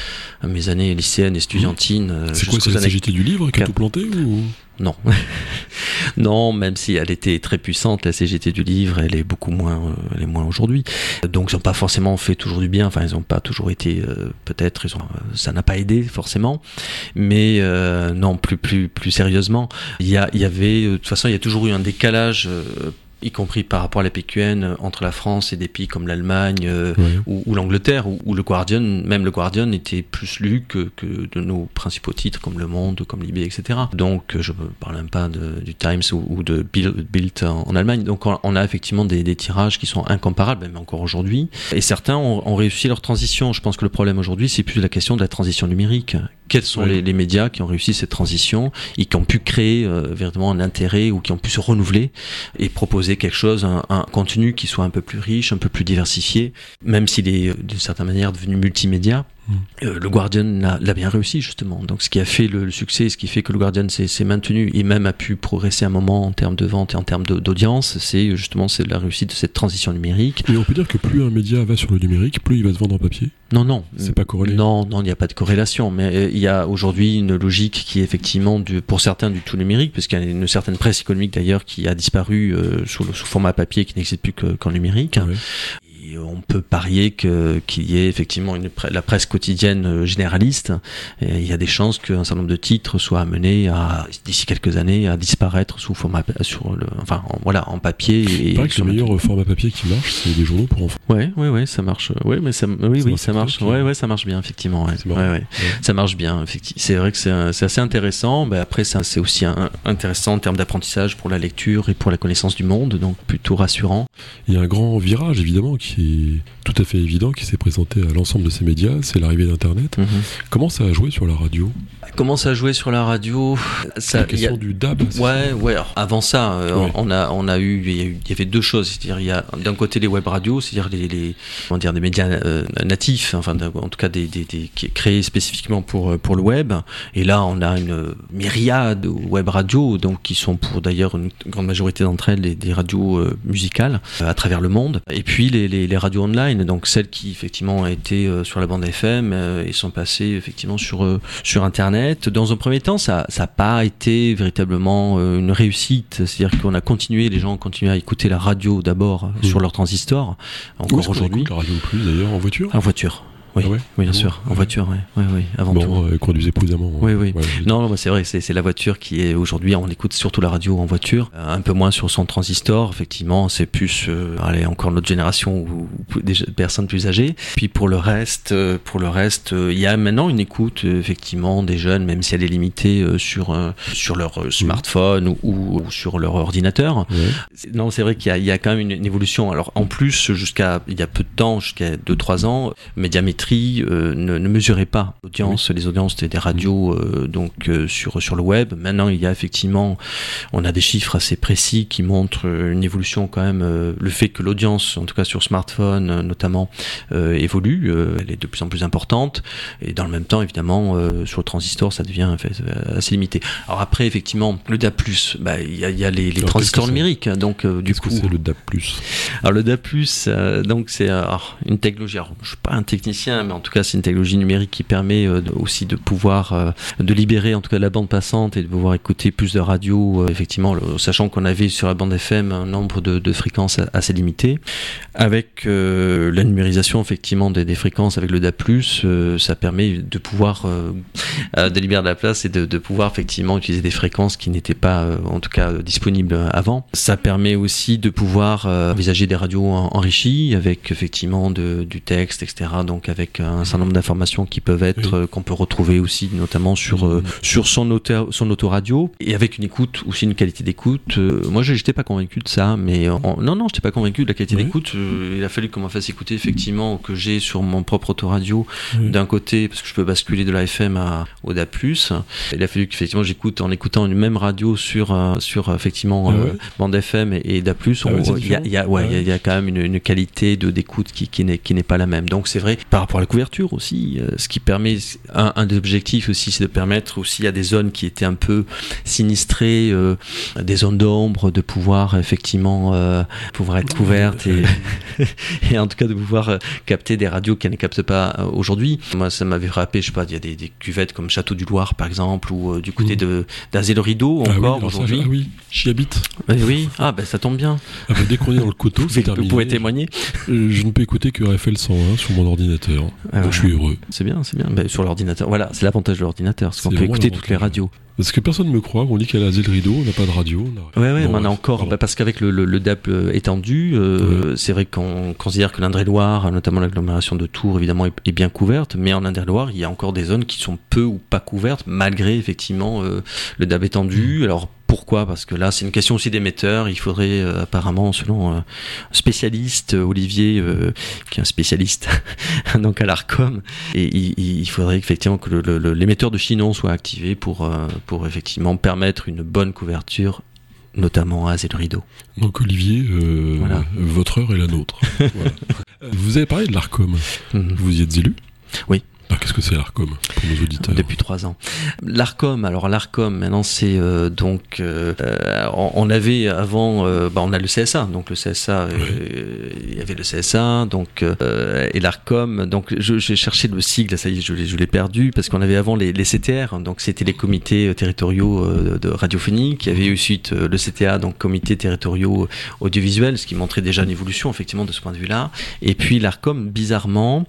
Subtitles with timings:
[0.41, 3.65] à mes années lycéennes, estudiantines, euh, C'est quoi, c'est la CGT du livre qui a
[3.65, 4.41] tout planté ou?
[4.79, 4.95] Non.
[6.17, 9.95] non, même si elle était très puissante, la CGT du livre, elle est beaucoup moins,
[10.15, 10.83] elle est moins aujourd'hui.
[11.29, 12.87] Donc ils n'ont pas forcément fait toujours du bien.
[12.87, 15.01] Enfin, ils n'ont pas toujours été, euh, peut-être, ils ont,
[15.35, 16.61] ça n'a pas aidé forcément.
[17.15, 19.69] Mais euh, non, plus, plus, plus sérieusement,
[19.99, 21.79] il y, il y avait, euh, de toute façon, il y a toujours eu un
[21.79, 22.49] décalage.
[23.21, 26.07] Y compris par rapport à la PQN, euh, entre la France et des pays comme
[26.07, 26.93] l'Allemagne, euh,
[27.27, 31.27] ou, ou l'Angleterre, où, où le Guardian, même le Guardian, était plus lu que, que
[31.31, 33.79] de nos principaux titres comme Le Monde, comme Libé, etc.
[33.93, 37.31] Donc, euh, je ne parle même pas de, du Times ou, ou de Bild, Bild
[37.43, 38.03] en, en Allemagne.
[38.03, 41.49] Donc, on, on a effectivement des, des tirages qui sont incomparables, même encore aujourd'hui.
[41.73, 43.53] Et certains ont, ont réussi leur transition.
[43.53, 46.15] Je pense que le problème aujourd'hui, c'est plus la question de la transition numérique.
[46.51, 46.89] Quels sont Oui.
[46.89, 50.51] les, les médias qui ont réussi cette transition et qui ont pu créer euh, véritablement
[50.51, 52.11] un intérêt ou qui ont pu se renouveler
[52.59, 55.69] et proposer quelque chose, un, un contenu qui soit un peu plus riche, un peu
[55.69, 56.51] plus diversifié,
[56.83, 59.25] même s'il est euh, d'une certaine manière devenu multimédia.
[59.83, 61.81] Euh, le Guardian l'a bien réussi justement.
[61.87, 64.23] Donc ce qui a fait le, le succès, ce qui fait que le Guardian s'est
[64.23, 67.25] maintenu et même a pu progresser un moment en termes de vente et en termes
[67.25, 70.43] d'audience, c'est justement c'est la réussite de cette transition numérique.
[70.49, 72.73] Et on peut dire que plus un média va sur le numérique, plus il va
[72.73, 73.29] se vendre en papier?
[73.53, 73.83] Non, non.
[73.97, 74.53] C'est pas corrélé?
[74.55, 75.91] Non, non, il n'y a pas de corrélation.
[75.91, 79.41] Mais euh, il y a aujourd'hui une logique qui est effectivement, du, pour certains, du
[79.41, 82.85] tout numérique, parce qu'il y a une certaine presse économique d'ailleurs qui a disparu euh,
[82.85, 85.19] sous, le, sous format papier, qui n'existe plus que- qu'en numérique.
[85.21, 85.35] Ouais.
[86.13, 90.73] Et on peut parier que qu'il y ait effectivement une la presse quotidienne euh, généraliste.
[91.21, 94.45] Et il y a des chances qu'un certain nombre de titres soient amenés à d'ici
[94.45, 98.23] quelques années à disparaître sous format sur le enfin en, voilà en papier.
[98.23, 100.99] Et, Il paraît que le- meilleur format papier qui marche, c'est des journaux pour enfants.
[101.11, 102.11] Ouais, ouais, ouais, ça marche.
[102.25, 103.55] Ouais, mais ça, oui, Ça oui, marche ça marche.
[103.57, 103.73] très bien.
[103.75, 104.85] Ouais, ouais, ça marche bien, effectivement.
[104.85, 105.43] Ouais, ouais, ouais.
[105.81, 106.81] Ça marche bien, effectivement.
[106.81, 107.31] C'est vrai que c'est
[107.65, 108.45] assez intéressant.
[108.45, 112.17] Ben après, c'est aussi un- intéressant en termes d'apprentissage pour la lecture et pour la
[112.17, 114.07] connaissance du monde, donc plutôt rassurant.
[114.47, 117.57] Il y a un grand virage, évidemment, qui est tout à fait évident, qui s'est
[117.57, 119.97] présenté à l'ensemble de ces médias, c'est l'arrivée d'Internet.
[120.49, 121.71] Comment ça a joué sur la radio?
[122.15, 123.57] Comment ça jouait sur la radio?
[123.97, 125.03] Ça, La a- question du DAB.
[125.19, 125.73] Ouais, ouais.
[125.73, 126.91] alors, avant ça, euh, Ouais.
[126.95, 128.89] on a, on a eu, il y, a eu- il y avait deux choses.
[128.89, 131.35] C'est-à-dire, il y a d'un côté les web radios, c'est-à-dire les, les,
[131.67, 134.87] comment dire, des médias euh, natifs, enfin, d'un- en tout cas des, des, des qui
[134.87, 136.73] est créés spécifiquement pour euh, pour le web.
[137.15, 141.29] Et là, on a une myriade de web radios, donc qui sont pour d'ailleurs une
[141.47, 145.01] grande majorité d'entre elles des, des radios euh, musicales euh, à travers le monde.
[145.11, 148.59] Et puis les, les, les radios online, donc celles qui effectivement ont été euh, sur
[148.59, 149.33] la bande FM
[149.65, 152.29] et sont passées effectivement sur sur Internet.
[152.29, 156.23] Dans un premier temps, ça n'a pas été véritablement une réussite.
[156.25, 159.43] C'est-à-dire qu'on a continué, les gens ont continué à écouter la radio d'abord euh, Mmh.
[159.45, 160.35] sur leur transistor,
[160.99, 161.43] encore aujourd'hui.
[161.49, 162.69] la radio plus d'ailleurs en voiture?
[162.73, 163.23] En voiture.
[163.55, 164.41] Oui, Ah ouais oui, bien Bon, sûr.
[164.49, 165.79] En voiture, oui, oui, oui, avant tout.
[165.87, 166.91] Bon, euh, conduisez prudemment.
[167.01, 167.33] Oui, oui.
[167.35, 170.49] Ouais, Non, bah, c'est vrai, c'est la voiture qui est aujourd'hui, on écoute surtout la
[170.49, 174.65] radio en voiture, euh, un peu moins sur son transistor, effectivement, c'est plus, euh, allez,
[174.65, 175.89] encore notre génération ou,
[176.21, 177.35] des personnes plus âgées.
[177.55, 180.81] Puis pour le reste, euh, pour le reste, euh, il y a maintenant une écoute,
[180.85, 184.49] euh, effectivement, des jeunes, même si elle est limitée euh, sur euh, sur leur euh,
[184.51, 187.05] smartphone ou, ou- ou sur leur ordinateur.
[187.73, 189.51] Non, c'est vrai qu'il y, y a quand même une, une évolution.
[189.51, 192.73] Alors en plus, jusqu'à il y a peu de temps, jusqu'à 2-3 ans,
[193.41, 196.95] radiométrie ne, ne, mesurait pas l'audience, les audiences des, radios
[197.27, 198.73] donc sur sur le web.
[198.77, 199.97] Maintenant, il y a effectivement,
[200.53, 204.43] on a des chiffres assez précis qui montrent une évolution quand même, le fait que
[204.43, 206.69] l'audience, en tout cas sur smartphone notamment,
[207.11, 209.43] évolue, elle est de plus en plus importante.
[209.81, 212.35] Et dans le même temps, évidemment, sur le transistor, ça devient
[212.95, 213.41] assez limité.
[213.67, 215.01] Alors après, effectivement, le DAP+,
[215.39, 218.09] bah, il y, a, y a les, les transistors numériques, hein, donc du coup.
[218.09, 218.57] c'est le DAP+.
[219.43, 219.87] Alors le DAP+,
[220.27, 221.23] euh, donc c'est euh,
[221.65, 222.17] une technologie.
[222.17, 224.83] Alors, je suis pas un technicien, mais en tout cas c'est une technologie numérique qui
[224.83, 228.67] permet euh, aussi de pouvoir de libérer en tout cas la bande passante et de
[228.67, 230.27] pouvoir écouter plus de radio.
[230.29, 234.59] effectivement, sachant qu'on avait sur la bande FM un nombre de, fréquences assez limité,
[235.13, 238.63] avec la numérisation effectivement des, fréquences avec le DAP+,
[239.39, 243.91] ça permet de pouvoir de libérer de la place et de, pouvoir effectivement utiliser des
[243.91, 246.85] fréquences qui n'étaient pas en tout cas disponibles avant.
[246.93, 252.69] Ça permet aussi de pouvoir envisager des radios enrichies avec effectivement du texte, etc.
[252.85, 256.75] Donc avec un certain nombre d'informations qui peuvent être euh, qu'on peut retrouver aussi notamment
[256.75, 261.17] sur euh, sur son auto son autoradio et avec une écoute aussi une qualité d'écoute.
[261.17, 264.29] Euh, moi, je n'étais pas convaincu de ça, mais non non, j'étais pas convaincu de
[264.29, 264.93] la qualité d'écoute.
[264.93, 268.65] il a fallu qu'on me fasse écouter effectivement que j'ai sur mon propre autoradio
[268.99, 271.65] d'un côté parce que je peux basculer de la FM à au DA+.
[272.53, 276.95] Il a fallu qu'effectivement j'écoute en écoutant une même radio sur sur effectivement ah bande
[276.95, 277.73] FM et, et DA+.
[277.81, 280.57] Ah il y a, y a ouais, il y, a quand même une, une qualité
[280.57, 282.27] de d'écoute qui, qui n'est qui n'est pas la même.
[282.29, 284.97] Donc c'est vrai par rapport à la couverture aussi, euh, ce qui permet
[285.33, 288.35] un, un des objectifs aussi, c'est de permettre aussi à des zones qui étaient un
[288.35, 288.63] peu
[289.03, 290.15] sinistrées, euh,
[290.61, 294.63] des zones d'ombre, de pouvoir effectivement euh, pouvoir être couvertes et,
[295.71, 298.99] et en tout cas de pouvoir capter des radios qui ne captent pas aujourd'hui.
[299.15, 300.01] Moi, ça m'avait frappé.
[300.01, 302.53] Je sais pas, il y a des, des, cuvettes comme Château du Loir par exemple,
[302.53, 303.19] ou du côté mmh.
[303.19, 305.21] de d'Azé le Rideau ah encore aujourd'hui.
[305.23, 306.21] Ah oui, j'y habite.
[306.47, 307.77] oui, ah ben ça tombe bien.
[308.07, 310.07] Ah ben, dès qu'on est dans le coteau, c'est Vous pouvez témoigner
[310.47, 313.00] Je ne peux écouter que RFL 101 sur mon ordinateur.
[313.31, 313.97] Ah donc je suis heureux.
[314.09, 314.67] C'est bien, c'est bien.
[314.87, 317.89] Sur l'ordinateur, voilà, c'est l'avantage de l'ordinateur, c'est qu'on peut écouter toutes les radios.
[318.17, 320.25] Parce que personne ne me croit, on dit qu'à la le rideau, on n'a pas
[320.25, 320.67] de radio.
[320.95, 324.73] Ouais, on a encore, bah, parce qu'avec le, le, le, DAP euh, étendu, euh, c'est
[324.73, 329.13] vrai qu'on considère que l'Indre-et-Loire, notamment l'agglomération de Tours, évidemment, est, est bien couverte, mais
[329.13, 332.37] en Indre-et-Loire, il y a encore des zones qui sont peu ou pas couvertes, malgré
[332.37, 333.23] effectivement euh,
[333.57, 334.39] le DAB étendu.
[334.41, 334.43] Mmh.
[334.43, 334.69] Alors
[335.01, 336.87] pourquoi Parce que là, c'est une question aussi d'émetteurs.
[336.87, 338.63] Il faudrait euh, apparemment, selon un
[339.11, 340.93] spécialiste, Olivier, euh,
[341.31, 342.07] qui est un spécialiste
[342.75, 343.63] donc à l'Arcom,
[343.95, 348.77] et il, il, faudrait effectivement que l'émetteur de Chinon soit activé pour, euh, pour effectivement
[348.77, 350.43] permettre une bonne couverture
[350.93, 352.03] notamment à le Rideau.
[352.37, 353.83] Donc Olivier, euh, voilà.
[353.95, 354.99] votre heure est la nôtre.
[355.19, 355.51] voilà.
[356.11, 357.15] Vous avez parlé de l'Arcom.
[357.53, 357.73] -hmm.
[357.75, 358.35] Vous y êtes élu?
[358.87, 359.01] Oui.
[359.31, 361.55] Alors qu'est-ce que c'est l'ARCOM pour nos auditeurs Depuis trois ans.
[362.03, 365.13] L'ARCOM, alors l'ARCOM, maintenant c'est euh, donc, euh,
[365.73, 368.89] on, avait avant, euh, bah, on a le CSA, donc le CSA,
[369.89, 371.23] il y avait le CSA, donc
[371.93, 375.61] et l'ARCOM, donc j'ai cherché le sigle, ça y est, je l'ai perdu parce qu'on
[375.61, 378.67] avait avant les, les CTR, donc c'était les comités territoriaux
[378.97, 382.49] de radiophonique, il y avait eu ensuite le CTA, donc comités territoriaux
[382.81, 385.51] audiovisuels, ce qui montrait déjà une évolution effectivement de ce point de vue-là,
[385.81, 387.47] et puis l'ARCOM, bizarrement,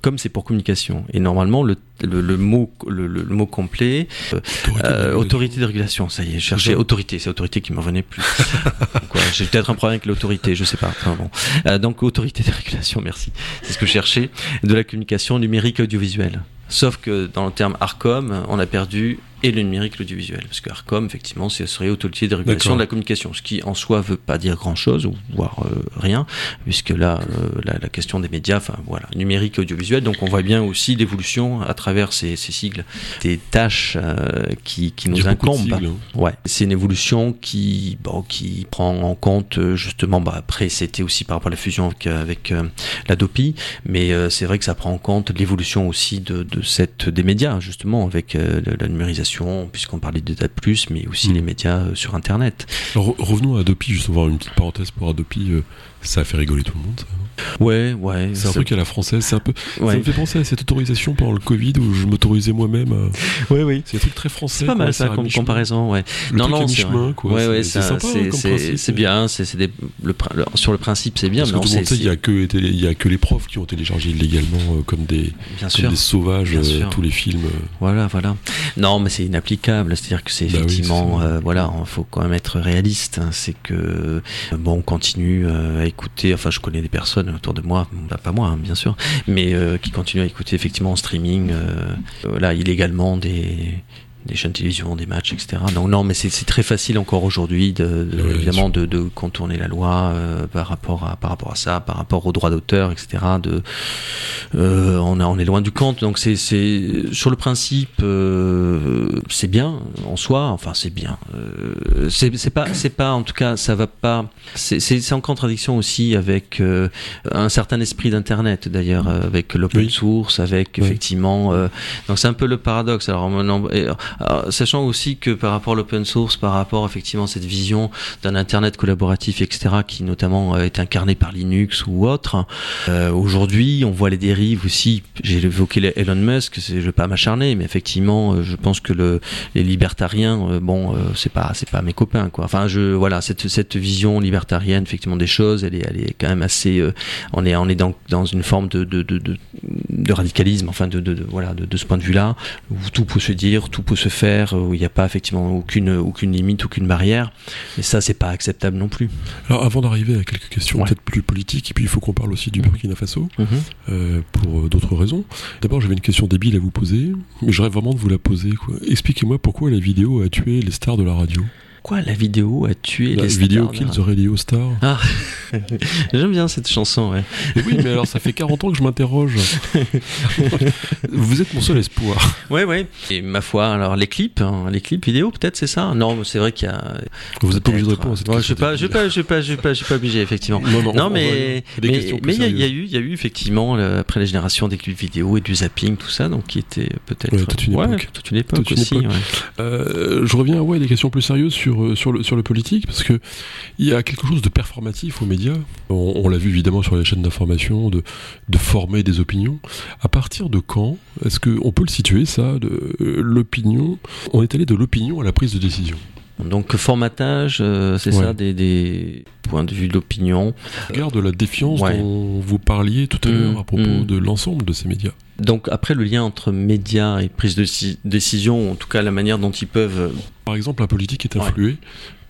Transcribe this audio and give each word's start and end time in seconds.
comme 0.00 0.16
c'est 0.18 0.28
pour 0.28 0.44
communication 0.44 1.04
et 1.12 1.20
normalement, 1.20 1.62
le, 1.62 1.76
le, 2.02 2.20
le 2.20 2.36
mot, 2.36 2.72
le, 2.86 3.06
le, 3.06 3.24
mot 3.24 3.46
complet, 3.46 4.08
euh, 4.32 4.38
autorité, 4.38 4.84
euh, 4.84 5.10
de 5.10 5.14
autorité, 5.16 5.60
de 5.60 5.64
régulation. 5.64 6.08
Ça 6.08 6.22
y 6.22 6.30
est, 6.36 6.38
je 6.38 6.44
cherchais 6.44 6.74
autorité. 6.74 7.18
C'est 7.18 7.30
autorité 7.30 7.60
qui 7.60 7.72
me 7.72 7.78
revenait 7.78 8.02
plus. 8.02 8.22
J'ai 9.32 9.46
peut-être 9.46 9.70
un 9.70 9.74
problème 9.74 9.94
avec 9.94 10.06
l'autorité, 10.06 10.54
je 10.54 10.64
sais 10.64 10.76
pas. 10.76 10.88
Enfin, 10.88 11.16
bon. 11.18 11.30
euh, 11.66 11.78
donc 11.78 12.02
autorité 12.02 12.42
de 12.42 12.50
régulation, 12.50 13.00
merci. 13.00 13.32
C'est 13.62 13.72
ce 13.72 13.78
que 13.78 13.86
je 13.86 13.92
cherchais. 13.92 14.30
De 14.62 14.74
la 14.74 14.84
communication 14.84 15.38
numérique 15.38 15.80
audiovisuelle. 15.80 16.42
Sauf 16.68 16.98
que 16.98 17.26
dans 17.32 17.46
le 17.46 17.52
terme 17.52 17.76
ARCOM, 17.80 18.44
on 18.48 18.58
a 18.58 18.66
perdu 18.66 19.18
et 19.42 19.52
le 19.52 19.62
numérique, 19.62 19.98
l'audiovisuel. 19.98 20.42
Parce 20.46 20.60
que 20.60 20.70
ARCOM, 20.70 21.06
effectivement, 21.06 21.48
ce 21.48 21.66
serait 21.66 21.90
autorité 21.90 22.28
de 22.28 22.34
régulation 22.34 22.74
de 22.74 22.80
la 22.80 22.86
communication, 22.86 23.32
ce 23.32 23.42
qui 23.42 23.62
en 23.62 23.74
soi 23.74 24.00
veut 24.00 24.16
pas 24.16 24.38
dire 24.38 24.56
grand-chose, 24.56 25.08
voire 25.34 25.64
euh, 25.64 25.82
rien, 25.96 26.26
puisque 26.64 26.90
là, 26.90 27.20
euh, 27.30 27.60
la, 27.64 27.78
la, 27.80 27.88
question 27.88 28.20
des 28.20 28.28
médias, 28.28 28.56
enfin 28.56 28.76
voilà, 28.86 29.06
numérique 29.14 29.58
et 29.58 29.62
audiovisuel, 29.62 30.02
donc 30.02 30.16
on 30.22 30.26
voit 30.26 30.42
bien 30.42 30.62
aussi 30.62 30.96
l'évolution 30.96 31.62
à 31.62 31.74
travers 31.74 32.12
ces, 32.12 32.36
ces, 32.36 32.52
sigles, 32.52 32.84
des 33.22 33.38
tâches 33.38 33.96
euh, 34.00 34.46
qui, 34.64 34.92
qui 34.92 35.08
nous 35.08 35.28
incombent. 35.28 35.58
Sigles, 35.58 35.86
hein. 35.86 35.96
Ouais, 36.14 36.32
c'est 36.44 36.64
une 36.64 36.72
évolution 36.72 37.32
qui, 37.32 37.98
bon, 38.02 38.22
qui 38.22 38.66
prend 38.70 39.02
en 39.02 39.14
compte 39.14 39.58
justement, 39.74 40.20
bah, 40.20 40.34
après 40.36 40.68
c'était 40.68 41.02
aussi 41.02 41.24
par 41.24 41.36
rapport 41.36 41.48
à 41.48 41.50
la 41.50 41.56
fusion 41.56 41.86
avec, 41.86 42.06
avec 42.06 42.52
la 43.08 43.16
DOPI, 43.16 43.54
mais 43.84 44.10
c'est 44.30 44.46
vrai 44.46 44.58
que 44.58 44.64
ça 44.64 44.74
prend 44.74 44.92
en 44.92 44.98
compte 44.98 45.30
l'évolution 45.38 45.88
aussi 45.88 46.20
de, 46.20 46.42
de, 46.42 46.62
cette, 46.62 47.08
des 47.08 47.22
médias, 47.22 47.60
justement, 47.60 48.04
avec 48.04 48.34
la 48.34 48.88
numérisation 48.88 49.27
puisqu'on 49.72 49.98
parlait 49.98 50.20
de 50.20 50.34
date 50.34 50.52
plus, 50.52 50.90
mais 50.90 51.06
aussi 51.06 51.30
mmh. 51.30 51.34
les 51.34 51.42
médias 51.42 51.78
euh, 51.78 51.94
sur 51.94 52.14
Internet. 52.14 52.66
Alors, 52.94 53.14
revenons 53.18 53.56
à 53.56 53.60
Adopi, 53.60 53.92
juste 53.92 54.08
voir 54.08 54.28
une 54.28 54.38
petite 54.38 54.54
parenthèse 54.54 54.90
pour 54.90 55.08
Adopi. 55.10 55.52
Ça 56.02 56.20
a 56.20 56.24
fait 56.24 56.36
rigoler 56.36 56.62
tout 56.62 56.74
le 56.76 56.84
monde, 56.84 56.98
ça, 56.98 57.06
Ouais, 57.60 57.92
ouais. 57.92 58.30
C'est 58.34 58.48
un 58.48 58.52
truc 58.52 58.72
à 58.72 58.76
la 58.76 58.84
française, 58.84 59.24
c'est 59.24 59.36
un 59.36 59.40
peu. 59.40 59.52
Ouais. 59.80 59.92
Ça 59.92 59.98
me 59.98 60.02
fait 60.02 60.12
penser 60.12 60.38
à 60.40 60.44
cette 60.44 60.60
autorisation 60.62 61.14
pendant 61.14 61.32
le 61.32 61.38
Covid 61.38 61.72
où 61.78 61.94
je 61.94 62.06
m'autorisais 62.06 62.52
moi-même. 62.52 62.92
À... 62.92 63.52
Ouais, 63.54 63.62
oui. 63.62 63.82
C'est 63.86 63.96
un 63.96 64.00
truc 64.00 64.14
très 64.14 64.28
français. 64.28 64.60
C'est 64.60 64.66
pas 64.66 64.74
mal 64.74 64.92
ça 64.92 65.08
comme 65.08 65.30
comparaison, 65.30 65.92
ouais. 65.92 66.04
Le 66.32 66.38
non, 66.38 66.48
non, 66.48 66.66
c'est. 66.68 66.84
Ouais, 66.84 67.46
ouais, 67.46 67.62
c'est 67.62 67.82
sympa. 67.82 68.06
C'est 68.76 68.92
bien, 68.92 69.28
c'est 69.28 69.54
le, 69.54 69.68
le, 70.02 70.14
sur 70.54 70.72
le 70.72 70.78
principe, 70.78 71.18
c'est 71.18 71.30
bien. 71.30 71.42
Parce 71.42 71.52
mais 71.52 71.58
que 71.60 71.64
tout 71.64 71.70
le 71.72 71.76
monde 71.76 71.86
sait, 71.86 71.96
il 71.96 72.04
y 72.04 72.08
a 72.08 72.16
que 72.16 72.48
il 72.54 72.80
y 72.80 72.86
a 72.86 72.94
que 72.94 73.08
les 73.08 73.18
profs 73.18 73.46
qui 73.46 73.58
ont 73.58 73.64
téléchargé 73.64 74.10
illégalement 74.10 74.58
euh, 74.76 74.82
comme 74.84 75.04
des 75.04 75.22
bien 75.22 75.32
comme 75.60 75.70
sûr. 75.70 75.90
des 75.90 75.96
sauvages 75.96 76.54
euh, 76.54 76.84
tous 76.90 77.02
les 77.02 77.10
films. 77.10 77.44
euh. 77.44 77.58
Voilà, 77.80 78.06
voilà. 78.08 78.36
Non, 78.76 78.98
mais 78.98 79.10
c'est 79.10 79.24
inapplicable. 79.24 79.96
C'est-à-dire 79.96 80.24
que 80.24 80.30
c'est 80.32 80.46
Bah 80.46 80.58
effectivement, 80.58 81.20
c'est 81.20 81.40
voilà, 81.42 81.70
il 81.80 81.86
faut 81.86 82.04
quand 82.10 82.22
même 82.22 82.32
être 82.32 82.58
réaliste. 82.58 83.18
hein. 83.22 83.28
C'est 83.32 83.54
que 83.62 84.22
bon, 84.56 84.78
on 84.78 84.82
continue 84.82 85.46
écouter. 85.88 86.34
Enfin, 86.34 86.50
je 86.50 86.60
connais 86.60 86.82
des 86.82 86.88
personnes 86.88 87.34
autour 87.34 87.54
de 87.54 87.62
moi, 87.62 87.88
bah, 88.08 88.18
pas 88.22 88.32
moi, 88.32 88.48
hein, 88.48 88.56
bien 88.56 88.74
sûr, 88.74 88.96
mais 89.26 89.54
euh, 89.54 89.78
qui 89.78 89.90
continuent 89.90 90.22
à 90.22 90.26
écouter 90.26 90.56
effectivement 90.56 90.92
en 90.92 90.96
streaming, 90.96 91.50
euh, 91.50 92.38
là, 92.38 92.54
illégalement 92.54 93.16
des 93.16 93.82
des 94.26 94.34
chaînes 94.36 94.52
de 94.52 94.56
télévision, 94.58 94.94
des 94.96 95.06
matchs, 95.06 95.32
etc. 95.32 95.56
Donc 95.74 95.88
non, 95.88 96.04
mais 96.04 96.14
c'est 96.14 96.44
très 96.44 96.62
facile 96.62 96.98
encore 96.98 97.24
aujourd'hui, 97.24 97.72
de, 97.72 98.04
de 98.04 98.22
Ouais, 98.22 98.34
évidemment, 98.34 98.68
de, 98.68 98.84
de 98.84 99.00
contourner 99.14 99.56
la 99.56 99.68
loi 99.68 100.10
euh, 100.14 100.46
par 100.46 100.66
rapport 100.68 101.04
à 101.04 101.16
par 101.16 101.30
rapport 101.30 101.52
à 101.52 101.54
ça, 101.54 101.80
par 101.80 101.96
rapport 101.96 102.26
aux 102.26 102.32
droits 102.32 102.50
d'auteur, 102.50 102.92
etc. 102.92 103.18
De, 103.42 103.62
euh, 104.54 104.98
on, 104.98 105.20
a, 105.20 105.24
on 105.24 105.38
est 105.38 105.44
loin 105.44 105.60
du 105.60 105.70
compte. 105.72 106.00
Donc 106.00 106.18
c'est 106.18 106.36
sur 106.36 107.30
le 107.30 107.36
principe, 107.36 108.00
euh, 108.02 109.08
c'est 109.30 109.48
bien 109.48 109.74
en 110.06 110.16
soi. 110.16 110.46
Enfin, 110.48 110.72
c'est 110.74 110.90
bien. 110.92 111.16
C'est 112.10 112.50
pas 112.50 112.66
c'est 112.74 112.90
pas 112.90 113.12
en 113.12 113.22
tout 113.22 113.34
cas, 113.34 113.56
ça 113.56 113.74
va 113.74 113.86
pas. 113.86 114.26
C'est 114.54 115.12
en 115.12 115.20
contradiction 115.20 115.76
aussi 115.76 116.16
avec 116.16 116.60
un 117.32 117.48
certain 117.48 117.80
esprit 117.80 118.10
d'internet 118.10 118.68
d'ailleurs, 118.68 119.08
avec 119.08 119.54
l'open 119.54 119.82
Oui. 119.82 119.90
source, 119.90 120.40
avec 120.40 120.70
Oui. 120.78 120.84
effectivement. 120.84 121.52
donc 122.08 122.18
c'est 122.18 122.28
un 122.28 122.32
peu 122.32 122.46
le 122.46 122.56
paradoxe. 122.58 123.08
Alors, 123.08 123.30
maintenant, 123.30 123.64
et, 123.70 123.86
sachant 124.50 124.84
aussi 124.84 125.16
que 125.16 125.30
par 125.30 125.52
rapport 125.52 125.74
à 125.74 125.76
l'open 125.76 126.04
source, 126.04 126.36
par 126.36 126.52
rapport 126.52 126.86
effectivement 126.86 127.24
à 127.24 127.28
cette 127.28 127.44
vision 127.44 127.90
d'un 128.22 128.34
internet 128.34 128.76
collaboratif, 128.76 129.40
etc., 129.40 129.76
qui 129.86 130.04
notamment 130.04 130.54
euh, 130.54 130.64
est 130.64 130.78
incarné 130.78 131.14
par 131.14 131.32
Linux 131.32 131.84
ou 131.86 132.06
autre, 132.06 132.46
euh, 132.88 133.10
aujourd'hui 133.10 133.84
on 133.84 133.90
voit 133.90 134.10
les 134.10 134.16
dérives 134.16 134.64
aussi. 134.64 135.02
J'ai 135.22 135.38
évoqué 135.44 135.92
Elon 135.96 136.14
Musk, 136.14 136.58
je 136.60 136.78
vais 136.78 136.92
pas 136.92 137.06
m'acharner, 137.06 137.54
mais 137.54 137.64
effectivement, 137.64 138.32
euh, 138.32 138.42
je 138.42 138.56
pense 138.56 138.80
que 138.80 138.92
le, 138.92 139.20
les 139.54 139.62
libertariens, 139.62 140.58
bon, 140.60 140.94
c'est 141.14 141.32
pas 141.32 141.52
pas 141.70 141.82
mes 141.82 141.92
copains 141.92 142.28
quoi. 142.30 142.44
Enfin, 142.44 142.68
je 142.68 142.92
voilà 142.92 143.20
cette 143.20 143.48
cette 143.48 143.76
vision 143.76 144.20
libertarienne 144.20 144.82
effectivement 144.82 145.16
des 145.16 145.26
choses, 145.26 145.64
elle 145.64 145.74
est 145.74 145.84
elle 145.88 146.00
est 146.00 146.14
quand 146.18 146.28
même 146.28 146.42
assez. 146.42 146.82
on 147.32 147.44
est 147.44 147.56
on 147.56 147.68
est 147.68 147.74
dans 147.74 147.94
dans 148.08 148.24
une 148.24 148.42
forme 148.42 148.68
de 148.68 148.84
de 148.84 150.12
radicalisme, 150.12 150.68
enfin 150.68 150.86
de, 150.86 151.26
voilà 151.28 151.54
de 151.54 151.76
ce 151.76 151.84
point 151.84 151.98
de 151.98 152.02
vue-là 152.02 152.36
où 152.70 152.76
tout 152.92 153.04
peut 153.04 153.20
se 153.20 153.32
dire, 153.32 153.68
tout 153.68 153.82
peut 153.82 153.96
se 153.98 154.08
faire, 154.08 154.52
où 154.54 154.74
il 154.74 154.80
n'y 154.80 154.86
a 154.86 154.88
pas 154.90 155.04
effectivement 155.04 155.56
aucune 155.56 155.90
aucune 155.90 156.32
limite, 156.32 156.64
aucune 156.64 156.86
barrière. 156.86 157.32
Et 157.78 157.82
ça, 157.82 158.00
c'est 158.00 158.14
pas 158.14 158.30
acceptable 158.30 158.76
non 158.76 158.88
plus. 158.88 159.08
Alors 159.48 159.64
avant 159.64 159.80
d'arriver 159.80 160.14
à 160.18 160.24
quelques 160.24 160.48
questions 160.48 160.78
Ouais. 160.78 160.84
peut-être 160.86 161.02
plus 161.02 161.22
politiques, 161.22 161.70
et 161.70 161.74
puis 161.74 161.84
il 161.84 161.88
faut 161.88 162.00
qu'on 162.00 162.12
parle 162.12 162.32
aussi 162.32 162.50
du 162.50 162.60
Mhm. 162.60 162.66
Burkina 162.68 162.94
Faso, 162.94 163.28
euh, 163.88 164.20
pour 164.32 164.60
euh, 164.60 164.68
d'autres 164.68 164.94
raisons. 164.96 165.24
D'abord 165.62 165.80
j'avais 165.80 165.94
une 165.94 166.00
question 166.00 166.26
débile 166.26 166.56
à 166.56 166.58
vous 166.58 166.70
poser, 166.70 167.12
mais 167.42 167.52
je 167.52 167.62
rêve 167.62 167.72
vraiment 167.72 167.92
de 167.94 167.98
vous 167.98 168.08
la 168.08 168.18
poser. 168.18 168.50
Expliquez-moi 168.86 169.38
pourquoi 169.38 169.70
la 169.70 169.78
vidéo 169.78 170.22
a 170.22 170.28
tué 170.28 170.60
les 170.60 170.70
stars 170.72 170.96
de 170.96 171.02
la 171.04 171.14
radio. 171.14 171.42
Quoi, 171.82 172.00
la 172.02 172.12
vidéo 172.12 172.66
a 172.66 172.74
tué 172.74 173.14
la 173.14 173.22
les 173.22 173.28
vidéo 173.28 173.62
stars 173.64 173.72
Kill 173.72 173.86
de 173.86 173.92
the 173.92 173.98
Radio 174.06 174.36
Star. 174.36 174.68
Ah, 174.82 174.98
j'aime 176.12 176.32
bien 176.32 176.48
cette 176.48 176.68
chanson. 176.68 177.12
Ouais. 177.12 177.22
Mais 177.56 177.62
oui, 177.66 177.76
mais 177.82 177.90
alors 177.90 178.06
ça 178.06 178.18
fait 178.20 178.32
40 178.32 178.64
ans 178.64 178.70
que 178.72 178.76
je 178.76 178.82
m'interroge. 178.82 179.36
vous 181.10 181.40
êtes 181.40 181.54
mon 181.54 181.60
seul 181.60 181.78
espoir. 181.78 182.18
Ouais, 182.50 182.64
ouais. 182.64 182.86
Et 183.10 183.22
ma 183.22 183.40
foi, 183.40 183.68
alors 183.68 183.96
les 183.96 184.06
clips, 184.06 184.40
hein, 184.40 184.66
les 184.70 184.80
clips 184.80 185.04
vidéo, 185.04 185.30
peut-être 185.30 185.56
c'est 185.56 185.66
ça? 185.66 185.92
Non, 185.94 186.16
mais 186.16 186.24
c'est 186.24 186.38
vrai 186.38 186.52
qu'il 186.52 186.68
y 186.68 186.70
a. 186.70 186.94
Vous 187.42 187.56
êtes 187.56 187.62
pas 187.62 187.70
obligé 187.70 187.86
de 187.86 187.90
répondre 187.90 188.12
à 188.12 188.16
cette 188.16 188.28
ouais, 188.28 188.42
Je 188.42 188.54
question. 188.54 188.54
je 188.56 188.78
sais 188.78 188.84
pas, 188.88 189.08
je 189.08 189.14
sais 189.14 189.22
pas, 189.22 189.40
je 189.40 189.46
sais 189.52 189.56
pas, 189.56 189.72
je 189.74 189.78
sais 189.80 189.84
pas, 189.88 189.94
obligé 189.96 190.20
effectivement. 190.20 190.60
Non, 190.60 190.82
non, 190.82 190.92
Non, 190.92 191.04
on 191.06 191.08
va- 191.08 191.10
mais 191.10 191.64
il 191.82 191.84
y 191.84 191.96
a 191.96 192.00
des 192.00 192.20
mais 192.24 192.34
il 192.34 192.58
y, 192.58 192.62
a- 192.64 192.68
eu, 192.68 192.84
il 192.84 192.90
y 192.90 192.96
a 192.96 193.00
eu 193.00 193.12
effectivement 193.12 193.76
le- 193.76 193.98
après 193.98 194.20
la 194.20 194.26
génération 194.26 194.68
des 194.68 194.76
clips 194.76 194.98
vidéo 194.98 195.36
et 195.36 195.40
du 195.40 195.54
zapping, 195.54 195.96
tout 195.96 196.10
ça, 196.10 196.28
donc 196.28 196.46
qui 196.46 196.58
était 196.58 196.88
peut-être 197.06 197.32
Ouais, 197.32 197.44
toute 197.46 197.66
une 197.66 197.72
époque. 197.74 198.08
toute 198.12 198.30
une 198.30 198.36
époque 198.38 198.58
Toute 198.58 198.70
une 198.72 198.80
aussi. 198.80 198.94
époque. 198.96 199.10
ouais. 199.12 199.18
Euh, 199.60 200.26
je 200.26 200.36
reviens 200.36 200.60
ouais, 200.60 200.76
à 200.76 200.80
des 200.80 200.86
questions 200.86 201.10
plus 201.10 201.22
sérieuses 201.22 201.52
sur, 201.52 201.67
euh, 201.68 201.94
sur, 201.94 202.12
le, 202.12 202.22
sur 202.22 202.36
le 202.36 202.42
politique, 202.42 202.86
parce 202.86 203.02
que 203.02 203.20
il 203.78 203.86
y 203.86 203.92
a 203.92 204.02
quelque 204.02 204.26
chose 204.26 204.42
de 204.42 204.48
performatif 204.48 205.22
aux 205.22 205.26
médias. 205.26 205.56
On, 205.88 206.28
l'a 206.28 206.38
vu 206.38 206.50
évidemment 206.50 206.82
sur 206.82 206.96
les 206.96 207.04
chaînes 207.04 207.22
d'information, 207.22 207.90
de, 207.90 208.02
de 208.48 208.58
former 208.58 209.02
des 209.02 209.20
opinions. 209.20 209.58
À 210.00 210.08
partir 210.08 210.48
de 210.48 210.58
quand 210.58 210.98
est-ce 211.24 211.40
qu'on 211.40 211.72
peut 211.72 211.84
le 211.84 211.90
situer, 211.90 212.24
ça, 212.24 212.42
euh, 212.62 213.20
l'opinion? 213.20 213.98
On 214.32 214.42
est 214.42 214.54
allé 214.54 214.66
de 214.66 214.74
l'opinion 214.74 215.20
à 215.20 215.24
la 215.24 215.32
prise 215.32 215.54
de 215.54 215.58
décision. 215.58 215.96
Donc 216.44 216.76
formatage, 216.76 217.58
euh, 217.60 217.98
c'est 217.98 218.14
Ouais. 218.14 218.24
ça, 218.24 218.32
des, 218.32 218.54
des 218.54 219.24
points 219.42 219.64
de 219.64 219.74
vue 219.74 219.88
de 219.88 219.94
l'opinion. 219.94 220.54
Regarde 220.88 221.16
la 221.16 221.32
défiance 221.32 221.80
Ouais. 221.80 221.98
dont 221.98 222.40
vous 222.40 222.58
parliez 222.58 223.06
tout 223.08 223.18
à 223.28 223.30
Mm, 223.32 223.34
l'heure 223.34 223.58
à 223.58 223.64
propos 223.64 223.82
mm. 223.82 224.06
de 224.06 224.16
l'ensemble 224.16 224.64
de 224.64 224.72
ces 224.72 224.88
médias. 224.88 225.10
Donc 225.38 225.68
après 225.70 225.94
le 225.94 226.04
lien 226.04 226.22
entre 226.22 226.52
médias 226.52 227.20
et 227.20 227.28
prise 227.28 227.54
de 227.56 227.64
si- 227.64 227.98
décision, 228.04 228.70
en 228.72 228.74
tout 228.74 228.88
cas 228.88 229.02
la 229.02 229.10
manière 229.10 229.38
dont 229.38 229.50
ils 229.50 229.68
peuvent. 229.68 230.12
Par 230.44 230.54
exemple, 230.54 230.82
la 230.82 230.88
politique 230.88 231.24
est 231.24 231.34
Ouais. 231.36 231.42
influée 231.42 231.76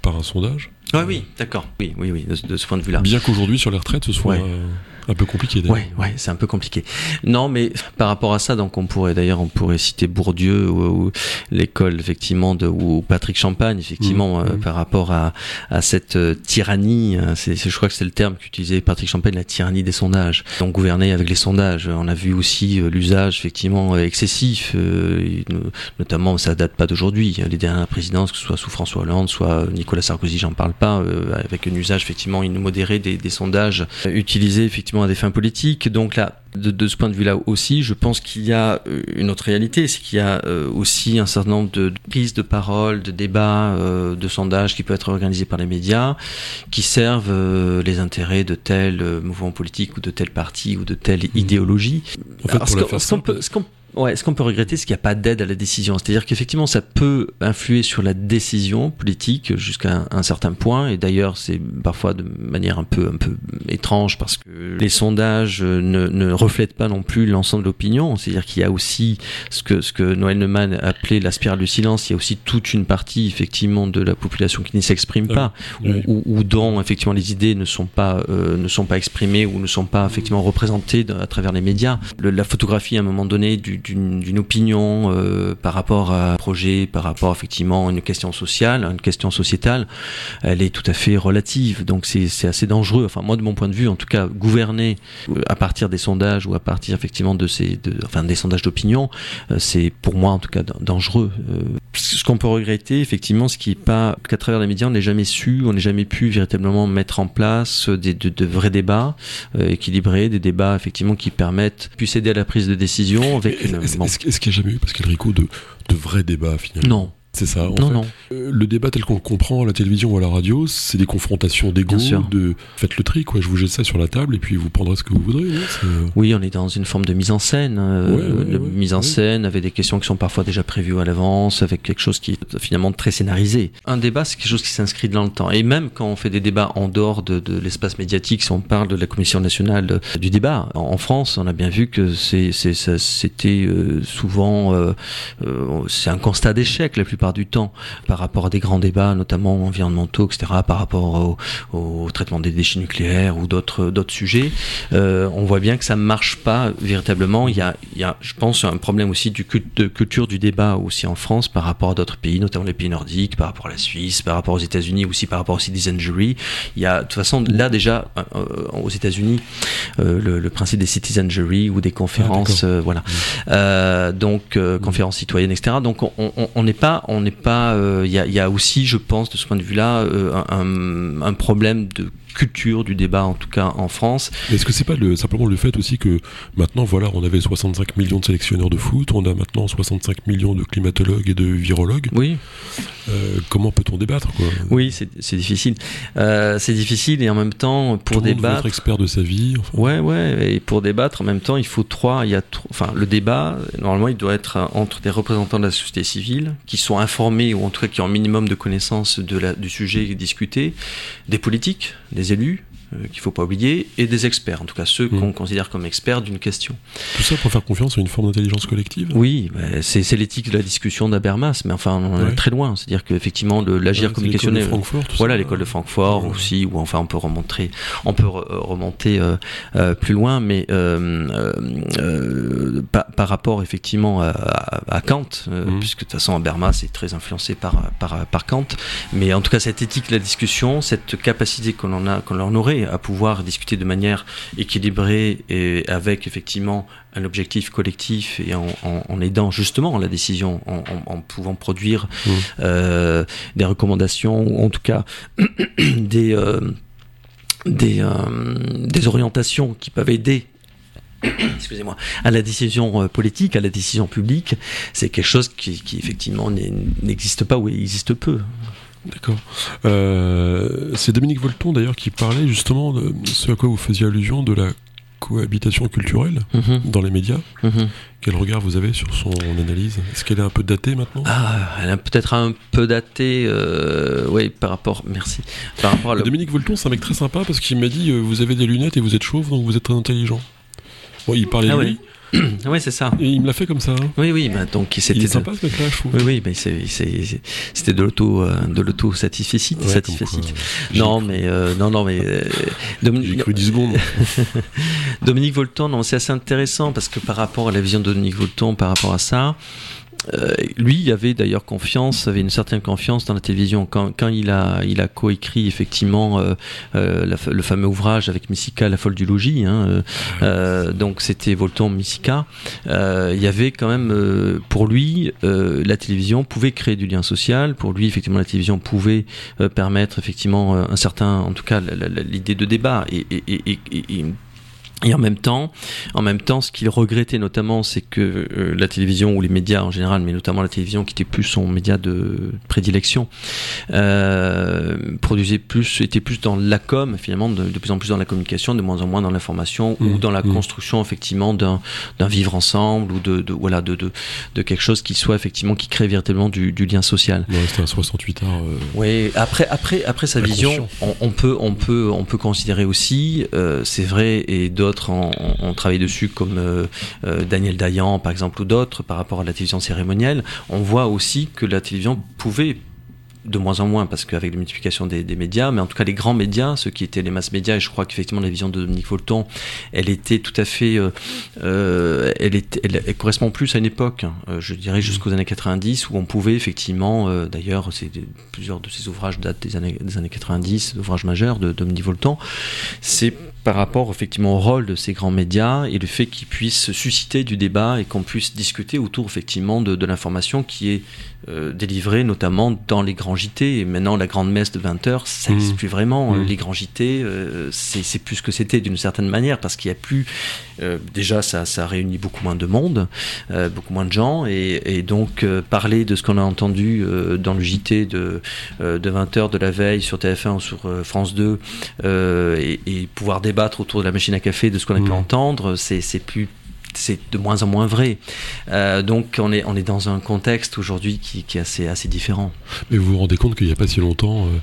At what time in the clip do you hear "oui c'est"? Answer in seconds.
194.70-195.36, 291.90-292.90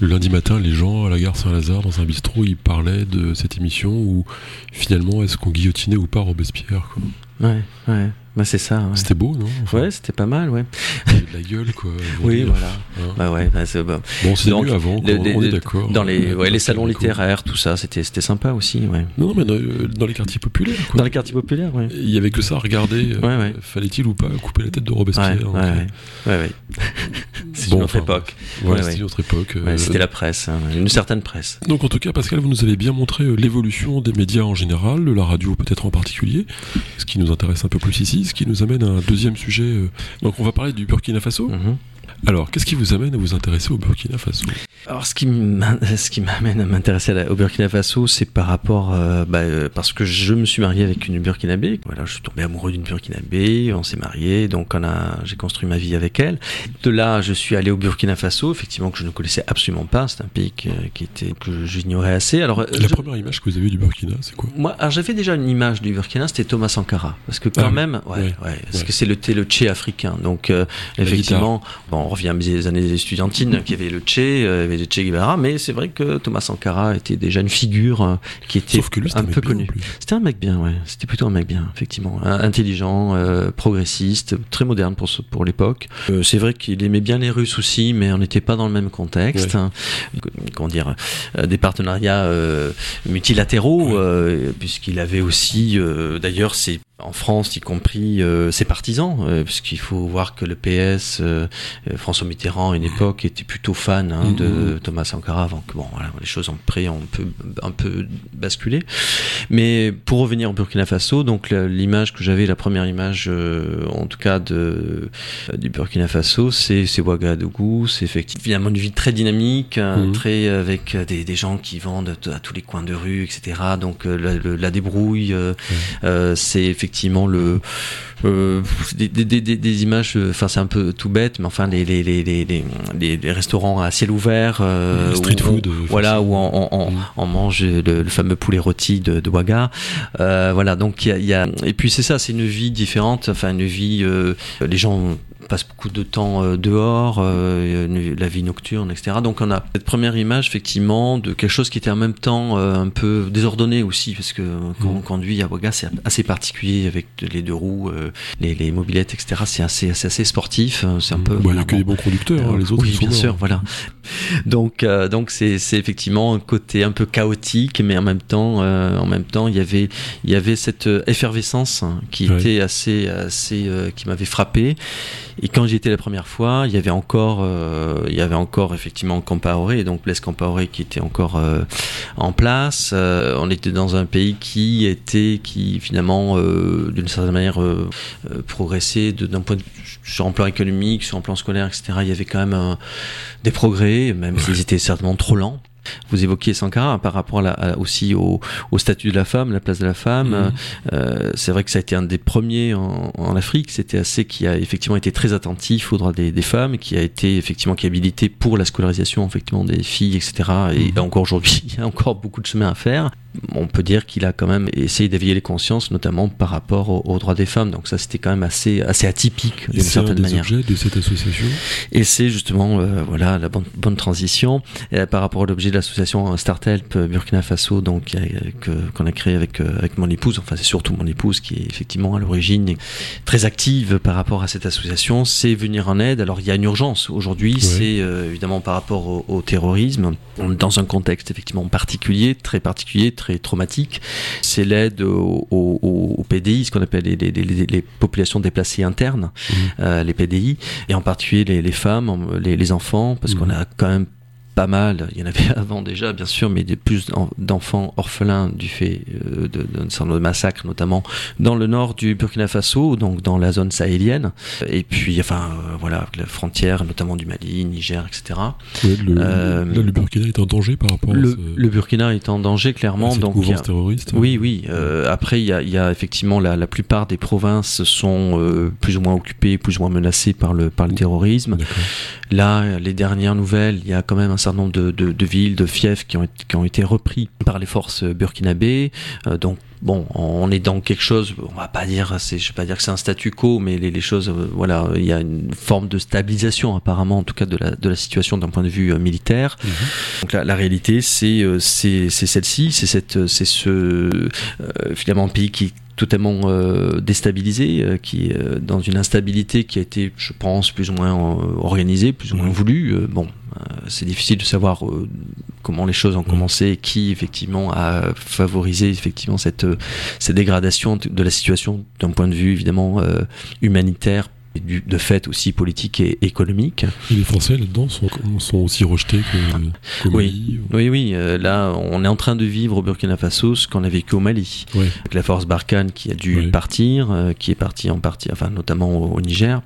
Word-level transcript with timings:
le 0.00 0.08
lundi 0.08 0.30
matin, 0.30 0.58
les 0.58 0.72
gens 0.72 1.06
à 1.06 1.10
la 1.10 1.18
gare 1.18 1.36
Saint-Lazare, 1.36 1.82
dans 1.82 2.00
un 2.00 2.04
bistrot, 2.04 2.44
ils 2.44 2.56
parlaient 2.56 3.04
de 3.04 3.34
cette 3.34 3.56
émission 3.56 3.90
où 3.90 4.24
finalement 4.72 5.22
est-ce 5.22 5.36
qu'on 5.36 5.50
guillotinait 5.50 5.96
ou 5.96 6.06
pas 6.06 6.20
Robespierre 6.20 6.88
quoi? 6.92 7.02
Ouais, 7.40 7.62
ouais. 7.88 8.10
bah, 8.36 8.44
c'est 8.44 8.58
ça. 8.58 8.82
C'était 8.94 9.14
beau, 9.14 9.34
non? 9.34 9.46
Ouais, 9.72 9.90
c'était 9.90 10.12
pas 10.12 10.26
mal, 10.26 10.50
ouais. 10.50 10.66
de 11.32 11.36
la 11.36 11.42
gueule, 11.42 11.72
quoi. 11.72 11.90
oui, 12.22 12.42
voilà. 12.42 12.68
Hein. 12.98 13.14
Bah 13.16 13.30
ouais, 13.30 13.50
bah, 13.52 13.66
c'est 13.66 13.82
bon. 13.82 14.00
Bon, 14.24 14.36
c'était 14.36 14.60
mieux 14.60 14.72
avant, 14.72 15.00
on 15.02 15.42
est 15.42 15.50
d'accord. 15.50 15.88
Dans 15.90 16.02
les, 16.02 16.34
ouais, 16.34 16.50
les 16.50 16.58
salons 16.58 16.86
littéraires, 16.86 17.42
tout 17.42 17.56
ça, 17.56 17.76
c'était 17.76 18.02
sympa 18.20 18.52
aussi, 18.52 18.80
ouais. 18.80 19.06
Non, 19.18 19.34
mais 19.36 19.44
dans, 19.44 20.06
les 20.06 20.14
quartiers 20.14 20.40
populaires, 20.40 20.76
quoi. 20.88 20.98
Dans 20.98 21.04
les 21.04 21.10
quartiers 21.10 21.34
populaires, 21.34 21.74
ouais. 21.74 21.88
Il 21.92 22.10
y 22.10 22.18
avait 22.18 22.30
que 22.30 22.42
ça 22.42 22.56
à 22.56 22.58
regarder. 22.58 23.12
Euh, 23.22 23.52
fallait-il 23.60 24.06
ou 24.06 24.14
pas 24.14 24.28
couper 24.42 24.64
la 24.64 24.70
tête 24.70 24.84
de 24.84 24.92
Robespierre 24.92 25.52
Ouais, 26.26 26.32
ouais, 26.32 26.50
c'est 27.52 27.70
une 27.70 27.82
autre 27.82 27.96
époque. 27.96 28.34
C'était 28.60 28.96
une 28.96 29.04
autre 29.04 29.20
époque. 29.20 29.56
c'était 29.76 29.98
la 29.98 30.08
presse, 30.08 30.48
hein, 30.48 30.58
une 30.76 30.88
certaine 30.88 31.22
presse. 31.22 31.60
Donc, 31.68 31.84
en 31.84 31.88
tout 31.88 31.98
cas, 31.98 32.12
Pascal, 32.12 32.40
vous 32.40 32.48
nous 32.48 32.64
avez 32.64 32.76
bien 32.76 32.92
montré 32.92 33.24
euh, 33.24 33.34
l'évolution 33.34 34.00
des 34.00 34.12
médias 34.12 34.42
en 34.42 34.54
général, 34.54 35.04
de 35.04 35.12
la 35.12 35.24
radio 35.24 35.54
peut-être 35.54 35.86
en 35.86 35.90
particulier, 35.90 36.46
ce 36.98 37.04
qui 37.04 37.18
nous 37.18 37.30
intéresse 37.30 37.64
un 37.64 37.68
peu 37.68 37.78
plus 37.78 38.00
ici, 38.00 38.24
ce 38.24 38.34
qui 38.34 38.46
nous 38.46 38.62
amène 38.62 38.82
à 38.82 38.88
un 38.88 39.00
deuxième 39.00 39.36
sujet. 39.36 39.62
Euh, 39.62 39.90
donc 40.22 40.38
on 40.38 40.44
va 40.44 40.52
parler 40.52 40.72
du 40.72 40.86
Burkina 40.86 41.19
Faso. 41.20 41.48
Mhm. 41.48 41.78
Alors, 42.26 42.50
qu'est-ce 42.50 42.66
qui 42.66 42.74
vous 42.74 42.92
amène 42.92 43.14
à 43.14 43.16
vous 43.16 43.34
intéresser 43.34 43.72
au 43.72 43.78
Burkina 43.78 44.18
Faso 44.18 44.46
Alors, 44.86 45.06
ce 45.06 45.14
qui 45.14 45.26
m'amène 45.26 46.60
à 46.60 46.66
m'intéresser 46.66 47.14
au 47.28 47.34
Burkina 47.34 47.68
Faso, 47.68 48.06
c'est 48.06 48.26
par 48.26 48.46
rapport, 48.46 48.92
euh, 48.92 49.24
bah, 49.24 49.38
euh, 49.38 49.68
parce 49.72 49.92
que 49.92 50.04
je 50.04 50.34
me 50.34 50.44
suis 50.44 50.60
marié 50.60 50.84
avec 50.84 51.08
une 51.08 51.18
Burkinabé. 51.18 51.80
Voilà, 51.86 52.04
je 52.04 52.12
suis 52.12 52.22
tombé 52.22 52.42
amoureux 52.42 52.72
d'une 52.72 52.82
Burkinabé, 52.82 53.72
on 53.72 53.82
s'est 53.82 53.96
marié, 53.96 54.48
donc 54.48 54.74
on 54.74 54.84
a, 54.84 55.18
j'ai 55.24 55.36
construit 55.36 55.68
ma 55.68 55.78
vie 55.78 55.96
avec 55.96 56.20
elle. 56.20 56.38
De 56.82 56.90
là, 56.90 57.22
je 57.22 57.32
suis 57.32 57.56
allé 57.56 57.70
au 57.70 57.76
Burkina 57.76 58.16
Faso, 58.16 58.52
effectivement 58.52 58.90
que 58.90 58.98
je 58.98 59.04
ne 59.04 59.10
connaissais 59.10 59.44
absolument 59.46 59.84
pas. 59.84 60.06
C'est 60.08 60.22
un 60.22 60.28
pays 60.28 60.52
qui, 60.52 60.68
était 61.02 61.32
que 61.38 61.64
j'ignorais 61.64 62.12
assez. 62.12 62.42
Alors, 62.42 62.66
la 62.70 62.88
première 62.88 63.16
image 63.16 63.40
que 63.40 63.48
vous 63.48 63.56
avez 63.56 63.70
du 63.70 63.78
Burkina, 63.78 64.14
c'est 64.20 64.36
quoi? 64.36 64.50
Moi, 64.56 64.76
alors 64.78 64.90
j'avais 64.90 65.14
déjà 65.14 65.34
une 65.34 65.48
image 65.48 65.80
du 65.80 65.92
Burkina, 65.92 66.28
c'était 66.28 66.44
Thomas 66.44 66.68
Sankara, 66.68 67.16
parce 67.26 67.38
que 67.38 67.48
quand 67.48 67.64
ah 67.64 67.70
même, 67.70 68.02
ouais, 68.06 68.34
ouais, 68.44 68.60
parce 68.70 68.84
que 68.84 68.92
c'est 68.92 69.06
le 69.06 69.16
le 69.30 69.44
Tché 69.44 69.68
africain. 69.68 70.16
Donc, 70.22 70.50
euh, 70.50 70.64
effectivement, 70.98 71.62
bon 71.90 72.09
revient 72.10 72.28
à 72.28 72.34
mes 72.34 72.66
années 72.66 72.92
étudiantines, 72.92 73.62
qui 73.64 73.74
avait 73.74 73.88
le 73.88 74.00
Che, 74.04 74.18
euh, 74.18 74.66
il 74.66 74.72
y 74.72 74.74
avait 74.74 74.76
le 74.76 74.84
Che 74.84 75.00
Guevara, 75.00 75.36
mais 75.36 75.58
c'est 75.58 75.72
vrai 75.72 75.88
que 75.88 76.18
Thomas 76.18 76.40
Sankara 76.40 76.96
était 76.96 77.16
déjà 77.16 77.40
une 77.40 77.48
figure 77.48 78.02
euh, 78.02 78.16
qui 78.48 78.58
était 78.58 78.80
un, 79.14 79.24
peu 79.24 79.40
connue. 79.40 79.68
C'était 79.98 80.14
un 80.14 80.20
mec 80.20 80.38
bien, 80.38 80.58
ouais. 80.58 80.74
C'était 80.84 81.06
plutôt 81.06 81.26
un 81.26 81.30
mec 81.30 81.46
bien, 81.46 81.70
effectivement. 81.74 82.20
Intelligent, 82.22 83.14
euh, 83.14 83.50
progressiste, 83.50 84.36
très 84.50 84.64
moderne 84.64 84.94
pour, 84.94 85.08
pour 85.30 85.44
l'époque. 85.44 85.88
c'est 86.22 86.38
vrai 86.38 86.54
qu'il 86.54 86.82
aimait 86.82 87.00
bien 87.00 87.18
les 87.18 87.30
Russes 87.30 87.58
aussi, 87.58 87.92
mais 87.92 88.12
on 88.12 88.18
n'était 88.18 88.40
pas 88.40 88.56
dans 88.56 88.66
le 88.66 88.72
même 88.72 88.90
contexte. 88.90 89.54
Hein. 89.54 89.70
Comment 90.54 90.68
dire 90.68 90.94
Des 91.42 91.58
partenariats 91.58 92.28
multilatéraux, 93.08 93.98
puisqu'il 94.58 94.98
avait 94.98 95.20
aussi, 95.20 95.78
d'ailleurs, 96.20 96.54
c'est 96.54 96.80
en 97.02 97.12
France, 97.12 97.56
y 97.56 97.60
compris 97.60 98.22
euh, 98.22 98.50
ses 98.50 98.64
partisans, 98.64 99.16
euh, 99.20 99.44
puisqu'il 99.44 99.78
faut 99.78 100.06
voir 100.06 100.34
que 100.34 100.44
le 100.44 100.54
PS, 100.54 101.18
euh, 101.20 101.46
François 101.96 102.26
Mitterrand, 102.26 102.72
à 102.72 102.76
une 102.76 102.84
époque, 102.84 103.24
était 103.24 103.44
plutôt 103.44 103.74
fan 103.74 104.12
hein, 104.12 104.32
de 104.32 104.46
mm-hmm. 104.46 104.80
Thomas 104.80 105.04
Sankara, 105.04 105.44
avant 105.44 105.62
que 105.66 105.74
bon, 105.74 105.86
voilà, 105.92 106.10
les 106.20 106.26
choses 106.26 106.48
ont 106.48 106.58
pris, 106.66 106.88
on 106.88 107.00
peut 107.00 107.26
un 107.62 107.70
peu 107.70 108.06
basculer. 108.32 108.80
Mais 109.50 109.92
pour 109.92 110.20
revenir 110.20 110.50
au 110.50 110.52
Burkina 110.52 110.86
Faso, 110.86 111.22
donc 111.24 111.50
l'image 111.50 112.12
que 112.12 112.22
j'avais, 112.22 112.46
la 112.46 112.56
première 112.56 112.86
image, 112.86 113.30
en 113.88 114.06
tout 114.06 114.18
cas 114.18 114.38
de 114.38 115.10
du 115.56 115.70
Burkina 115.70 116.08
Faso, 116.08 116.50
c'est 116.50 117.00
Ouagadougou, 117.00 117.86
c'est 117.86 118.04
effectivement 118.04 118.68
une 118.68 118.78
ville 118.78 118.92
très 118.92 119.12
dynamique, 119.12 119.78
hein, 119.78 120.10
très 120.12 120.48
avec 120.48 120.96
des, 120.96 121.24
des, 121.24 121.36
gens 121.36 121.56
qui 121.56 121.78
vendent 121.78 122.16
à 122.32 122.38
tous 122.38 122.54
les 122.54 122.62
coins 122.62 122.82
de 122.82 122.94
rue, 122.94 123.24
etc. 123.24 123.60
Donc 123.80 124.04
la, 124.04 124.34
la, 124.34 124.70
débrouille, 124.70 125.34
c'est 126.34 126.64
effectivement 126.64 126.89
effectivement 126.90 127.26
le 127.26 127.60
euh, 128.24 128.60
des, 128.94 129.08
des, 129.08 129.40
des, 129.40 129.82
images, 129.82 130.14
euh, 130.16 130.30
enfin 130.30 130.46
c'est 130.48 130.60
un 130.60 130.66
peu 130.66 130.92
tout 130.92 131.08
bête, 131.08 131.38
mais 131.38 131.46
enfin 131.46 131.66
les, 131.66 131.86
les, 131.86 132.02
les, 132.02 132.22
les, 132.24 133.16
les 133.16 133.32
restaurants 133.32 133.80
à 133.80 133.90
ciel 133.90 134.10
ouvert, 134.10 134.58
euh, 134.60 135.14
street 135.14 135.38
food, 135.40 135.68
voilà 135.88 136.20
où 136.20 136.34
on, 136.34 136.68
on, 136.70 136.92
on, 137.16 137.26
mm. 137.26 137.32
mange 137.32 137.64
le, 137.64 138.04
fameux 138.04 138.36
poulet 138.36 138.58
rôti 138.58 139.00
de, 139.00 139.20
de 139.20 139.30
Ouaga, 139.30 139.70
euh, 140.18 140.50
voilà 140.52 140.76
donc 140.76 141.06
il 141.06 141.08
y 141.08 141.12
a, 141.12 141.18
y 141.18 141.32
a, 141.32 141.48
et 141.64 141.72
puis 141.72 141.88
c'est 141.90 142.02
ça, 142.02 142.18
c'est 142.18 142.32
une 142.32 142.44
vie 142.44 142.70
différente, 142.70 143.30
enfin 143.30 143.52
une 143.52 143.64
vie, 143.64 144.04
les 144.60 144.76
gens 144.76 145.16
passe 145.50 145.66
beaucoup 145.66 145.88
de 145.88 146.04
temps 146.04 146.44
euh, 146.44 146.56
dehors, 146.56 147.18
euh, 147.18 148.14
la 148.16 148.28
vie 148.28 148.44
nocturne, 148.44 148.90
etc. 148.92 149.16
Donc 149.22 149.40
on 149.40 149.50
a 149.50 149.64
cette 149.74 149.84
première 149.84 150.16
image 150.16 150.46
effectivement 150.46 151.18
de 151.18 151.32
quelque 151.32 151.50
chose 151.50 151.70
qui 151.70 151.78
était 151.78 151.90
en 151.90 151.96
même 151.96 152.14
temps 152.14 152.56
euh, 152.56 152.74
un 152.76 152.88
peu 152.88 153.28
désordonné 153.30 153.82
aussi, 153.82 154.14
parce 154.14 154.32
que 154.32 154.42
quand 154.80 154.88
on 154.88 155.00
mmh. 155.00 155.02
conduit 155.02 155.42
à 155.42 155.48
Ouaga, 155.48 155.72
c'est 155.72 155.88
assez 156.04 156.22
particulier 156.22 156.86
avec 156.86 157.06
les 157.20 157.42
deux 157.42 157.52
roues, 157.52 157.90
les, 158.40 158.54
les, 158.54 158.70
mobilettes, 158.70 159.12
etc. 159.12 159.42
C'est 159.44 159.64
assez, 159.64 159.90
assez, 159.90 160.06
assez, 160.06 160.24
sportif. 160.24 160.84
C'est 161.00 161.14
un 161.14 161.18
mmh. 161.18 161.24
peu. 161.24 161.34
Bah, 161.34 161.42
il 161.46 161.52
n'y 161.54 161.58
a 161.58 161.64
que 161.64 161.76
des 161.76 161.84
bons 161.84 161.96
conducteurs, 161.96 162.48
hein, 162.48 162.56
les 162.56 162.70
autres. 162.70 162.84
Oui, 162.84 162.96
bien 162.98 163.10
sûr, 163.10 163.34
voilà. 163.36 163.60
Donc, 164.46 164.84
donc 165.10 165.30
c'est 165.30 165.56
effectivement 165.72 166.34
un 166.34 166.38
côté 166.38 166.84
un 166.84 166.92
peu 166.92 167.06
chaotique, 167.06 167.80
mais 167.80 167.98
en 167.98 168.02
même 168.02 168.22
temps, 168.22 168.58
en 168.58 169.06
même 169.06 169.24
temps, 169.24 169.48
il 169.48 169.56
y 169.56 169.60
avait, 169.60 169.88
il 170.24 170.30
y 170.30 170.36
avait 170.36 170.56
cette 170.56 170.88
effervescence 171.08 171.84
qui 172.12 172.26
était 172.26 172.60
assez, 172.60 173.08
assez, 173.08 173.68
qui 173.96 174.06
m'avait 174.06 174.24
frappé 174.24 174.76
et 175.42 175.48
quand 175.48 175.66
j'y 175.66 175.76
étais 175.76 175.88
la 175.88 175.96
première 175.96 176.26
fois, 176.26 176.64
il 176.66 176.72
y 176.72 176.76
avait 176.76 176.90
encore, 176.90 177.38
euh, 177.42 178.04
il 178.08 178.14
y 178.14 178.20
avait 178.20 178.34
encore 178.34 178.74
effectivement 178.74 179.22
Campaoré, 179.22 179.84
donc 179.84 180.02
Blaise 180.02 180.20
Campaoré 180.20 180.66
qui 180.66 180.82
était 180.82 181.00
encore 181.00 181.36
euh, 181.36 181.62
en 182.18 182.32
place. 182.32 182.90
Euh, 182.92 183.38
on 183.38 183.50
était 183.50 183.72
dans 183.72 183.96
un 183.96 184.04
pays 184.04 184.36
qui 184.38 184.84
était, 184.84 185.40
qui 185.42 185.80
finalement, 185.80 186.38
d'une 186.38 187.08
certaine 187.08 187.32
manière, 187.32 187.58
progressait 188.46 189.12
d'un 189.12 189.40
point 189.40 189.56
de 189.56 189.62
sur 190.04 190.26
un 190.26 190.32
plan 190.32 190.46
économique, 190.46 191.04
sur 191.04 191.16
un 191.16 191.20
plan 191.22 191.36
scolaire, 191.36 191.66
etc. 191.66 191.98
Il 192.02 192.08
y 192.08 192.12
avait 192.12 192.24
quand 192.24 192.44
même 192.44 192.76
des 193.42 193.50
progrès, 193.50 194.12
même 194.12 194.38
s'ils 194.38 194.60
étaient 194.60 194.78
certainement 194.78 195.16
trop 195.16 195.36
lents. 195.36 195.60
Vous 196.10 196.22
évoquiez 196.24 196.54
Sankara 196.54 196.98
par 196.98 197.12
rapport 197.12 197.42
aussi 197.78 198.14
au, 198.14 198.40
statut 198.76 199.10
de 199.10 199.16
la 199.16 199.24
femme, 199.24 199.52
la 199.52 199.60
place 199.60 199.78
de 199.78 199.86
la 199.86 199.94
femme. 199.94 200.30
Mhm. 200.30 200.52
Euh, 200.92 201.30
c'est 201.34 201.52
vrai 201.52 201.64
que 201.64 201.70
ça 201.70 201.78
a 201.78 201.80
été 201.80 201.94
un 201.94 202.02
des 202.02 202.18
premiers 202.18 202.74
en, 202.74 203.36
Afrique. 203.36 203.70
C'était 203.70 203.98
assez 203.98 204.24
qui 204.24 204.46
a 204.46 204.56
effectivement 204.56 204.96
été 204.96 205.12
très 205.12 205.32
attentif 205.32 205.92
aux 205.92 205.98
droits 205.98 206.12
des, 206.12 206.42
femmes, 206.42 206.78
qui 206.78 206.96
a 206.96 207.02
été 207.02 207.36
effectivement 207.36 207.74
qui 207.74 207.86
a 207.86 207.88
habilité 207.88 208.28
pour 208.28 208.58
la 208.58 208.64
scolarisation 208.64 209.26
effectivement 209.26 209.64
des 209.64 209.82
filles, 209.82 210.16
etc. 210.16 210.50
Et 210.74 210.92
mhm. 210.92 210.98
encore 210.98 211.22
aujourd'hui, 211.22 211.62
il 211.66 211.74
y 211.74 211.80
a 211.80 211.86
encore 211.86 212.16
beaucoup 212.16 212.40
de 212.40 212.46
chemin 212.46 212.68
à 212.68 212.74
faire 212.74 213.10
on 213.54 213.66
peut 213.66 213.82
dire 213.82 214.06
qu'il 214.06 214.24
a 214.24 214.32
quand 214.32 214.46
même 214.46 214.68
essayé 214.72 215.08
d'éveiller 215.08 215.34
les 215.34 215.40
consciences, 215.40 215.90
notamment 215.90 216.28
par 216.28 216.48
rapport 216.48 217.06
aux, 217.08 217.18
droits 217.18 217.34
des 217.34 217.46
femmes. 217.46 217.70
Donc 217.70 217.86
ça, 217.86 217.98
c'était 217.98 218.18
quand 218.18 218.30
même 218.30 218.42
assez, 218.42 218.82
assez 218.82 219.06
atypique 219.06 219.70
d'une 219.70 219.82
certaine 219.82 220.20
manière. 220.20 220.44
C'est 220.44 220.66
de 220.68 220.74
cette 220.74 220.96
association? 220.96 221.46
Et 221.92 222.04
c'est 222.04 222.28
justement, 222.28 222.80
euh, 222.80 223.02
voilà, 223.06 223.38
la 223.38 223.48
bonne, 223.48 223.64
bonne 223.76 223.96
transition 223.96 224.62
euh, 224.92 225.06
par 225.06 225.20
rapport 225.20 225.44
à 225.44 225.46
l'objet 225.46 225.69
de 225.70 225.76
l'association 225.76 226.36
Startelp 226.36 226.96
Burkina 226.96 227.42
Faso, 227.42 227.80
donc 227.80 228.16
qu'on 228.94 229.06
a 229.06 229.12
créé 229.12 229.34
avec 229.34 229.60
euh, 229.60 229.78
avec 229.78 229.98
mon 229.98 230.08
épouse. 230.08 230.38
Enfin, 230.38 230.56
c'est 230.56 230.64
surtout 230.64 230.94
mon 230.96 231.06
épouse 231.06 231.40
qui 231.40 231.54
est 231.54 231.66
effectivement 231.70 232.16
à 232.16 232.18
l'origine 232.18 232.74
très 233.24 233.44
active 233.44 233.98
par 233.98 234.14
rapport 234.14 234.42
à 234.42 234.48
cette 234.48 234.66
association. 234.66 235.24
C'est 235.24 235.54
venir 235.54 235.88
en 235.88 235.98
aide. 235.98 236.20
Alors 236.20 236.40
il 236.40 236.46
y 236.46 236.50
a 236.50 236.54
une 236.54 236.64
urgence 236.64 237.10
aujourd'hui. 237.10 237.60
C'est 237.60 237.96
évidemment 237.96 238.60
par 238.60 238.74
rapport 238.74 239.06
au, 239.06 239.24
au 239.28 239.42
terrorisme, 239.42 240.12
dans 240.38 240.78
un 240.78 240.84
contexte 240.84 241.30
effectivement 241.30 241.66
particulier, 241.68 242.34
très 242.34 242.60
particulier 242.60 243.12
très 243.12 243.38
traumatique. 243.38 244.00
C'est 244.42 244.64
l'aide 244.64 245.00
au, 245.00 246.24
PDI, 246.28 246.64
ce 246.64 246.70
qu'on 246.70 246.82
appelle 246.82 247.04
les, 247.04 247.84
populations 247.98 248.40
déplacées 248.40 248.82
internes, 248.82 249.30
mmh. 249.30 249.54
euh, 249.80 250.04
les 250.04 250.14
PDI, 250.14 250.56
et 250.88 250.94
en 250.94 251.00
particulier 251.00 251.60
les, 251.60 251.72
femmes, 251.72 252.38
les, 252.40 252.72
enfants, 252.72 253.16
parce 253.20 253.34
mmh. 253.34 253.38
qu'on 253.38 253.50
a 253.50 253.64
quand 253.76 253.88
même 253.88 254.06
pas 254.60 254.66
mal, 254.66 255.08
il 255.12 255.20
y 255.20 255.22
en 255.22 255.26
avait 255.26 255.48
avant 255.56 255.80
déjà 255.80 256.12
bien 256.12 256.26
sûr, 256.26 256.50
mais 256.50 256.64
de 256.64 256.74
plus 256.74 257.06
d'enfants 257.38 257.94
orphelins 257.96 258.50
du 258.50 258.68
fait 258.68 259.00
euh, 259.14 259.48
d'un 259.48 259.88
certain 259.88 260.04
nombre 260.04 260.16
de 260.16 260.22
massacres, 260.22 260.66
notamment 260.66 261.02
dans 261.38 261.54
le 261.54 261.66
nord 261.66 261.94
du 261.94 262.14
Burkina 262.14 262.46
Faso, 262.46 262.96
donc 262.96 263.22
dans 263.22 263.38
la 263.38 263.52
zone 263.52 263.70
sahélienne, 263.70 264.32
et 264.66 264.82
puis 264.82 265.18
enfin 265.18 265.48
euh, 265.52 265.76
voilà, 265.80 266.10
la 266.18 266.26
frontière 266.26 266.84
notamment 266.84 267.16
du 267.16 267.24
Mali, 267.24 267.64
Niger, 267.64 268.06
etc. 268.06 268.38
le, 268.84 269.14
euh, 269.18 269.64
le, 269.64 269.92
Burkina 269.92 270.26
est 270.26 270.38
en 270.38 270.44
danger 270.44 270.76
par 270.76 270.90
rapport 270.90 271.14
le, 271.14 271.28
à 271.30 271.32
ce... 271.32 271.36
le 271.56 271.68
Burkina 271.70 272.14
est 272.14 272.28
en 272.28 272.38
danger 272.38 272.74
clairement. 272.74 273.16
donc 273.16 273.42
terroriste. 273.62 274.12
Oui, 274.12 274.36
oui. 274.38 274.66
après, 275.08 275.40
il 275.40 275.46
y 275.46 275.54
a, 275.54 275.62
y 275.62 275.78
a, 275.78 275.90
effectivement 275.90 276.38
la, 276.38 276.54
la, 276.56 276.66
plupart 276.66 277.06
des 277.06 277.16
provinces 277.16 277.82
sont 277.84 278.70
plus 278.82 278.98
ou 278.98 279.00
moins 279.00 279.14
occupées, 279.14 279.56
plus 279.56 279.78
ou 279.78 279.80
moins 279.80 279.90
menacées 279.90 280.34
par 280.34 280.52
le 280.52 280.68
par 280.68 280.86
le 280.86 280.92
terrorisme. 280.94 281.56
Là, 282.30 282.78
les 282.78 282.92
dernières 282.92 283.34
nouvelles, 283.34 283.80
il 283.82 283.88
y 283.88 283.94
a 283.94 284.02
quand 284.02 284.16
même 284.16 284.30
un 284.30 284.36
certain 284.36 284.49
nombre 284.54 284.72
de, 284.72 284.90
de, 284.90 285.12
de 285.12 285.26
villes, 285.26 285.56
de 285.56 285.66
fiefs 285.66 286.06
qui 286.06 286.16
ont, 286.16 286.26
qui 286.48 286.56
ont 286.56 286.64
été 286.64 286.84
repris 286.84 287.28
par 287.44 287.58
les 287.58 287.66
forces 287.66 288.04
burkinabées. 288.04 288.92
Euh, 289.26 289.38
donc 289.38 289.58
bon, 289.82 290.06
on 290.14 290.50
est 290.50 290.58
dans 290.58 290.80
quelque 290.80 291.02
chose, 291.02 291.34
on 291.42 291.54
va 291.54 291.68
pas 291.68 291.86
dire, 291.86 292.16
c'est, 292.18 292.38
je 292.38 292.48
vais 292.48 292.54
pas 292.54 292.64
dire 292.64 292.76
que 292.76 292.82
c'est 292.82 292.90
un 292.90 292.96
statu 292.96 293.30
quo, 293.30 293.58
mais 293.58 293.78
les, 293.78 293.90
les 293.90 294.00
choses, 294.00 294.28
euh, 294.28 294.48
voilà, 294.52 294.88
il 294.96 295.04
y 295.04 295.12
a 295.12 295.20
une 295.20 295.54
forme 295.54 295.88
de 295.88 295.98
stabilisation 295.98 296.76
apparemment, 296.76 297.18
en 297.18 297.22
tout 297.22 297.34
cas 297.34 297.46
de 297.46 297.56
la, 297.56 297.70
de 297.70 297.88
la 297.88 297.96
situation 297.96 298.38
d'un 298.38 298.48
point 298.48 298.62
de 298.62 298.68
vue 298.68 298.92
euh, 298.92 298.98
militaire. 298.98 299.56
Mhm. 299.62 299.70
Donc 300.22 300.32
la, 300.32 300.44
la 300.44 300.54
réalité, 300.54 301.00
c'est, 301.00 301.44
c'est, 301.58 302.10
c'est 302.10 302.26
celle-ci, 302.26 302.72
c'est 302.72 302.86
cette, 302.86 303.26
c'est 303.26 303.44
ce 303.44 304.28
finalement 304.94 305.28
pays 305.28 305.50
qui 305.50 305.72
totalement 306.00 306.40
déstabilisé, 306.98 307.98
qui 308.02 308.28
est 308.28 308.58
dans 308.58 308.80
une 308.80 308.96
instabilité 308.96 309.64
qui 309.64 309.78
a 309.78 309.82
été, 309.82 310.12
je 310.16 310.32
pense, 310.32 310.70
plus 310.70 310.88
ou 310.88 310.94
moins 310.94 311.12
organisée, 311.12 312.14
plus 312.14 312.32
ou 312.32 312.36
moins 312.36 312.48
voulue. 312.48 313.06
bon, 313.06 313.28
c'est 313.86 314.06
difficile 314.06 314.38
de 314.38 314.44
savoir 314.44 314.82
comment 315.62 315.84
les 315.84 315.92
choses 315.92 316.16
ont 316.16 316.22
commencé 316.22 316.68
et 316.68 316.76
qui 316.78 317.10
effectivement 317.10 317.70
a 317.74 318.14
favorisé 318.14 318.88
effectivement 318.88 319.36
cette, 319.36 319.66
cette 320.18 320.36
dégradation 320.36 320.96
de 320.96 321.22
la 321.22 321.30
situation 321.30 321.84
d'un 321.98 322.12
point 322.12 322.28
de 322.28 322.34
vue 322.34 322.52
évidemment 322.52 323.02
humanitaire 323.60 324.30
du, 324.58 324.80
de 324.80 324.98
fait 324.98 325.28
aussi 325.28 325.52
politique 325.52 326.00
et 326.00 326.18
économique. 326.22 326.84
Et 327.10 327.14
les 327.14 327.24
Français 327.24 327.56
là-dedans 327.56 327.88
sont, 327.88 328.08
sont, 328.38 328.58
aussi 328.58 328.84
rejetés 328.84 329.20
que, 329.20 330.08
oui. 330.08 330.58
oui, 330.72 330.88
oui, 330.88 331.10
euh, 331.14 331.38
là 331.38 331.72
on 331.76 332.04
est 332.04 332.08
en 332.08 332.16
train 332.16 332.36
de 332.36 332.44
vivre 332.44 332.78
au 332.78 332.82
Burkina 332.82 333.16
Faso 333.16 333.54
ce 333.54 333.68
qu'on 333.68 333.84
a 333.84 333.88
vécu 333.88 334.14
au 334.14 334.20
Mali, 334.20 334.66
avec 334.74 335.14
la 335.14 335.22
force 335.22 335.46
Barkhane 335.46 335.92
qui 335.92 336.10
a 336.10 336.14
dû 336.14 336.50
partir, 336.50 337.10
euh, 337.10 337.32
qui 337.32 337.50
est 337.50 337.56
partie 337.56 337.90
en 337.90 338.00
partie, 338.00 338.30
enfin 338.32 338.50
notamment 338.50 339.12
au 339.12 339.20
Niger, 339.20 339.62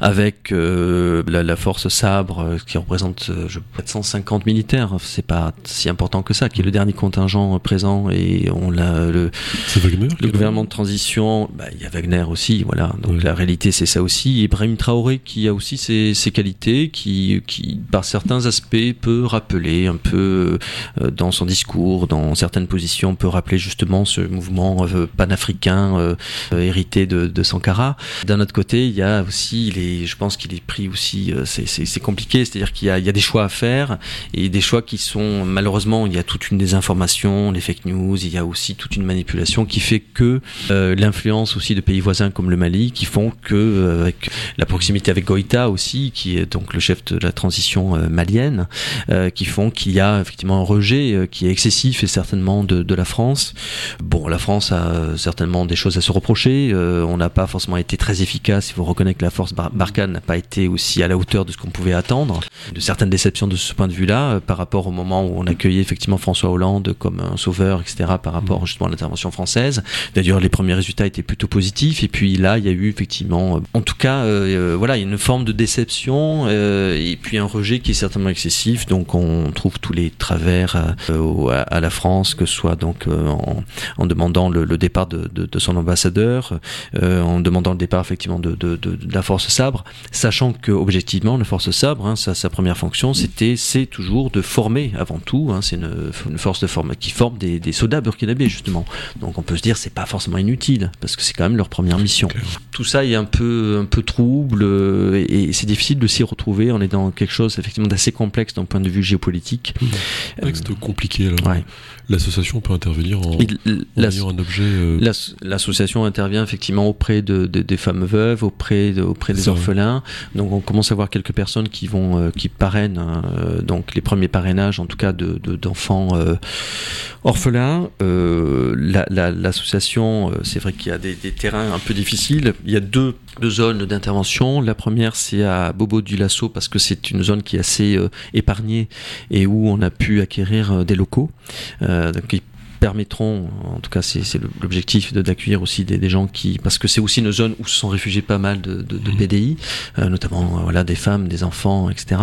avec 0.00 0.52
euh, 0.52 1.22
la, 1.26 1.56
force 1.56 1.88
Sabre 1.88 2.40
euh, 2.40 2.56
qui 2.66 2.78
représente 2.78 3.30
euh, 3.30 3.46
je, 3.48 3.60
près 3.72 3.82
de 3.82 3.88
150 3.88 4.46
militaires. 4.46 4.90
C'est 5.00 5.24
pas 5.24 5.52
si 5.64 5.88
important 5.88 6.22
que 6.22 6.34
ça, 6.34 6.48
qui 6.48 6.60
est 6.60 6.64
le 6.64 6.70
dernier 6.70 6.92
contingent 6.92 7.58
présent 7.58 8.10
et 8.10 8.48
on 8.52 8.70
l'a 8.70 9.06
le, 9.10 9.30
Wagner, 9.76 10.08
le 10.20 10.28
gouvernement 10.28 10.64
de 10.64 10.68
transition. 10.68 11.48
Bah, 11.54 11.64
il 11.72 11.82
y 11.82 11.86
a 11.86 11.88
Wagner 11.88 12.24
aussi, 12.28 12.64
voilà. 12.64 12.92
Donc 13.02 13.22
la 13.22 13.34
réalité 13.34 13.72
c'est 13.72 13.86
ça 13.86 14.02
aussi. 14.02 14.40
Et 14.40 14.44
Ibrahim 14.44 14.76
Traoré 14.76 15.18
qui 15.18 15.48
a 15.48 15.54
aussi 15.54 15.76
ses, 15.76 16.14
ses, 16.14 16.30
qualités, 16.30 16.88
qui, 16.88 17.42
qui 17.46 17.80
par 17.90 18.04
certains 18.04 18.46
aspects 18.46 18.76
peut 19.00 19.24
rappeler 19.24 19.86
un 19.86 19.96
peu 19.96 20.58
dans 21.12 21.30
son 21.30 21.46
discours, 21.46 22.06
dans 22.06 22.34
certaines 22.34 22.66
positions, 22.66 23.14
peut 23.14 23.28
rappeler 23.28 23.58
justement 23.58 24.04
ce 24.04 24.20
mouvement 24.20 24.86
panafricain 25.16 26.16
hérité 26.52 27.06
de, 27.06 27.26
de 27.26 27.42
Sankara. 27.42 27.96
D'un 28.26 28.40
autre 28.40 28.52
côté, 28.52 28.86
il 28.86 28.94
y 28.94 29.02
a 29.02 29.22
aussi 29.22 29.63
il 29.68 29.78
est, 29.78 30.06
je 30.06 30.16
pense 30.16 30.36
qu'il 30.36 30.54
est 30.54 30.62
pris 30.62 30.88
aussi, 30.88 31.32
euh, 31.32 31.44
c'est 31.44 32.00
compliqué, 32.00 32.44
c'est-à-dire 32.44 32.72
qu'il 32.72 32.88
y, 32.88 32.90
a 32.90 33.12
des 33.12 33.20
choix 33.20 33.44
à 33.44 33.48
faire 33.48 33.98
et 34.32 34.48
des 34.48 34.60
choix 34.60 34.82
qui 34.82 34.98
sont 34.98 35.44
malheureusement, 35.44 36.06
il 36.06 36.14
y 36.14 36.18
a 36.18 36.22
toute 36.22 36.50
une 36.50 36.58
désinformation, 36.58 37.52
les 37.52 37.60
fake 37.60 37.84
news, 37.86 38.16
il 38.22 38.32
y 38.32 38.38
a 38.38 38.44
aussi 38.44 38.74
toute 38.74 38.96
une 38.96 39.04
manipulation 39.04 39.64
qui 39.64 39.80
fait 39.80 40.00
que 40.00 40.40
euh, 40.70 40.94
l'influence 40.94 41.56
aussi 41.56 41.74
de 41.74 41.80
pays 41.80 42.00
voisins 42.00 42.30
comme 42.30 42.50
le 42.50 42.56
Mali, 42.56 42.92
qui 42.92 43.04
font 43.04 43.32
que 43.42 43.54
euh, 43.54 44.02
avec 44.02 44.30
la 44.58 44.66
proximité 44.66 45.10
avec 45.10 45.24
Goïta 45.24 45.70
aussi, 45.70 46.12
qui 46.14 46.38
est 46.38 46.50
donc 46.50 46.74
le 46.74 46.80
chef 46.80 47.04
de 47.04 47.18
la 47.18 47.32
transition 47.32 47.96
malienne, 48.08 48.66
qui 49.34 49.44
font 49.44 49.70
qu'il 49.70 49.92
y 49.92 50.00
a 50.00 50.20
effectivement 50.20 50.60
un 50.60 50.64
rejet 50.64 51.28
qui 51.30 51.46
est 51.46 51.50
excessif 51.50 52.02
et 52.02 52.06
certainement 52.06 52.64
de, 52.64 52.82
de, 52.82 52.94
la 52.94 53.04
France. 53.04 53.54
Bon, 54.02 54.28
la 54.28 54.38
France 54.38 54.72
a 54.72 55.16
certainement 55.16 55.66
des 55.66 55.76
choses 55.76 55.96
à 55.96 56.00
se 56.00 56.12
reprocher. 56.12 56.72
on 56.74 57.16
n'a 57.16 57.30
pas 57.30 57.46
forcément 57.46 57.76
été 57.76 57.96
très 57.96 58.22
efficace. 58.22 58.70
Il 58.70 58.74
faut 58.74 58.84
reconnaître 58.84 59.18
que 59.18 59.24
la 59.24 59.30
force 59.30 59.53
Barkhane 59.54 60.12
n'a 60.12 60.20
pas 60.20 60.36
été 60.36 60.68
aussi 60.68 61.02
à 61.02 61.08
la 61.08 61.16
hauteur 61.16 61.44
de 61.44 61.52
ce 61.52 61.56
qu'on 61.56 61.70
pouvait 61.70 61.92
attendre, 61.92 62.40
de 62.74 62.80
certaines 62.80 63.10
déceptions 63.10 63.46
de 63.46 63.56
ce 63.56 63.74
point 63.74 63.88
de 63.88 63.92
vue-là, 63.92 64.34
euh, 64.34 64.40
par 64.40 64.56
rapport 64.56 64.86
au 64.86 64.90
moment 64.90 65.24
où 65.24 65.34
on 65.36 65.46
accueillait 65.46 65.80
effectivement 65.80 66.18
François 66.18 66.50
Hollande 66.50 66.94
comme 66.98 67.20
un 67.20 67.36
sauveur, 67.36 67.80
etc., 67.80 68.04
par 68.22 68.32
rapport 68.32 68.62
mmh. 68.62 68.66
justement 68.66 68.88
à 68.88 68.90
l'intervention 68.90 69.30
française. 69.30 69.82
D'ailleurs, 70.14 70.40
les 70.40 70.48
premiers 70.48 70.74
résultats 70.74 71.06
étaient 71.06 71.22
plutôt 71.22 71.48
positifs, 71.48 72.02
et 72.02 72.08
puis 72.08 72.36
là, 72.36 72.58
il 72.58 72.64
y 72.64 72.68
a 72.68 72.72
eu 72.72 72.88
effectivement, 72.88 73.56
euh, 73.56 73.60
en 73.74 73.80
tout 73.80 73.96
cas, 73.96 74.24
euh, 74.24 74.74
voilà, 74.78 74.96
il 74.96 75.00
y 75.00 75.04
a 75.04 75.08
une 75.08 75.18
forme 75.18 75.44
de 75.44 75.52
déception, 75.52 76.48
et 76.48 77.18
puis 77.20 77.38
un 77.38 77.44
rejet 77.44 77.80
qui 77.80 77.92
est 77.92 77.94
certainement 77.94 78.28
excessif, 78.28 78.86
donc 78.86 79.14
on 79.14 79.50
trouve 79.52 79.78
tous 79.78 79.92
les 79.92 80.10
travers 80.10 80.76
à, 81.08 81.80
la 81.80 81.90
France, 81.90 82.34
que 82.34 82.46
ce 82.46 82.54
soit 82.54 82.76
donc 82.76 83.06
en, 83.06 84.06
demandant 84.06 84.48
le, 84.48 84.78
départ 84.78 85.06
de, 85.06 85.58
son 85.58 85.76
ambassadeur, 85.76 86.58
en 87.02 87.40
demandant 87.40 87.72
le 87.72 87.78
départ 87.78 88.00
effectivement 88.00 88.38
de, 88.38 88.54
de 88.54 88.98
la 89.12 89.22
force 89.22 89.33
Sabre, 89.42 89.84
sachant 90.10 90.52
que 90.52 90.72
objectivement, 90.72 91.36
la 91.36 91.44
force 91.44 91.70
Sabre, 91.70 92.06
hein, 92.06 92.16
sa, 92.16 92.50
première 92.50 92.76
fonction, 92.76 93.14
c'était, 93.14 93.56
c'est 93.56 93.86
toujours 93.86 94.30
de 94.30 94.42
former 94.42 94.92
avant 94.98 95.18
tout. 95.18 95.50
Hein, 95.52 95.60
c'est 95.62 95.76
une, 95.76 96.38
force 96.38 96.60
de 96.60 96.66
forme 96.66 96.94
qui 96.96 97.10
forme 97.10 97.38
des, 97.38 97.72
soldats 97.72 98.00
burkinabés 98.00 98.48
justement. 98.48 98.84
Donc 99.20 99.38
on 99.38 99.42
peut 99.42 99.56
se 99.56 99.62
dire 99.62 99.76
c'est 99.76 99.92
pas 99.92 100.06
forcément 100.06 100.38
inutile 100.38 100.92
parce 101.00 101.16
que 101.16 101.22
c'est 101.22 101.32
quand 101.32 101.44
même 101.44 101.56
leur 101.56 101.68
première 101.68 101.98
mission. 101.98 102.28
Tout 102.70 102.84
ça 102.84 103.04
est 103.04 103.14
un 103.14 103.24
peu 103.24 103.78
un 103.80 103.84
peu 103.84 104.02
trouble 104.02 104.62
euh, 104.62 105.24
et, 105.28 105.52
c'est 105.52 105.66
difficile 105.66 105.98
de 105.98 106.06
s'y 106.06 106.22
retrouver. 106.22 106.72
On 106.72 106.80
est 106.80 106.88
dans 106.88 107.10
quelque 107.10 107.32
chose 107.32 107.58
effectivement 107.58 107.88
d'assez 107.88 108.12
complexe 108.12 108.54
d'un 108.54 108.64
point 108.64 108.80
de 108.80 108.88
vue 108.88 109.02
géopolitique. 109.02 109.74
Texte 110.40 110.74
compliqué 110.74 111.28
alors. 111.28 111.56
L'association 112.08 112.60
peut 112.60 112.74
intervenir 112.74 113.20
en, 113.20 113.38
ayant 113.96 114.28
un 114.28 114.38
objet. 114.38 114.62
Euh, 114.62 115.00
l'association 115.42 116.04
intervient 116.04 116.44
effectivement 116.44 116.86
auprès 116.86 117.22
de, 117.22 117.46
des 117.46 117.76
femmes 117.76 118.04
veuves, 118.04 118.44
auprès 118.44 118.92
de, 118.92 119.02
auprès 119.02 119.32
des 119.32 119.48
orphelins. 119.48 120.02
Donc 120.34 120.52
on 120.52 120.60
commence 120.60 120.92
à 120.92 120.94
voir 120.94 121.08
quelques 121.08 121.32
personnes 121.32 121.68
qui 121.68 121.86
vont 121.86 122.18
euh, 122.18 122.30
qui 122.30 122.48
parrainent 122.50 123.00
euh, 123.38 123.62
donc 123.62 123.94
les 123.94 124.02
premiers 124.02 124.28
parrainages 124.28 124.80
en 124.80 124.86
tout 124.86 124.98
cas 124.98 125.12
de 125.12 125.38
d'enfants 125.56 126.10
orphelins. 127.24 127.88
L'association, 129.10 130.32
c'est 130.42 130.58
vrai 130.60 130.72
qu'il 130.72 130.88
y 130.88 130.94
a 130.94 130.98
des, 130.98 131.14
des, 131.14 131.32
terrains 131.32 131.72
un 131.72 131.78
peu 131.78 131.94
difficiles. 131.94 132.52
Il 132.66 132.72
y 132.72 132.76
a 132.76 132.80
deux, 132.80 133.14
deux 133.40 133.50
zones 133.50 133.84
d'intervention. 133.84 134.60
La 134.60 134.74
première 134.74 135.16
c'est 135.16 135.42
à 135.42 135.72
Bobo 135.72 136.02
du 136.02 136.16
Lasso 136.16 136.48
parce 136.48 136.68
que 136.68 136.78
c'est 136.78 137.10
une 137.10 137.22
zone 137.22 137.42
qui 137.42 137.56
est 137.56 137.60
assez 137.60 137.98
épargnée 138.32 138.88
et 139.30 139.46
où 139.46 139.68
on 139.68 139.80
a 139.82 139.90
pu 139.90 140.20
acquérir 140.20 140.84
des 140.84 140.94
locaux. 140.94 141.30
Euh, 141.82 142.12
qui 142.28 142.42
permettront, 142.80 143.48
en 143.64 143.80
tout 143.80 143.88
cas 143.88 144.02
c'est 144.02 144.22
l'objectif 144.60 145.14
d'accueillir 145.14 145.62
aussi 145.62 145.84
des, 145.86 146.08
gens 146.10 146.26
qui, 146.26 146.58
parce 146.62 146.76
que 146.76 146.86
c'est 146.86 147.00
aussi 147.00 147.20
une 147.20 147.32
zone 147.32 147.54
où 147.58 147.66
se 147.66 147.78
sont 147.78 147.88
réfugiés 147.88 148.20
pas 148.20 148.36
mal 148.36 148.60
de, 148.60 148.82
de, 148.82 148.98
de 148.98 149.10
mmh. 149.10 149.16
PDI, 149.16 149.56
euh, 149.98 150.10
notamment 150.10 150.44
voilà 150.62 150.84
des 150.84 150.94
femmes, 150.94 151.26
des 151.26 151.44
enfants, 151.44 151.88
etc. 151.88 152.20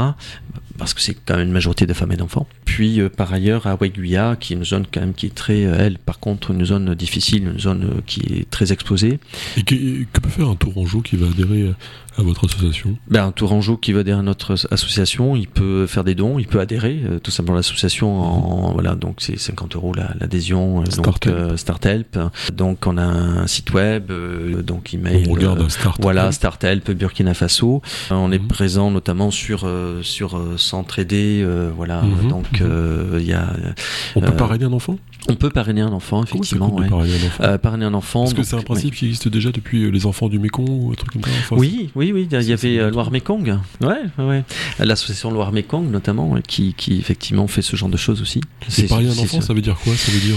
Parce 0.78 0.94
que 0.94 1.02
c'est 1.02 1.16
quand 1.26 1.38
même 1.38 1.48
une 1.48 1.54
majorité 1.54 1.86
de 1.86 1.94
femmes 1.94 2.12
et 2.12 2.18
d'enfants. 2.18 2.48
Puis 2.66 3.00
euh, 3.00 3.10
par 3.10 3.34
ailleurs 3.34 3.68
à 3.68 3.76
Waiguya, 3.76 4.36
qui 4.40 4.54
est 4.54 4.56
une 4.56 4.66
zone 4.66 4.86
quand 4.92 5.02
même 5.02 5.14
qui 5.14 5.28
est 5.28 5.36
très, 5.36 5.62
elle 5.62 5.98
par 5.98 6.20
contre 6.20 6.52
une 6.52 6.66
zone 6.66 6.96
difficile, 6.96 7.44
une 7.48 7.60
zone 7.60 8.02
qui 8.06 8.22
est 8.22 8.50
très 8.50 8.72
exposée. 8.72 9.20
Et 9.58 9.64
que, 9.64 9.76
que 9.76 10.20
peut 10.20 10.30
faire 10.30 10.50
un 10.50 10.56
Tourangeau 10.56 11.02
qui 11.02 11.16
va 11.18 11.28
adhérer 11.28 11.74
à 12.18 12.24
votre 12.24 12.46
association 12.46 12.98
ben, 13.08 13.26
Un 13.26 13.32
Tourangeau 13.32 13.78
qui 13.78 13.94
va 13.94 14.02
adhérer 14.02 14.20
à 14.20 14.24
notre 14.24 14.56
association, 14.72 15.36
il 15.36 15.48
peut 15.48 15.88
faire 15.88 16.04
des 16.04 16.16
dons, 16.16 16.40
il 16.40 16.48
peut 16.48 16.60
adhérer 16.60 17.02
euh, 17.06 17.20
tout 17.20 17.32
simplement 17.32 17.56
à 17.56 17.60
l'association. 17.60 18.22
En, 18.22 18.74
voilà, 18.74 18.96
donc 18.96 19.18
c'est 19.20 19.40
50 19.40 19.76
euros 19.76 19.94
l'adhésion. 19.94 20.82
La, 20.82 20.96
donc 21.04 21.28
euh, 21.28 21.58
Starthelp. 21.58 22.20
Donc 22.54 22.86
on 22.86 22.98
a 22.98 23.04
un 23.04 23.48
site 23.48 23.74
web, 23.74 24.12
euh, 24.12 24.62
donc 24.62 24.94
email. 24.94 25.26
On 25.30 25.34
regarde 25.34 25.70
Start 25.70 26.02
Voilà, 26.02 26.32
Starthelp 26.32 26.92
Burkina 26.92 27.34
Faso. 27.34 27.82
on 28.10 28.32
est 28.32 28.40
mhm. 28.40 28.48
présent 28.48 28.92
notamment 28.92 29.32
sur 29.32 29.70
sur 30.02 30.40
Centre-Aider. 30.58 31.46
voilà, 31.76 32.02
mhm. 32.02 32.28
donc 32.28 32.62
il 32.62 33.26
y 33.26 33.34
a. 33.34 33.54
On 34.16 34.22
peut 34.22 34.36
parrainer 34.36 34.66
un 34.66 34.74
enfant? 34.74 34.98
On 35.30 35.36
peut 35.36 35.50
parrainer 35.50 35.82
un 35.82 35.92
enfant, 35.92 36.24
effectivement. 36.24 36.74
Ouais. 36.74 36.88
Parrainer, 36.88 37.14
un 37.14 37.28
enfant. 37.28 37.44
Euh, 37.44 37.58
parrainer 37.58 37.86
un 37.86 37.94
enfant. 37.94 38.22
Parce 38.22 38.34
que 38.34 38.44
c'est 38.44 38.56
un 38.56 38.62
principe 38.62 38.96
qui 38.96 39.06
existe 39.06 39.28
déjà 39.28 39.52
depuis 39.52 39.84
euh, 39.84 39.90
les 39.90 40.06
enfants 40.06 40.30
du 40.30 40.40
Mekong 40.40 40.68
ou 40.70 40.92
un 40.92 40.96
truc 40.96 41.12
comme 41.14 41.22
ça. 41.24 41.56
oui, 41.56 41.90
oui, 41.96 42.12
oui. 42.12 42.28
Il 42.32 42.44
y 42.44 42.54
avait 42.54 42.80
euh, 42.80 42.90
Loire-Mekong. 42.90 43.58
Ouais, 43.82 44.02
ouais. 44.18 44.44
L'association 44.80 45.32
Loire-Mekong, 45.32 45.90
notamment, 45.92 46.36
qui, 46.48 46.74
qui, 46.74 46.98
effectivement 46.98 47.48
fait 47.48 47.62
ce 47.62 47.76
genre 47.76 47.90
de 47.90 47.98
choses 47.98 48.22
aussi. 48.22 48.42
C'est 48.68 48.88
parrainer 48.88 49.10
un 49.10 49.24
enfant, 49.24 49.42
ça 49.42 49.54
veut 49.54 49.62
dire 49.62 49.78
quoi? 49.84 49.94
Ça 49.96 50.12
veut 50.12 50.20
dire 50.20 50.36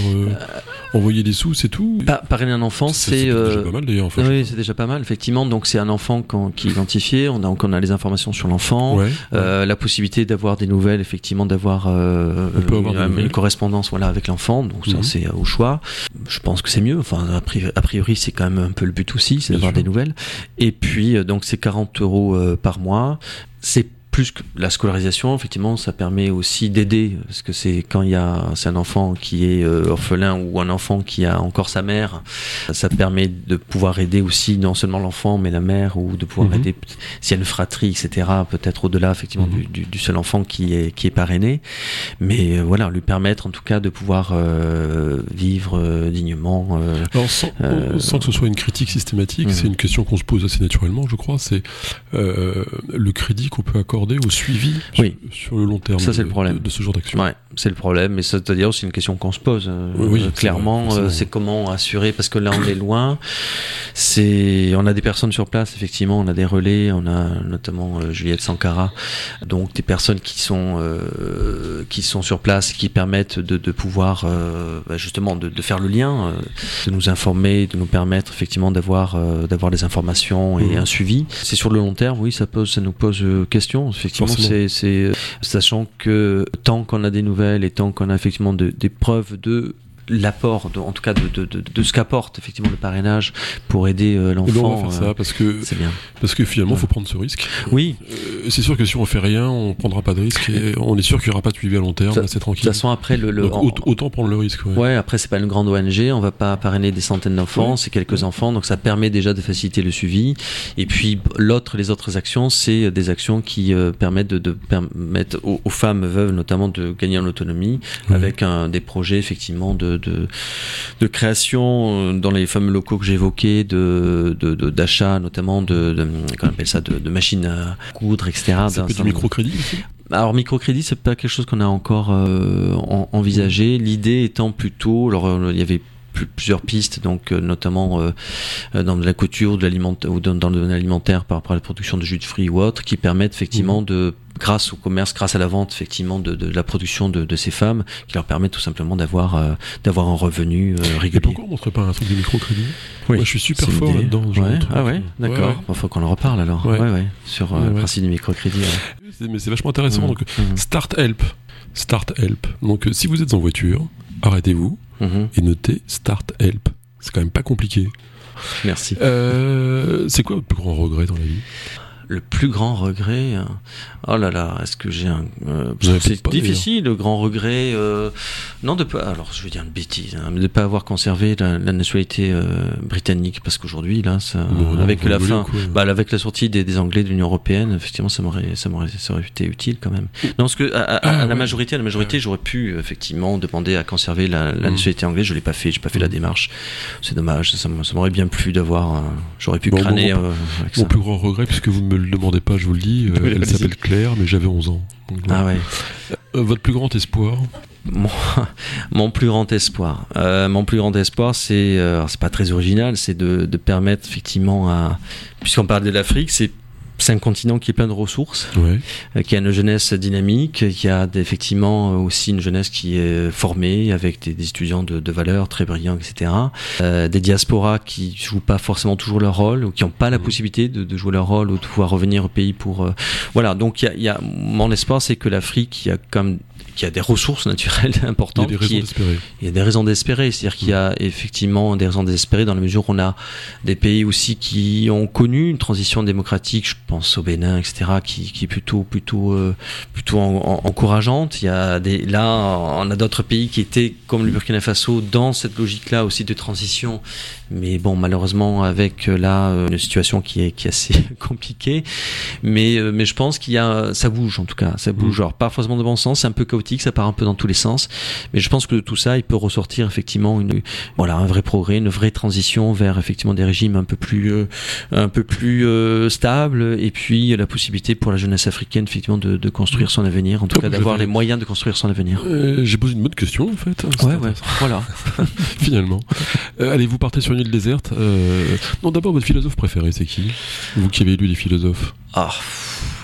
envoyer 0.93 1.23
des 1.23 1.33
sous, 1.33 1.53
c'est 1.53 1.67
tout? 1.67 1.99
Parrainer 2.29 2.51
un 2.51 2.61
enfant, 2.61 2.89
c'est. 2.89 3.15
C'est 3.17 3.25
déjà 3.25 3.61
pas 3.61 3.71
mal 3.71 3.85
d'ailleurs. 3.85 4.09
oui, 4.17 4.45
c'est 4.45 4.55
déjà 4.55 4.73
pas 4.73 4.87
mal, 4.87 5.01
effectivement. 5.01 5.45
Donc 5.45 5.67
c'est 5.67 5.79
un 5.79 5.89
enfant 5.89 6.23
qui 6.55 6.67
est 6.67 6.71
identifié. 6.71 7.29
On 7.29 7.37
a, 7.37 7.41
donc 7.41 7.63
on 7.63 7.73
a 7.73 7.79
les 7.79 7.91
informations 7.91 8.33
sur 8.33 8.47
l'enfant. 8.47 8.99
la 9.31 9.75
possibilité 9.75 10.25
d'avoir 10.25 10.57
des 10.57 10.67
nouvelles, 10.67 11.01
effectivement, 11.01 11.45
d'avoir 11.45 11.87
une, 11.87 13.29
correspondance 13.31 13.89
voilà, 13.89 14.07
avec 14.07 14.27
l'enfant. 14.27 14.63
Donc 14.75 14.85
ça, 14.85 14.97
mhm. 14.97 15.03
c'est 15.03 15.27
au 15.29 15.45
choix. 15.45 15.81
Je 16.27 16.39
pense 16.39 16.61
que 16.61 16.69
c'est 16.69 16.81
mieux. 16.81 16.99
Enfin, 16.99 17.41
a 17.75 17.81
priori, 17.81 18.15
c'est 18.15 18.31
quand 18.31 18.49
même 18.49 18.63
un 18.63 18.71
peu 18.71 18.85
le 18.85 18.91
but 18.91 19.15
aussi, 19.15 19.41
c'est 19.41 19.53
d'avoir 19.53 19.73
des 19.73 19.83
nouvelles. 19.83 20.13
Et 20.57 20.71
puis, 20.71 21.15
euh, 21.15 21.23
donc, 21.23 21.45
c'est 21.45 21.57
40 21.57 22.01
euros 22.01 22.35
euh, 22.35 22.57
par 22.61 22.79
mois. 22.79 23.19
C'est 23.61 23.87
plus 24.15 24.31
que 24.31 24.43
la 24.55 24.69
scolarisation, 24.69 25.35
effectivement, 25.35 25.75
ça 25.75 25.91
permet 25.91 26.29
aussi 26.29 26.69
d'aider, 26.69 27.17
parce 27.25 27.41
que 27.41 27.51
c'est 27.51 27.79
quand 27.79 28.01
il 28.01 28.11
y 28.11 28.15
a 28.15 28.45
c'est 28.55 28.69
un 28.69 28.77
enfant 28.77 29.13
qui 29.13 29.43
est 29.43 29.61
euh, 29.61 29.89
orphelin 29.89 30.39
ou 30.39 30.61
un 30.61 30.69
enfant 30.69 31.01
qui 31.01 31.25
a 31.25 31.41
encore 31.41 31.67
sa 31.67 31.81
mère, 31.81 32.23
ça 32.71 32.87
permet 32.87 33.27
de 33.27 33.57
pouvoir 33.57 33.99
aider 33.99 34.21
aussi 34.21 34.57
non 34.57 34.73
seulement 34.73 34.99
l'enfant 34.99 35.37
mais 35.37 35.51
la 35.51 35.59
mère 35.59 35.97
ou 35.97 36.15
de 36.15 36.23
pouvoir 36.23 36.47
mhm. 36.47 36.61
aider 36.61 36.75
s'il 37.19 37.35
y 37.35 37.37
a 37.37 37.39
une 37.39 37.45
fratrie, 37.45 37.89
etc. 37.89 38.29
Peut-être 38.49 38.85
au-delà 38.85 39.11
effectivement 39.11 39.47
mhm. 39.47 39.65
du, 39.91 39.99
seul 39.99 40.15
enfant 40.15 40.45
qui 40.45 40.73
est 40.75 40.95
qui 40.95 41.07
est 41.07 41.11
parrainé, 41.11 41.59
mais 42.21 42.57
euh, 42.57 42.63
voilà, 42.63 42.89
lui 42.89 43.01
permettre 43.01 43.47
en 43.47 43.49
tout 43.49 43.63
cas 43.63 43.81
de 43.81 43.89
pouvoir 43.89 44.29
euh, 44.31 45.23
vivre 45.33 46.07
dignement. 46.09 46.79
Alors 47.13 47.29
sans, 47.29 47.51
sans, 47.99 48.19
que 48.19 48.23
ce 48.23 48.31
soit 48.31 48.47
une 48.47 48.55
critique 48.55 48.91
systématique, 48.91 49.47
mhm. 49.47 49.53
c'est 49.53 49.67
une 49.67 49.75
question 49.75 50.05
qu'on 50.05 50.15
se 50.15 50.23
pose 50.23 50.45
assez 50.45 50.61
naturellement, 50.61 51.05
je 51.05 51.17
crois. 51.17 51.37
C'est 51.37 51.63
le 52.13 53.11
crédit 53.11 53.49
qu'on 53.49 53.61
peut 53.61 53.77
accorder 53.77 54.04
au 54.25 54.29
suivi 54.29 54.73
Oui. 54.99 55.15
sur, 55.31 55.37
sur 55.47 55.57
le 55.57 55.65
long 55.65 55.79
terme 55.79 55.99
Ça, 55.99 56.13
c'est 56.13 56.21
le 56.21 56.25
de- 56.27 56.31
problème. 56.31 56.57
de, 56.57 56.63
de 56.63 56.69
ce 56.69 56.81
genre 56.83 56.93
d'action. 56.93 57.19
Ouais, 57.19 57.33
c'est 57.55 57.69
le 57.69 57.75
problème, 57.75 58.13
mais 58.13 58.21
c'est 58.21 58.49
à 58.49 58.55
dire 58.55 58.69
aussi 58.69 58.85
une 58.85 58.91
question 58.91 59.15
qu'on 59.15 59.31
se 59.31 59.39
pose. 59.39 59.65
euh, 59.69 59.91
Oui, 59.97 60.07
oui, 60.11 60.21
c'est 60.25 60.33
clairement, 60.35 60.87
euh, 60.95 61.09
c'est 61.09 61.25
comment 61.25 61.69
assurer 61.71 62.11
parce 62.11 62.29
que 62.29 62.39
là 62.39 62.51
on 62.57 62.63
est 62.67 62.75
loin. 62.75 63.17
C'est, 63.93 64.73
on 64.75 64.85
a 64.87 64.93
des 64.93 65.01
personnes 65.01 65.31
sur 65.31 65.47
place, 65.49 65.73
effectivement, 65.75 66.19
on 66.19 66.27
a 66.27 66.33
des 66.33 66.45
relais, 66.45 66.91
on 66.91 67.07
a 67.07 67.29
notamment 67.43 67.99
euh, 68.01 68.11
Juliette 68.11 68.41
Sankara, 68.41 68.91
donc 69.45 69.73
des 69.73 69.81
personnes 69.81 70.19
qui 70.19 70.39
sont 70.41 70.75
euh, 70.79 71.83
qui 71.89 72.01
sont 72.01 72.21
sur 72.21 72.39
place, 72.39 72.73
qui 72.73 72.89
permettent 72.89 73.39
de, 73.39 73.57
de 73.57 73.71
pouvoir 73.71 74.23
euh, 74.25 74.81
bah, 74.87 74.97
justement 74.97 75.35
de, 75.35 75.47
de 75.49 75.61
faire 75.61 75.79
le 75.79 75.87
lien, 75.87 76.33
de 76.85 76.91
nous 76.91 77.09
informer, 77.09 77.67
de 77.67 77.77
nous 77.77 77.85
permettre 77.85 78.31
effectivement 78.33 78.71
d'avoir 78.71 79.17
d'avoir 79.47 79.71
des 79.71 79.83
informations 79.83 80.59
et 80.59 80.65
Mhm. 80.65 80.77
un 80.77 80.85
suivi. 80.85 81.25
C'est 81.29 81.55
sur 81.55 81.69
le 81.69 81.79
long 81.79 81.93
terme, 81.93 82.19
oui, 82.19 82.31
ça 82.31 82.47
pose, 82.47 82.71
ça 82.71 82.81
nous 82.81 82.91
pose 82.91 83.23
question. 83.49 83.91
Effectivement, 83.95 84.27
c'est 84.49 84.67
c'est 84.69 85.03
euh, 85.05 85.13
sachant 85.41 85.87
que 85.97 86.45
tant 86.63 86.83
qu'on 86.83 87.03
a 87.03 87.09
des 87.11 87.21
nouvelles 87.21 87.63
et 87.63 87.71
tant 87.71 87.91
qu'on 87.91 88.09
a 88.09 88.15
effectivement 88.15 88.53
de- 88.53 88.69
des 88.71 88.89
preuves 88.89 89.39
de 89.39 89.75
l'apport, 90.09 90.69
de- 90.69 90.79
en 90.79 90.91
tout 90.91 91.01
cas 91.01 91.13
de, 91.13 91.27
de, 91.27 91.45
de, 91.45 91.63
de 91.73 91.83
ce 91.83 91.93
qu'apporte 91.93 92.37
effectivement 92.39 92.69
le 92.69 92.77
parrainage 92.77 93.33
pour 93.67 93.87
aider 93.87 94.15
euh, 94.15 94.31
Et 94.31 94.35
ben, 94.35 94.41
on 94.41 94.45
l'enfant, 94.45 94.75
va 94.75 94.91
faire 94.91 95.01
euh, 95.03 95.07
ça 95.09 95.13
parce 95.13 95.33
que, 95.33 95.59
c'est 95.63 95.77
bien. 95.77 95.91
parce 96.21 96.35
que 96.35 96.45
finalement, 96.45 96.73
Ouais. 96.73 96.79
faut 96.79 96.87
prendre 96.87 97.07
ce 97.07 97.17
risque. 97.17 97.47
Oui, 97.71 97.95
Euh, 98.11 98.49
c'est 98.49 98.61
sûr 98.61 98.77
que 98.77 98.85
si 98.85 98.95
on 98.97 99.05
fait 99.05 99.19
rien, 99.19 99.47
on 99.49 99.73
prendra 99.73 100.01
pas 100.01 100.13
de 100.13 100.21
risque 100.21 100.49
et 100.49 100.73
on 100.77 100.97
est 100.97 101.01
sûr 101.01 101.19
qu'il 101.19 101.29
y 101.29 101.31
aura 101.31 101.41
pas 101.41 101.51
de 101.51 101.57
suivi 101.57 101.77
à 101.77 101.79
long 101.79 101.93
terme. 101.93 102.13
C'est 102.27 102.35
de 102.35 102.39
tranquille. 102.39 102.63
toute 102.63 102.73
façon 102.73 102.89
après 102.89 103.17
le, 103.17 103.31
le 103.31 103.43
Donc, 103.43 103.55
en- 103.55 103.89
autant 103.89 104.09
prendre 104.09 104.29
le 104.29 104.37
risque. 104.37 104.65
Ouais. 104.65 104.75
Ouais, 104.75 104.95
après 104.95 105.17
c'est 105.17 105.29
pas 105.29 105.39
une 105.39 105.47
grande 105.47 105.67
ONG, 105.67 106.11
on 106.13 106.19
va 106.19 106.31
pas 106.31 106.55
parrainer 106.57 106.91
des 106.91 107.01
centaines 107.01 107.35
d'enfants, 107.35 107.71
Ouais. 107.71 107.77
c'est 107.77 107.89
quelques 107.89 108.23
enfants, 108.23 108.51
donc 108.51 108.65
ça 108.65 108.77
permet 108.77 109.09
déjà 109.09 109.33
de 109.33 109.41
faciliter 109.41 109.81
le 109.81 109.91
suivi. 109.91 110.33
Et 110.77 110.85
puis 110.85 111.19
l'autre, 111.37 111.77
les 111.77 111.89
autres 111.89 112.17
actions, 112.17 112.49
c'est 112.49 112.91
des 112.91 113.09
actions 113.09 113.41
qui 113.41 113.73
euh, 113.73 113.91
permettent 113.91 114.27
de, 114.27 114.37
de 114.37 114.51
permettre 114.51 115.39
aux, 115.43 115.61
aux 115.63 115.69
femmes 115.69 116.05
veuves 116.05 116.31
notamment 116.31 116.67
de 116.69 116.93
gagner 116.97 117.17
en 117.17 117.25
autonomie 117.25 117.79
avec 118.09 118.41
un, 118.43 118.69
des 118.69 118.79
projets 118.79 119.17
effectivement 119.17 119.73
de, 119.73 119.94
de, 119.97 120.27
de 120.99 121.07
création 121.07 122.09
euh, 122.09 122.13
dans 122.13 122.31
les 122.31 122.45
fameux 122.47 122.71
locaux 122.71 122.97
que 122.97 123.05
j'évoquais, 123.05 123.63
de, 123.63 124.35
d'achat 124.69 125.19
notamment 125.19 125.61
de, 125.61 125.95
qu'on 126.39 126.47
appelle 126.47 126.67
ça, 126.67 126.81
de, 126.81 127.09
machines 127.09 127.45
à 127.45 127.77
coudre, 127.93 128.27
etc. 128.27 128.53
Peut 128.75 128.81
être 128.89 128.97
du 128.97 129.03
microcrédit 129.03 129.53
alors 130.11 130.35
microcrédit, 130.35 130.83
c'est 130.83 130.99
pas 130.99 131.15
quelque 131.15 131.31
chose 131.31 131.47
qu'on 131.47 131.61
a 131.61 131.65
encore 131.65 132.11
euh, 132.11 132.73
en- 132.75 133.09
envisagé. 133.11 133.79
L'idée 133.79 134.23
étant 134.23 134.51
plutôt, 134.51 135.09
alors 135.09 135.25
euh, 135.25 135.49
il 135.51 135.57
y 135.57 135.63
avait 135.63 135.81
plusieurs 136.35 136.61
pistes, 136.61 137.01
donc 137.01 137.31
euh, 137.31 137.39
notamment 137.41 137.99
euh, 137.99 138.11
euh, 138.75 138.83
dans 138.83 138.95
de 138.95 139.05
la 139.05 139.13
couture, 139.13 139.57
de 139.57 139.65
ou 140.07 140.19
dans, 140.19 140.35
dans 140.35 140.49
le 140.49 140.55
domaine 140.55 140.71
alimentaire 140.71 141.25
par 141.25 141.37
rapport 141.37 141.51
à 141.51 141.55
la 141.55 141.61
production 141.61 141.97
de 141.97 142.03
jus 142.03 142.17
de 142.17 142.23
fruits 142.23 142.49
ou 142.49 142.61
autres, 142.61 142.83
qui 142.83 142.95
permettent 142.97 143.33
effectivement 143.33 143.81
de 143.81 144.13
grâce 144.39 144.73
au 144.73 144.75
commerce, 144.75 145.13
grâce 145.13 145.35
à 145.35 145.39
la 145.39 145.47
vente 145.47 145.71
effectivement 145.73 146.19
de, 146.19 146.35
de 146.35 146.49
la 146.49 146.63
production 146.63 147.07
de, 147.09 147.23
de 147.25 147.35
ces 147.35 147.51
femmes, 147.51 147.83
qui 148.07 148.15
leur 148.15 148.25
permet 148.25 148.49
tout 148.49 148.59
simplement 148.59 148.95
d'avoir 148.95 149.35
euh, 149.35 149.53
d'avoir 149.83 150.07
un 150.07 150.15
revenu 150.15 150.75
euh, 150.75 150.83
Et 150.83 150.97
régulier. 150.97 151.19
pourquoi 151.21 151.43
on 151.45 151.47
montrerait 151.49 151.71
pas 151.71 151.81
un 151.81 151.91
truc 151.93 152.09
de 152.09 152.15
microcrédit? 152.15 152.65
Oui. 153.09 153.17
Moi, 153.17 153.25
je 153.25 153.29
suis 153.29 153.39
super 153.39 153.69
fort 153.69 153.93
là-dedans. 153.93 154.23
Ouais. 154.37 154.59
Ah 154.73 154.83
ouais, 154.83 155.01
d'accord. 155.19 155.49
Ouais, 155.49 155.55
Il 155.69 155.75
faut 155.75 155.87
qu'on 155.87 156.03
en 156.03 156.09
reparle 156.09 156.39
alors. 156.41 156.65
Ouais. 156.65 156.79
Ouais, 156.79 156.91
ouais. 156.91 157.05
Sur 157.25 157.53
euh, 157.55 157.69
le 157.69 157.73
principe 157.75 158.03
du 158.03 158.09
microcrédit. 158.09 158.61
Mais 159.21 159.39
c'est 159.39 159.49
vachement 159.49 159.69
intéressant. 159.71 160.01
Mhm. 160.03 160.07
Donc, 160.09 160.23
Mhm. 160.37 160.57
Start 160.57 160.97
Help. 160.97 161.23
Start 161.73 162.13
Help. 162.19 162.47
Donc, 162.61 162.87
si 162.93 163.07
vous 163.07 163.21
êtes 163.21 163.33
en 163.33 163.39
voiture, 163.39 163.85
arrêtez-vous 164.21 164.77
Mhm. 164.99 165.29
et 165.35 165.41
notez 165.41 165.81
Start 165.87 166.33
Help. 166.39 166.69
C'est 166.99 167.11
quand 167.13 167.21
même 167.21 167.31
pas 167.31 167.43
compliqué. 167.43 167.87
Merci. 168.65 168.97
Euh, 169.01 170.07
c'est 170.09 170.23
quoi 170.23 170.35
votre 170.37 170.47
plus 170.47 170.57
grand 170.57 170.73
regret 170.75 171.05
dans 171.05 171.15
la 171.15 171.21
vie? 171.23 171.39
Le 172.07 172.21
plus 172.21 172.49
grand 172.49 172.75
regret, 172.75 173.35
euh, 173.35 173.43
oh 174.07 174.15
là 174.17 174.29
là, 174.29 174.57
est-ce 174.61 174.77
que 174.77 174.91
j'ai 174.91 175.07
un, 175.07 175.25
euh, 175.47 175.73
c'est 176.01 176.27
difficile, 176.29 176.83
le 176.83 176.93
grand 176.95 177.17
regret, 177.17 177.71
euh, 177.73 178.11
non 178.63 178.75
de 178.75 178.83
pas, 178.83 178.99
alors 179.01 179.29
je 179.33 179.43
vais 179.43 179.49
dire 179.49 179.63
une 179.63 179.71
bêtise, 179.71 180.15
hein, 180.15 180.29
mais 180.31 180.39
de 180.39 180.47
pas 180.47 180.63
avoir 180.63 180.83
conservé 180.83 181.35
la, 181.39 181.57
la 181.57 181.71
nationalité 181.71 182.31
euh, 182.31 182.43
britannique, 182.81 183.41
parce 183.43 183.57
qu'aujourd'hui 183.57 184.03
là, 184.03 184.19
ça, 184.19 184.45
avec 184.79 185.03
la 185.03 185.19
fin, 185.19 185.43
quoi 185.43 185.59
bah, 185.73 185.81
avec 185.81 186.11
la 186.11 186.19
sortie 186.19 186.49
des, 186.49 186.63
des 186.63 186.77
Anglais 186.77 187.03
de 187.03 187.09
l'Union 187.09 187.25
européenne, 187.25 187.73
effectivement, 187.75 188.09
ça 188.09 188.21
m'aurait, 188.21 188.55
ça 188.55 188.69
m'aurait, 188.69 188.87
ça 188.97 189.13
aurait 189.13 189.23
été 189.27 189.45
utile 189.45 189.77
quand 189.81 189.91
même. 189.91 190.07
Non, 190.23 190.45
parce 190.45 190.55
que 190.55 190.71
à, 190.73 190.81
à- 190.83 190.99
Ah, 191.03 191.09
à 191.09 191.17
la 191.21 191.25
ouais. 191.27 191.35
majorité, 191.35 191.75
à 191.75 191.77
la 191.79 191.83
majorité, 191.83 192.19
j'aurais 192.19 192.37
pu 192.37 192.77
effectivement 192.77 193.37
demander 193.39 193.75
à 193.75 193.83
conserver 193.83 194.27
la, 194.27 194.51
la 194.51 194.69
Mm. 194.69 194.73
nationalité 194.73 195.05
anglaise. 195.05 195.25
Je 195.25 195.33
l'ai 195.33 195.41
pas 195.41 195.53
fait, 195.53 195.71
j'ai 195.71 195.79
pas 195.79 195.89
fait 195.89 195.99
la 195.99 196.07
démarche. 196.07 196.49
C'est 197.01 197.15
dommage. 197.15 197.53
Ça, 197.53 197.67
m'aurait 197.95 198.09
bien 198.11 198.27
plu 198.27 198.51
d'avoir. 198.53 198.95
euh, 198.95 198.99
j'aurais 199.39 199.59
pu 199.59 199.69
Bon, 199.71 199.77
crâner 199.77 200.13
bon, 200.13 200.23
euh, 200.25 200.31
avec 200.61 200.77
Mon 200.77 200.83
ça. 200.83 200.89
plus 200.89 200.99
grand 200.99 201.17
regret, 201.17 201.45
puisque 201.45 201.67
vous 201.69 201.81
ne 201.81 201.94
me 201.97 202.03
le 202.05 202.09
demandez 202.09 202.39
pas, 202.39 202.57
je 202.57 202.65
vous 202.65 202.73
le 202.73 202.79
dis, 202.79 203.09
euh, 203.15 203.33
elle 203.35 203.45
s'appelle 203.45 203.75
Claire, 203.75 204.11
mais 204.17 204.25
j'avais 204.25 204.47
11 204.47 204.69
ans. 204.69 204.81
Donc, 205.09 205.19
voilà. 205.25 205.41
Ah 205.41 205.45
ouais. 205.45 205.57
Euh, 206.35 206.41
votre 206.41 206.61
plus 206.61 206.73
grand 206.73 206.93
espoir 206.95 207.37
Mon, 207.85 208.09
mon 208.91 209.11
plus 209.11 209.27
grand 209.27 209.51
espoir. 209.51 210.05
Euh, 210.15 210.47
mon 210.49 210.65
plus 210.65 210.77
grand 210.77 210.95
espoir, 210.95 211.35
c'est, 211.35 211.79
c'est 212.07 212.19
pas 212.19 212.29
très 212.29 212.51
original, 212.51 212.97
c'est 212.97 213.15
de, 213.15 213.45
de 213.45 213.57
permettre 213.57 214.07
effectivement 214.07 214.69
à, 214.69 214.99
puisqu'on 215.41 215.65
parle 215.65 215.83
de 215.83 215.91
l'Afrique, 215.91 216.31
c'est 216.31 216.51
c'est 217.05 217.13
un 217.13 217.19
continent 217.19 217.59
qui 217.59 217.69
est 217.71 217.73
plein 217.73 217.87
de 217.87 217.91
ressources, 217.93 218.49
Ouais. 218.57 218.79
euh, 219.15 219.21
qui 219.21 219.35
a 219.35 219.39
une 219.39 219.51
jeunesse 219.51 219.93
dynamique, 219.93 220.65
qui 220.71 220.87
a 220.89 221.07
effectivement 221.13 221.93
euh, 221.93 221.97
aussi 221.97 222.31
une 222.31 222.39
jeunesse 222.41 222.69
qui 222.69 222.97
est 222.97 223.29
formée 223.29 223.91
avec 223.91 224.19
des, 224.23 224.33
des 224.33 224.47
étudiants 224.49 224.81
de, 224.83 224.99
de 224.99 225.11
valeur 225.11 225.47
très 225.47 225.65
brillants, 225.65 225.97
etc. 225.97 226.31
Euh, 226.81 227.07
des 227.07 227.21
diasporas 227.21 227.77
qui 227.79 228.15
jouent 228.17 228.39
pas 228.39 228.57
forcément 228.57 228.95
toujours 228.95 229.19
leur 229.19 229.35
rôle 229.37 229.65
ou 229.65 229.71
qui 229.71 229.83
n'ont 229.83 229.91
pas 229.91 230.09
la 230.09 230.17
possibilité 230.19 230.67
de, 230.67 230.83
de 230.83 230.97
jouer 230.97 231.11
leur 231.11 231.27
rôle 231.27 231.51
ou 231.51 231.55
de 231.57 231.65
pouvoir 231.65 231.89
revenir 231.91 232.25
au 232.25 232.29
pays 232.29 232.53
pour. 232.53 232.83
euh, 232.85 232.93
voilà, 233.33 233.53
donc 233.53 233.81
il 233.81 233.85
y 233.85 233.87
a, 233.89 233.93
il 233.93 234.01
y 234.01 234.09
a, 234.09 234.19
mon 234.23 234.71
espoir, 234.71 235.01
c'est 235.01 235.15
que 235.15 235.29
l'Afrique, 235.29 235.85
il 235.85 235.89
y 235.89 235.91
a 235.91 235.97
comme 236.09 236.39
qui 236.75 236.85
a 236.85 236.91
des 236.91 237.01
ressources 237.01 237.45
naturelles 237.47 237.91
Il 237.95 238.01
y 238.03 238.05
a 238.05 238.09
importantes, 238.09 238.47
des 238.49 238.55
raisons 238.55 238.79
d'espérer. 238.79 239.19
il 239.41 239.45
y 239.45 239.47
a 239.47 239.51
des 239.51 239.61
raisons 239.61 239.83
d'espérer, 239.83 240.31
c'est-à-dire 240.31 240.57
qu'il 240.57 240.69
y 240.69 240.73
a 240.73 240.93
effectivement 240.99 241.75
des 241.75 241.85
raisons 241.87 242.03
d'espérer 242.03 242.45
dans 242.45 242.53
la 242.55 242.61
mesure 242.61 242.81
où 242.89 242.93
on 242.93 242.99
a 242.99 243.15
des 243.63 243.75
pays 243.75 244.03
aussi 244.03 244.35
qui 244.35 244.89
ont 244.91 245.07
connu 245.07 245.49
une 245.49 245.57
transition 245.57 246.03
démocratique, 246.03 246.67
je 246.67 246.75
pense 246.87 247.17
au 247.17 247.23
Bénin, 247.23 247.57
etc., 247.57 247.85
qui, 248.03 248.31
qui 248.31 248.45
est 248.45 248.47
plutôt 248.47 248.83
plutôt 248.83 249.33
euh, 249.33 249.55
plutôt 249.93 250.19
en- 250.19 250.35
en- 250.37 250.61
encourageante. 250.67 251.41
Il 251.41 251.45
y 251.45 251.49
a 251.49 251.79
des 251.79 251.99
là, 252.05 252.25
on 252.27 252.89
a 252.91 252.95
d'autres 252.95 253.23
pays 253.23 253.47
qui 253.49 253.61
étaient 253.61 253.93
comme 254.07 254.25
le 254.25 254.31
Burkina 254.31 254.59
Faso 254.61 255.01
dans 255.01 255.33
cette 255.33 255.57
logique-là 255.57 256.05
aussi 256.05 256.23
de 256.23 256.33
transition, 256.33 257.01
mais 257.51 257.77
bon 257.77 257.95
malheureusement 257.95 258.63
avec 258.63 259.07
euh, 259.07 259.17
là 259.17 259.49
euh, 259.49 259.67
une 259.69 259.77
situation 259.77 260.21
qui 260.21 260.41
est 260.41 260.51
qui 260.51 260.67
est 260.67 260.69
assez 260.71 260.93
compliquée. 261.19 261.83
Mais 262.43 262.79
mais 262.91 263.05
je 263.05 263.13
pense 263.13 263.39
qu'il 263.39 263.53
y 263.53 263.57
a 263.57 263.93
ça 263.93 264.09
bouge 264.09 264.39
en 264.39 264.45
tout 264.45 264.55
cas, 264.55 264.73
ça 264.77 264.91
bouge. 264.91 265.19
Mm. 265.19 265.21
Alors 265.23 265.33
pas 265.33 265.49
forcément 265.49 265.77
de 265.77 265.83
bon 265.83 265.95
sens, 265.95 266.21
c'est 266.21 266.27
un 266.27 266.31
peu 266.31 266.45
chaotique, 266.45 266.64
ça 266.81 266.91
part 266.91 267.07
un 267.07 267.13
peu 267.13 267.25
dans 267.25 267.35
tous 267.35 267.47
les 267.47 267.53
sens. 267.53 267.87
Mais 268.33 268.39
je 268.39 268.49
pense 268.49 268.67
que 268.67 268.75
de 268.75 268.79
tout 268.81 268.95
ça, 268.95 269.17
il 269.17 269.23
peut 269.23 269.35
ressortir 269.35 269.87
effectivement 269.87 270.39
une, 270.41 270.61
voilà, 270.97 271.15
un 271.15 271.25
vrai 271.25 271.41
progrès, 271.41 271.77
une 271.77 271.89
vraie 271.89 272.11
transition 272.11 272.73
vers 272.73 272.97
effectivement 272.99 273.33
des 273.33 273.43
régimes 273.43 273.75
un 273.75 273.83
peu 273.83 273.95
plus, 273.95 274.31
euh, 274.33 274.45
un 274.91 275.09
peu 275.09 275.23
plus 275.23 275.65
euh, 275.65 276.09
stables, 276.09 276.77
et 276.79 276.91
puis 276.91 277.35
la 277.35 277.47
possibilité 277.47 277.95
pour 277.95 278.11
la 278.11 278.17
jeunesse 278.17 278.47
africaine 278.47 278.85
effectivement 278.85 279.17
de, 279.17 279.37
de 279.37 279.49
construire 279.49 279.89
son 279.91 280.05
avenir, 280.05 280.43
en 280.43 280.47
tout 280.47 280.55
Oh, 280.57 280.61
cas 280.61 280.69
d'avoir 280.69 280.95
vais- 280.95 281.01
les 281.01 281.07
moyens 281.07 281.39
de 281.39 281.45
construire 281.45 281.75
son 281.77 281.89
avenir. 281.89 282.21
Euh, 282.25 282.63
J'ai 282.63 282.77
posé 282.77 282.93
une 282.93 283.03
bonne 283.03 283.15
question 283.15 283.49
en 283.51 283.55
fait. 283.57 283.83
Ouais, 284.03 284.15
ouais, 284.15 284.33
voilà. 284.59 284.81
Finalement. 285.59 285.99
Allez, 286.59 286.85
vous 286.87 286.97
partez 286.97 287.21
sur 287.21 287.33
une 287.33 287.39
île 287.41 287.51
déserte. 287.51 287.91
Non, 288.83 288.91
d'abord, 288.91 289.13
votre 289.13 289.25
philosophe 289.25 289.55
préféré, 289.55 289.91
c'est 289.91 290.05
qui? 290.05 290.23
Vous 290.75 290.89
qui 290.89 291.03
avez 291.03 291.17
lu 291.17 291.27
des 291.27 291.35
philosophes? 291.35 291.93
Ah, 292.13 292.29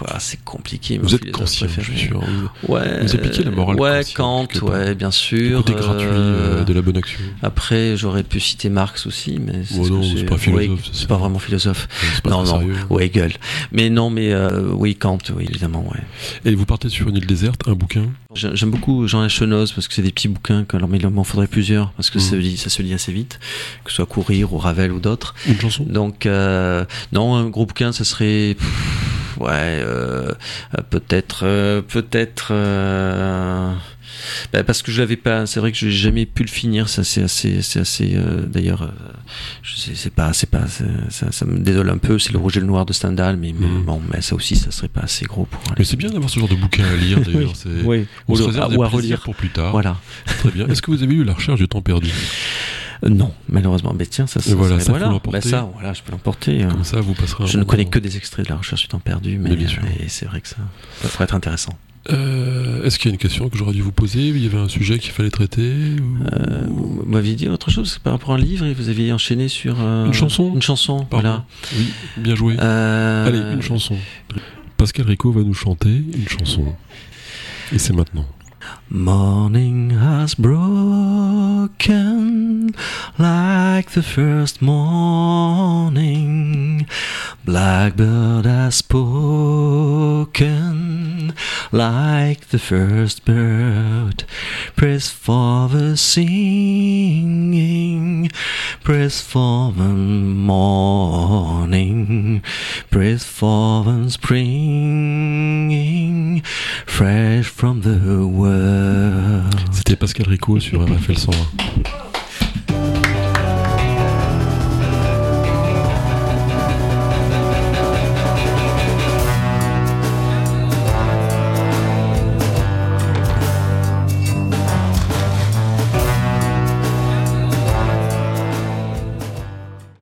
ah, 0.07 0.17
c'est 0.19 0.43
compliqué. 0.43 0.97
Vous 0.97 1.13
êtes 1.15 1.31
conscient, 1.31 1.67
je 1.67 1.81
suis 1.81 1.97
sûr. 1.97 2.19
Vous, 2.21 2.73
Ouais. 2.73 3.01
Vous 3.05 3.15
appliquez 3.15 3.43
la 3.43 3.51
morale 3.51 3.79
Ouais, 3.79 4.01
Kant, 4.15 4.47
ouais, 4.61 4.95
bien 4.95 5.11
sûr. 5.11 5.57
côté 5.63 5.73
gratuit 5.73 6.07
euh, 6.07 6.61
euh, 6.61 6.63
de 6.63 6.73
la 6.73 6.81
bonne 6.81 6.97
action. 6.97 7.19
Après, 7.41 7.95
j'aurais 7.97 8.23
pu 8.23 8.39
citer 8.39 8.69
Marx 8.69 9.05
aussi, 9.07 9.39
mais 9.39 9.63
c'est 9.65 9.75
Oh 9.79 9.87
non, 9.89 10.01
c'est 10.03 10.23
pas 10.25 10.37
philosophe, 10.37 10.89
c'est 10.91 11.07
pas 11.07 11.17
vraiment 11.17 11.39
philosophe. 11.39 11.87
C'est 12.15 12.23
pas 12.23 12.29
non, 12.29 12.43
non. 12.43 12.45
sérieux. 12.59 12.75
Ouais, 12.89 13.09
gueule. 13.09 13.33
Mais 13.71 13.89
non, 13.89 14.09
mais 14.09 14.31
euh, 14.33 14.69
oui, 14.73 14.95
Kant, 14.95 15.17
oui, 15.35 15.45
évidemment, 15.49 15.83
ouais. 15.91 16.01
Et 16.45 16.55
vous 16.55 16.65
partez 16.65 16.89
sur 16.89 17.07
une 17.09 17.17
île 17.17 17.25
déserte, 17.27 17.61
un 17.67 17.73
bouquin? 17.73 18.05
J'ai- 18.33 18.55
J'aime 18.55 18.71
beaucoup 18.71 19.07
Jean 19.07 19.27
Chenoz 19.29 19.71
parce 19.73 19.87
que 19.87 19.93
c'est 19.93 20.01
des 20.01 20.11
petits 20.11 20.27
bouquins, 20.27 20.65
alors, 20.73 20.87
mais 20.87 20.97
il 20.97 21.07
m'en 21.09 21.23
faudrait 21.23 21.47
plusieurs 21.47 21.91
parce 21.91 22.09
que 22.09 22.17
Mhm. 22.19 22.23
ça, 22.23 22.35
lit- 22.37 22.57
ça 22.57 22.69
se 22.69 22.81
lit 22.81 22.93
assez 22.93 23.11
vite, 23.11 23.39
que 23.83 23.89
ce 23.91 23.97
soit 23.97 24.05
Courir 24.05 24.53
ou 24.53 24.57
Ravel 24.57 24.91
ou 24.91 24.99
d'autres. 24.99 25.33
Une 25.47 25.59
chanson? 25.59 25.83
Donc, 25.87 26.25
euh, 26.25 26.85
non, 27.13 27.35
un 27.35 27.49
gros 27.49 27.65
bouquin, 27.65 27.91
ça 27.91 28.03
serait. 28.03 28.55
pff, 28.57 28.67
ouais, 29.39 29.49
euh, 29.83 30.31
peut-être. 30.89 31.41
euh, 31.43 31.81
peut-être. 31.81 32.49
euh, 32.51 33.73
bah, 34.53 34.63
parce 34.63 34.81
que 34.83 34.91
je 34.91 35.01
l'avais 35.01 35.15
pas. 35.15 35.45
C'est 35.45 35.59
vrai 35.59 35.71
que 35.71 35.77
j'ai 35.77 35.91
jamais 35.91 36.25
pu 36.25 36.43
le 36.43 36.49
finir. 36.49 36.89
Ça, 36.89 37.03
c'est 37.03 37.23
assez. 37.23 37.61
C'est 37.61 37.79
assez. 37.79 38.11
euh, 38.15 38.45
D'ailleurs, 38.45 38.83
euh, 38.83 38.87
je 39.63 39.75
sais, 39.75 39.91
c'est 39.95 40.13
pas. 40.13 40.31
C'est 40.33 40.49
pas. 40.49 40.65
Ça, 41.09 41.31
ça 41.31 41.45
me 41.45 41.57
désole 41.59 41.89
un 41.89 41.97
peu. 41.97 42.19
C'est 42.19 42.31
le 42.33 42.37
rouge 42.39 42.57
et 42.57 42.59
le 42.59 42.65
noir 42.67 42.85
de 42.85 42.93
Stendhal, 42.93 43.37
mais, 43.37 43.51
Mhm. 43.53 43.83
bon, 43.83 44.01
mais 44.13 44.21
ça 44.21 44.35
aussi, 44.35 44.55
ça 44.55 44.69
serait 44.71 44.89
pas 44.89 45.01
assez 45.01 45.25
gros 45.25 45.45
pour. 45.45 45.61
Mais 45.77 45.85
c'est 45.85 45.97
bien 45.97 46.09
d'avoir 46.09 46.29
ce 46.29 46.39
genre 46.39 46.49
de 46.49 46.55
bouquin 46.55 46.83
à 46.85 46.95
lire 46.95 47.19
d'ailleurs. 47.25 47.53
Oui, 47.65 47.81
Oui, 47.85 48.05
On 48.27 48.33
ou, 48.33 48.37
des 48.51 48.57
ou 48.77 48.83
à 48.83 48.87
relire. 48.87 49.21
pour 49.21 49.35
plus 49.35 49.49
tard. 49.49 49.71
Voilà. 49.71 49.97
Très 50.39 50.51
bien. 50.51 50.67
Est-ce 50.67 50.81
que 50.81 50.91
vous 50.91 51.01
avez 51.03 51.13
lu 51.13 51.23
La 51.23 51.33
recherche 51.33 51.59
du 51.59 51.67
temps 51.67 51.81
perdu? 51.81 52.09
Non, 53.09 53.31
malheureusement. 53.49 53.95
Mais 53.97 54.05
tiens, 54.05 54.27
ça, 54.27 54.39
ça 54.41 54.53
voilà, 54.55 54.79
ça, 54.79 54.91
voilà. 54.91 55.09
Bah, 55.31 55.41
ça, 55.41 55.69
voilà, 55.73 55.93
je 55.93 56.01
peux 56.03 56.11
l'emporter. 56.11 56.63
euh. 56.63 56.69
Comme 56.69 56.83
ça, 56.83 57.01
vous 57.01 57.13
passerez 57.13 57.47
Je 57.47 57.57
ne 57.57 57.63
connais 57.63 57.85
que 57.85 57.99
des 57.99 58.17
extraits 58.17 58.45
de 58.45 58.51
la 58.51 58.57
recherche 58.57 58.81
du 58.83 58.87
temps 58.87 58.99
perdu, 58.99 59.37
mais, 59.39 59.49
Mais 59.49 59.65
euh, 59.65 60.05
c'est 60.07 60.25
vrai 60.25 60.41
que 60.41 60.47
ça, 60.47 60.57
ça 61.01 61.09
pourrait 61.09 61.23
être 61.25 61.35
intéressant. 61.35 61.77
Euh, 62.11 62.83
Est-ce 62.83 62.97
qu'il 62.97 63.09
y 63.09 63.11
a 63.11 63.13
une 63.13 63.19
question 63.19 63.47
que 63.49 63.57
j'aurais 63.57 63.73
dû 63.73 63.81
vous 63.83 63.91
poser 63.91 64.27
Il 64.29 64.41
y 64.43 64.47
avait 64.47 64.57
un 64.57 64.67
sujet 64.67 64.97
qu'il 64.97 65.11
fallait 65.11 65.29
traiter 65.29 65.71
ou- 66.01 66.17
Euh, 66.33 66.65
vous 66.67 67.03
m'aviez 67.05 67.35
dit 67.35 67.47
autre 67.47 67.69
chose 67.69 67.99
par 68.03 68.13
rapport 68.13 68.31
à 68.31 68.35
un 68.35 68.39
livre 68.39 68.65
et 68.65 68.73
vous 68.73 68.89
aviez 68.89 69.13
enchaîné 69.13 69.47
sur 69.49 69.75
euh, 69.79 70.07
Une 70.07 70.13
chanson 70.13 70.51
Une 70.55 70.63
chanson, 70.63 71.05
Pardon. 71.05 71.29
voilà. 71.29 71.45
Oui, 71.77 71.91
bien 72.17 72.33
joué. 72.35 72.55
Euh, 72.59 73.27
Allez, 73.27 73.37
une 73.55 73.61
chanson. 73.61 73.95
Pascal 74.77 75.05
Rico 75.05 75.31
va 75.31 75.41
nous 75.43 75.53
chanter 75.53 75.89
une 75.89 76.27
chanson. 76.27 76.73
Et 77.71 77.77
c'est 77.77 77.93
maintenant. 77.93 78.25
Morning 78.93 79.91
has 79.91 80.35
broken 80.35 81.71
like 83.17 83.91
the 83.91 84.03
first 84.03 84.61
morning. 84.61 86.05
Blackbird 87.45 88.43
has 88.45 88.75
spoken 88.75 90.41
like 91.71 92.49
the 92.49 92.59
first 92.59 93.23
bird. 93.23 94.25
Praise 94.75 95.09
for 95.09 95.69
the 95.69 95.95
singing, 95.95 96.29
praise 98.83 99.21
for 99.21 99.71
the 99.71 99.83
morning, 99.83 101.63
praise 102.89 103.23
for 103.23 103.85
the 103.85 104.11
springing, 104.11 104.51
fresh 106.85 107.47
from 107.47 107.81
the 107.81 108.27
world. 108.27 108.80
Euh, 108.81 109.41
C'était 109.71 109.95
Pascal 109.95 110.27
Rico 110.27 110.59
sur 110.59 110.81
RFL 110.83 111.17
101. 111.17 111.35